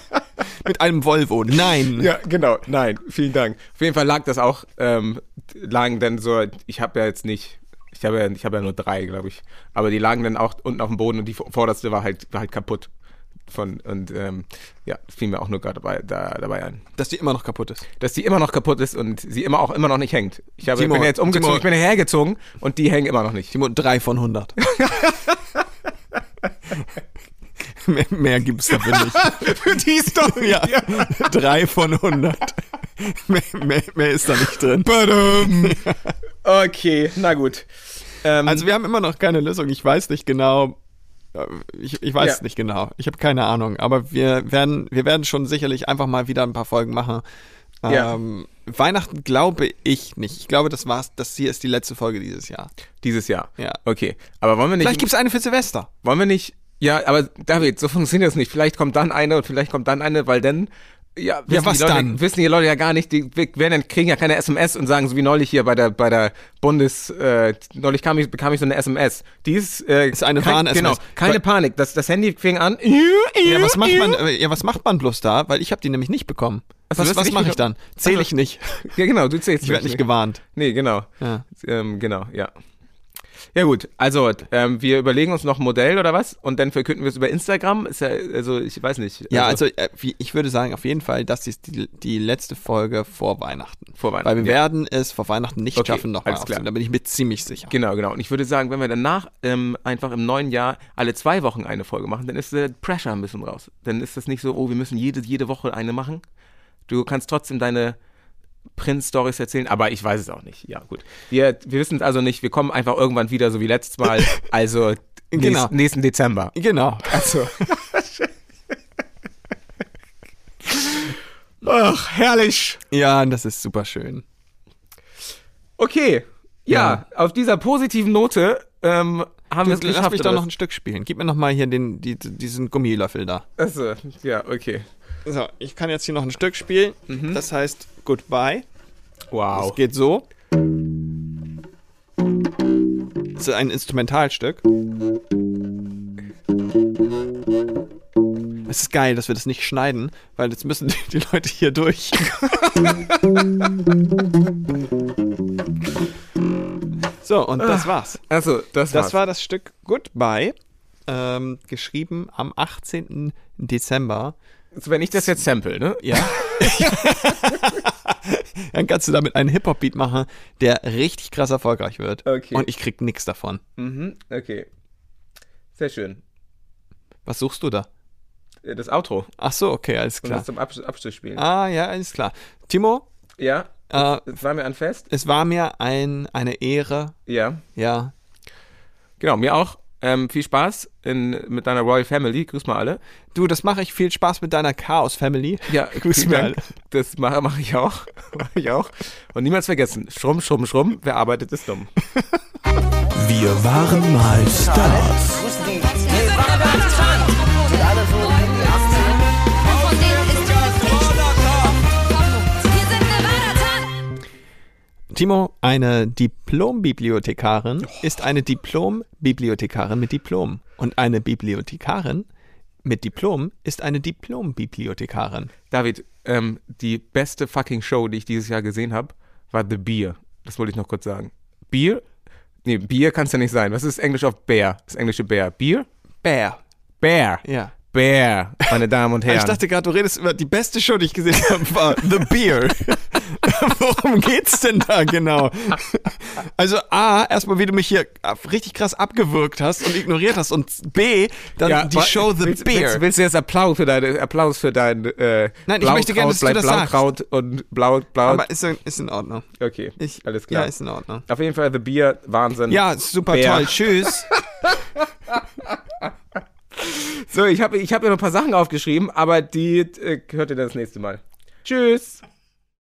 Mit 0.67 0.81
einem 0.81 1.03
Volvo. 1.05 1.43
Nein. 1.43 2.01
Ja, 2.01 2.19
genau. 2.27 2.57
Nein, 2.67 2.99
vielen 3.09 3.33
Dank. 3.33 3.57
Auf 3.73 3.81
jeden 3.81 3.93
Fall 3.93 4.05
lag 4.05 4.23
das 4.25 4.37
auch, 4.37 4.65
ähm, 4.77 5.21
lagen 5.55 5.99
dann 5.99 6.17
so, 6.17 6.45
ich 6.65 6.81
habe 6.81 6.99
ja 6.99 7.05
jetzt 7.05 7.25
nicht, 7.25 7.59
ich 7.91 8.03
habe 8.05 8.19
ja, 8.19 8.29
ich 8.29 8.45
habe 8.45 8.57
ja 8.57 8.61
nur 8.61 8.73
drei, 8.73 9.05
glaube 9.05 9.29
ich. 9.29 9.41
Aber 9.73 9.89
die 9.89 9.99
lagen 9.99 10.23
dann 10.23 10.37
auch 10.37 10.55
unten 10.63 10.81
auf 10.81 10.89
dem 10.89 10.97
Boden 10.97 11.19
und 11.19 11.25
die 11.25 11.33
vorderste 11.33 11.91
war 11.91 12.03
halt, 12.03 12.27
war 12.31 12.41
halt 12.41 12.51
kaputt. 12.51 12.89
Von, 13.49 13.79
und 13.81 14.11
ähm, 14.11 14.43
ja, 14.85 14.97
fiel 15.07 15.29
mir 15.29 15.41
auch 15.41 15.47
nur 15.47 15.61
gerade 15.61 15.75
dabei, 15.75 16.01
da, 16.03 16.31
dabei 16.39 16.63
ein. 16.65 16.81
Dass 16.97 17.07
die 17.09 17.15
immer 17.15 17.31
noch 17.33 17.43
kaputt 17.45 17.71
ist. 17.71 17.87
Dass 17.99 18.11
die 18.13 18.25
immer 18.25 18.39
noch 18.39 18.51
kaputt 18.51 18.79
ist 18.81 18.95
und 18.95 19.21
sie 19.21 19.43
immer 19.45 19.59
auch 19.61 19.71
immer 19.71 19.87
noch 19.87 19.97
nicht 19.97 20.11
hängt. 20.13 20.43
Ich 20.57 20.67
habe, 20.69 20.81
Timo, 20.81 20.95
bin 20.95 21.03
ja 21.03 21.07
jetzt 21.07 21.19
umgezogen, 21.19 21.45
Timo. 21.45 21.57
ich 21.57 21.63
bin 21.63 21.73
ja 21.73 21.79
hergezogen 21.79 22.37
und 22.59 22.77
die 22.77 22.91
hängen 22.91 23.07
immer 23.07 23.23
noch 23.23 23.31
nicht. 23.31 23.51
Timo, 23.51 23.69
drei 23.69 23.99
von 24.01 24.17
100. 24.17 24.53
mehr, 27.87 28.05
mehr 28.09 28.39
gibt's 28.41 28.67
dafür 28.67 28.97
nicht. 29.03 29.17
Für 29.59 29.75
die 29.75 29.99
Story. 29.99 30.49
Ja, 30.51 30.61
drei 31.31 31.65
von 31.67 31.93
100. 31.93 32.37
mehr, 33.27 33.41
mehr, 33.63 33.83
mehr 33.95 34.11
ist 34.11 34.27
da 34.29 34.33
nicht 34.33 34.61
drin. 34.61 34.83
Badum. 34.83 35.71
Okay, 36.43 37.11
na 37.17 37.33
gut. 37.33 37.65
Ähm, 38.23 38.47
Also 38.47 38.65
wir 38.65 38.73
haben 38.73 38.85
immer 38.85 39.01
noch 39.01 39.19
keine 39.19 39.41
Lösung. 39.41 39.67
Ich 39.67 39.83
weiß 39.83 40.09
nicht 40.09 40.25
genau. 40.25 40.77
Ich, 41.79 42.01
ich 42.01 42.13
weiß 42.13 42.27
Ja. 42.27 42.33
es 42.35 42.41
nicht 42.41 42.55
genau. 42.55 42.89
Ich 42.97 43.07
habe 43.07 43.17
keine 43.17 43.45
Ahnung. 43.45 43.77
Aber 43.77 44.11
wir 44.11 44.51
werden, 44.51 44.87
wir 44.91 45.05
werden 45.05 45.23
schon 45.23 45.45
sicherlich 45.45 45.87
einfach 45.87 46.07
mal 46.07 46.27
wieder 46.27 46.43
ein 46.43 46.53
paar 46.53 46.65
Folgen 46.65 46.93
machen. 46.93 47.21
Ja. 47.83 48.15
Ähm, 48.15 48.47
Weihnachten 48.65 49.23
glaube 49.23 49.69
ich 49.83 50.17
nicht. 50.17 50.37
Ich 50.37 50.47
glaube, 50.47 50.69
das 50.69 50.87
war's. 50.87 51.11
Das 51.15 51.35
hier 51.35 51.49
ist 51.51 51.61
die 51.63 51.67
letzte 51.67 51.93
Folge 51.95 52.19
dieses 52.19 52.49
Jahr. 52.49 52.69
dieses 53.03 53.27
Jahr. 53.27 53.49
Ja. 53.57 53.71
Okay. 53.85 54.15
Aber 54.39 54.57
wollen 54.57 54.71
wir 54.71 54.77
nicht. 54.77 54.85
Vielleicht 54.85 54.99
gibt's 54.99 55.13
eine 55.15 55.29
für 55.29 55.39
Silvester. 55.39 55.89
Wollen 56.03 56.19
wir 56.19 56.25
nicht, 56.25 56.55
ja, 56.79 57.07
aber 57.07 57.23
David, 57.23 57.79
so 57.79 57.87
funktioniert 57.87 58.27
das 58.29 58.35
nicht. 58.35 58.51
Vielleicht 58.51 58.77
kommt 58.77 58.95
dann 58.95 59.11
eine 59.11 59.37
und 59.37 59.45
vielleicht 59.45 59.71
kommt 59.71 59.87
dann 59.87 60.01
eine, 60.01 60.27
weil 60.27 60.41
dann, 60.41 60.69
ja, 61.17 61.41
wissen, 61.47 61.65
was 61.65 61.79
Leute, 61.79 61.93
dann? 61.93 62.19
wissen 62.19 62.39
die 62.39 62.47
Leute 62.47 62.67
ja 62.67 62.75
gar 62.75 62.93
nicht, 62.93 63.11
die 63.11 63.29
werden, 63.55 63.87
kriegen 63.87 64.09
ja 64.09 64.15
keine 64.15 64.35
SMS 64.35 64.75
und 64.75 64.87
sagen, 64.87 65.07
so 65.07 65.15
wie 65.15 65.21
neulich 65.21 65.49
hier 65.49 65.63
bei 65.63 65.75
der, 65.75 65.89
bei 65.89 66.09
der 66.09 66.31
Bundes, 66.61 67.09
äh, 67.09 67.53
neulich 67.73 68.01
kam 68.01 68.17
ich, 68.17 68.29
bekam 68.31 68.53
ich 68.53 68.59
so 68.59 68.65
eine 68.65 68.75
SMS. 68.75 69.23
Die 69.45 69.53
ist, 69.53 69.87
äh, 69.87 70.09
Ist 70.09 70.23
eine 70.23 70.41
kein. 70.41 70.65
Genau, 70.65 70.95
keine 71.15 71.33
Weil- 71.33 71.39
Panik. 71.39 71.75
Das, 71.75 71.93
das 71.93 72.09
Handy 72.09 72.35
fing 72.37 72.57
an. 72.57 72.77
Ja, 72.81 73.61
was 73.61 73.77
macht 73.77 73.97
man? 73.97 74.13
äh, 74.13 74.31
Ja, 74.37 74.49
was 74.49 74.63
macht 74.63 74.83
man 74.85 74.97
bloß 74.97 75.21
da? 75.21 75.47
Weil 75.47 75.61
ich 75.61 75.71
habe 75.71 75.81
die 75.81 75.89
nämlich 75.89 76.09
nicht 76.09 76.27
bekommen. 76.27 76.61
Ach 76.89 76.95
so, 76.95 77.03
du 77.03 77.09
was 77.09 77.15
was 77.17 77.25
nicht 77.25 77.33
mache 77.33 77.49
ich 77.49 77.55
dann? 77.55 77.75
Zähle 77.95 78.17
Ach 78.17 78.21
ich 78.21 78.31
nicht. 78.31 78.59
Ja, 78.95 79.05
genau, 79.05 79.27
du 79.27 79.39
zählst 79.39 79.63
Ich 79.65 79.69
werde 79.69 79.83
nicht 79.83 79.97
gewarnt. 79.97 80.41
Nee, 80.55 80.73
genau. 80.73 81.01
Ja. 81.19 81.43
Ähm, 81.67 81.99
genau, 81.99 82.25
ja. 82.31 82.49
Ja 83.55 83.63
gut, 83.63 83.89
also 83.97 84.31
ähm, 84.51 84.81
wir 84.81 84.99
überlegen 84.99 85.31
uns 85.31 85.43
noch 85.43 85.59
ein 85.59 85.63
Modell 85.63 85.97
oder 85.97 86.13
was 86.13 86.37
und 86.41 86.59
dann 86.59 86.71
verkünden 86.71 87.03
wir 87.03 87.09
es 87.09 87.15
über 87.17 87.29
Instagram. 87.29 87.85
Ist 87.85 88.01
ja, 88.01 88.09
also 88.33 88.59
ich 88.59 88.81
weiß 88.81 88.97
nicht. 88.99 89.25
Ja, 89.31 89.45
also 89.45 89.65
äh, 89.65 89.89
wie- 89.97 90.15
ich 90.17 90.33
würde 90.33 90.49
sagen 90.49 90.73
auf 90.73 90.85
jeden 90.85 91.01
Fall, 91.01 91.25
das 91.25 91.47
ist 91.47 91.67
die, 91.67 91.87
die 92.03 92.19
letzte 92.19 92.55
Folge 92.55 93.05
vor 93.05 93.39
Weihnachten. 93.39 93.85
Vor 93.95 94.11
Weihnachten, 94.11 94.29
Weil 94.29 94.45
wir 94.45 94.51
ja. 94.51 94.57
werden 94.59 94.87
es 94.89 95.11
vor 95.11 95.27
Weihnachten 95.29 95.63
nicht 95.63 95.77
Okay, 95.77 95.93
schaffen, 95.93 96.11
nochmal 96.11 96.35
aufzunehmen. 96.35 96.65
Da 96.65 96.71
bin 96.71 96.81
ich 96.81 96.89
mir 96.89 97.03
ziemlich 97.03 97.43
sicher. 97.43 97.67
Genau, 97.69 97.95
genau. 97.95 98.13
Und 98.13 98.19
ich 98.19 98.29
würde 98.31 98.45
sagen, 98.45 98.69
wenn 98.69 98.79
wir 98.79 98.87
danach 98.87 99.27
ähm, 99.43 99.77
einfach 99.83 100.11
im 100.11 100.25
neuen 100.25 100.51
Jahr 100.51 100.77
alle 100.95 101.13
zwei 101.13 101.43
Wochen 101.43 101.65
eine 101.65 101.83
Folge 101.83 102.07
machen, 102.07 102.27
dann 102.27 102.35
ist 102.35 102.53
der 102.53 102.69
Pressure 102.69 103.11
ein 103.11 103.21
bisschen 103.21 103.43
raus. 103.43 103.71
Dann 103.83 104.01
ist 104.01 104.17
das 104.17 104.27
nicht 104.27 104.41
so, 104.41 104.55
oh, 104.55 104.69
wir 104.69 104.75
müssen 104.75 104.97
jede, 104.97 105.19
jede 105.21 105.47
Woche 105.47 105.73
eine 105.73 105.93
machen. 105.93 106.21
Du 106.87 107.03
kannst 107.03 107.29
trotzdem 107.29 107.59
deine 107.59 107.95
Prinz-Stories 108.77 109.39
erzählen, 109.39 109.67
aber 109.67 109.91
ich 109.91 110.01
weiß 110.01 110.21
es 110.21 110.29
auch 110.29 110.43
nicht. 110.43 110.67
Ja, 110.69 110.79
gut. 110.79 111.03
Wir, 111.29 111.57
wir 111.65 111.79
wissen 111.79 111.97
es 111.97 112.01
also 112.01 112.21
nicht. 112.21 112.41
Wir 112.43 112.49
kommen 112.49 112.71
einfach 112.71 112.95
irgendwann 112.95 113.29
wieder, 113.29 113.51
so 113.51 113.59
wie 113.59 113.67
letztes 113.67 113.97
Mal. 113.97 114.23
Also 114.51 114.93
Genau. 115.29 115.59
nächsten, 115.59 115.75
nächsten 115.75 116.01
Dezember. 116.01 116.51
Genau. 116.55 116.97
Also. 117.11 117.47
Ach, 121.65 122.11
herrlich. 122.11 122.79
Ja, 122.91 123.25
das 123.25 123.43
ist 123.45 123.61
super 123.61 123.83
schön. 123.83 124.23
Okay. 125.77 126.23
Ja, 126.65 127.07
auf 127.15 127.33
dieser 127.33 127.57
positiven 127.57 128.11
Note 128.11 128.65
ähm, 128.81 129.25
haben 129.53 129.69
wir 129.69 129.75
es 129.75 129.79
geschafft. 129.79 130.03
lass 130.03 130.11
mich 130.11 130.21
doch 130.21 130.33
noch 130.33 130.43
ein 130.43 130.51
Stück 130.51 130.71
spielen. 130.71 131.03
Gib 131.05 131.17
mir 131.17 131.25
noch 131.25 131.35
mal 131.35 131.53
hier 131.53 131.67
den, 131.67 132.01
die, 132.01 132.17
diesen 132.17 132.69
Gummilöffel 132.69 133.25
da. 133.25 133.45
Achso, 133.57 133.93
ja, 134.23 134.45
okay. 134.47 134.81
So, 135.25 135.47
ich 135.59 135.75
kann 135.75 135.89
jetzt 135.89 136.05
hier 136.05 136.13
noch 136.13 136.23
ein 136.23 136.31
Stück 136.31 136.55
spielen. 136.55 136.93
Das 137.33 137.51
heißt 137.51 137.87
Goodbye. 138.07 138.63
Wow. 139.31 139.69
Es 139.69 139.75
geht 139.75 139.93
so. 139.93 140.25
Das 143.33 143.49
ist 143.49 143.53
ein 143.53 143.69
Instrumentalstück. 143.69 144.61
Es 148.69 148.83
ist 148.83 148.93
geil, 148.93 149.15
dass 149.15 149.27
wir 149.27 149.35
das 149.35 149.45
nicht 149.45 149.65
schneiden, 149.65 150.09
weil 150.37 150.51
jetzt 150.51 150.63
müssen 150.63 150.87
die, 150.87 150.95
die 151.11 151.21
Leute 151.33 151.49
hier 151.49 151.71
durch. 151.71 152.11
so, 157.23 157.45
und 157.45 157.59
das 157.59 157.85
war's. 157.85 158.19
Achso, 158.29 158.61
das, 158.71 158.93
Das 158.93 159.03
war's. 159.07 159.13
war 159.13 159.25
das 159.25 159.43
Stück 159.43 159.73
Goodbye, 159.83 160.55
ähm, 161.07 161.59
geschrieben 161.67 162.29
am 162.33 162.53
18. 162.55 163.33
Dezember. 163.57 164.35
Also, 164.73 164.91
wenn 164.91 165.01
ich 165.01 165.09
das 165.09 165.25
jetzt 165.25 165.43
sample, 165.43 165.77
ne? 165.77 165.97
Ja. 166.01 166.17
Dann 168.77 168.85
kannst 168.85 169.07
du 169.07 169.11
damit 169.11 169.35
einen 169.35 169.49
Hip-Hop-Beat 169.49 169.95
machen, 169.95 170.25
der 170.61 170.81
richtig 170.83 171.31
krass 171.31 171.49
erfolgreich 171.49 171.97
wird. 171.97 172.27
Okay. 172.27 172.53
Und 172.53 172.69
ich 172.69 172.77
krieg 172.77 173.01
nix 173.01 173.25
davon. 173.25 173.59
Mhm, 173.75 174.17
okay. 174.29 174.67
Sehr 175.73 175.89
schön. 175.89 176.21
Was 177.25 177.39
suchst 177.39 177.63
du 177.63 177.71
da? 177.71 177.87
Äh, 178.61 178.75
Das 178.75 178.87
Outro. 178.87 179.25
Ach 179.37 179.51
so, 179.51 179.71
okay, 179.71 179.97
alles 179.97 180.21
klar. 180.21 180.37
das 180.37 180.45
zum 180.45 180.59
Absch 180.59 180.77
Abschluss 180.79 181.15
spielen. 181.15 181.39
Ah, 181.39 181.67
ja, 181.67 181.87
alles 181.87 182.13
klar. 182.13 182.31
Timo, 182.67 183.07
Ja, 183.39 183.67
äh, 183.89 184.19
es 184.27 184.43
war 184.43 184.53
mir 184.53 184.63
ein 184.63 184.75
Fest. 184.75 185.07
es 185.09 185.25
war 185.25 185.43
mir 185.43 185.81
ein, 185.81 186.27
eine 186.27 186.61
Ehre. 186.61 187.15
Ja. 187.25 187.59
Ja. 187.73 188.13
Genau, 189.17 189.37
mir 189.37 189.55
auch. 189.55 189.79
Ähm, 190.01 190.29
viel 190.29 190.43
Spaß 190.43 190.89
in, 191.03 191.31
mit 191.47 191.65
deiner 191.65 191.81
Royal 191.81 192.05
Family. 192.05 192.45
Grüß 192.45 192.67
mal 192.67 192.75
alle. 192.75 192.99
Du, 193.33 193.47
das 193.47 193.63
mache 193.63 193.81
ich 193.81 193.93
viel 193.93 194.11
Spaß 194.11 194.41
mit 194.41 194.53
deiner 194.53 194.73
Chaos-Family. 194.73 195.57
Ja, 195.71 195.85
grüß 195.99 196.27
mir 196.27 196.37
Dank. 196.37 196.55
Das 196.91 197.17
mache 197.17 197.41
mach 197.41 197.57
ich 197.57 197.75
auch. 197.75 198.05
Mach 198.37 198.49
ich 198.53 198.69
auch. 198.69 198.89
Und 199.33 199.43
niemals 199.43 199.65
vergessen, 199.65 200.07
Schrumm, 200.15 200.41
Schrumm, 200.41 200.65
Schrumm, 200.65 200.99
wer 201.01 201.15
arbeitet, 201.15 201.51
ist 201.51 201.67
dumm. 201.67 201.87
Wir 203.27 203.63
waren 203.63 204.13
mal 204.13 204.45
Stars. 204.47 205.37
Timo, 215.17 215.55
eine 215.61 216.05
Diplombibliothekarin 216.05 217.87
ist 218.03 218.21
eine 218.21 218.43
Diplombibliothekarin 218.43 219.99
mit 219.99 220.11
Diplom. 220.11 220.59
Und 220.77 220.99
eine 220.99 221.21
Bibliothekarin 221.21 222.25
mit 222.83 223.03
Diplom 223.03 223.51
ist 223.63 223.81
eine 223.81 223.99
Diplombibliothekarin. 223.99 225.49
David, 225.71 226.05
ähm, 226.25 226.59
die 226.81 226.99
beste 226.99 227.47
fucking 227.47 227.81
Show, 227.81 228.07
die 228.07 228.19
ich 228.19 228.25
dieses 228.25 228.47
Jahr 228.47 228.61
gesehen 228.61 228.93
habe, 228.93 229.15
war 229.49 229.65
The 229.67 229.77
Beer. 229.77 230.15
Das 230.45 230.59
wollte 230.59 230.69
ich 230.69 230.75
noch 230.75 230.87
kurz 230.87 231.05
sagen. 231.05 231.31
Bier? 231.71 232.03
Nee, 232.63 232.77
Bier 232.77 233.09
kann 233.09 233.25
es 233.25 233.31
ja 233.31 233.39
nicht 233.39 233.49
sein. 233.49 233.71
Was 233.71 233.83
ist 233.83 233.97
Englisch 233.97 234.23
auf 234.23 234.45
Bear? 234.45 234.77
Das 234.85 234.93
englische 234.93 235.23
Bear. 235.23 235.49
Bier? 235.49 235.87
Bear. 236.21 236.59
Bear. 236.99 237.39
Ja. 237.47 237.71
Bear, 237.97 238.53
meine 238.69 238.87
Damen 238.87 239.15
und 239.15 239.25
Herren. 239.25 239.39
Ich 239.39 239.43
dachte 239.45 239.67
gerade, 239.67 239.81
du 239.83 239.89
redest 239.89 240.17
über 240.17 240.33
die 240.33 240.45
beste 240.45 240.79
Show, 240.79 240.97
die 240.97 241.05
ich 241.07 241.13
gesehen 241.13 241.35
habe, 241.49 241.75
war 241.75 241.95
The 242.01 242.19
Beer. 242.29 242.67
Worum 243.79 244.21
geht's 244.21 244.59
denn 244.59 244.79
da 244.87 245.03
genau? 245.03 245.49
Also 246.57 246.77
A, 246.91 247.25
erstmal 247.29 247.57
wie 247.59 247.65
du 247.65 247.73
mich 247.73 247.87
hier 247.87 248.05
richtig 248.51 248.73
krass 248.73 248.93
abgewürgt 248.93 249.61
hast 249.61 249.85
und 249.85 249.95
ignoriert 249.95 250.37
hast 250.37 250.51
und 250.51 250.93
B, 250.93 251.27
dann 251.57 251.89
die 251.89 251.97
wa- 251.97 252.01
Show 252.03 252.33
The 252.33 252.45
willst, 252.45 252.63
Beer. 252.65 252.81
Willst, 252.81 253.01
willst 253.01 253.17
du 253.17 253.21
jetzt 253.23 253.35
Applaus 253.35 253.77
für 253.77 253.85
deine 253.85 254.19
Applaus 254.21 254.57
für 254.59 254.71
dein 254.71 255.05
äh, 255.05 255.49
Nein, 255.65 255.81
ich 255.81 255.89
möchte 255.91 256.13
gerne, 256.13 256.29
dass 256.31 256.39
du 256.39 256.53
das 256.53 256.63
sagst. 256.63 256.91
Blaukraut 256.91 257.21
und 257.31 257.65
blau 257.71 258.01
blau. 258.13 258.23
Aber 258.33 258.49
ist, 258.49 258.63
in- 258.63 258.77
ist 258.85 258.99
in 258.99 259.09
Ordnung. 259.09 259.41
okay, 259.61 259.91
Ich, 259.97 260.25
alles 260.25 260.45
klar. 260.45 260.63
Ja, 260.63 260.67
ist 260.67 260.81
in 260.81 260.87
Ordnung. 260.87 261.23
Auf 261.27 261.39
jeden 261.39 261.53
Fall 261.55 261.71
The 261.71 261.79
Beer 261.79 262.19
Wahnsinn. 262.27 262.71
Ja, 262.71 262.95
super 262.97 263.33
Bär. 263.33 263.55
toll. 263.57 263.65
Tschüss. 263.65 264.23
So, 267.29 267.45
ich 267.45 267.61
habe 267.61 267.77
ich 267.77 267.93
hab 267.93 268.01
mir 268.01 268.09
noch 268.09 268.17
ein 268.17 268.19
paar 268.19 268.31
Sachen 268.31 268.53
aufgeschrieben, 268.53 269.09
aber 269.09 269.41
die 269.41 269.79
äh, 269.79 270.21
hört 270.31 270.49
ihr 270.49 270.55
dann 270.55 270.67
das 270.67 270.75
nächste 270.75 270.99
Mal. 270.99 271.19
Tschüss. 271.63 272.21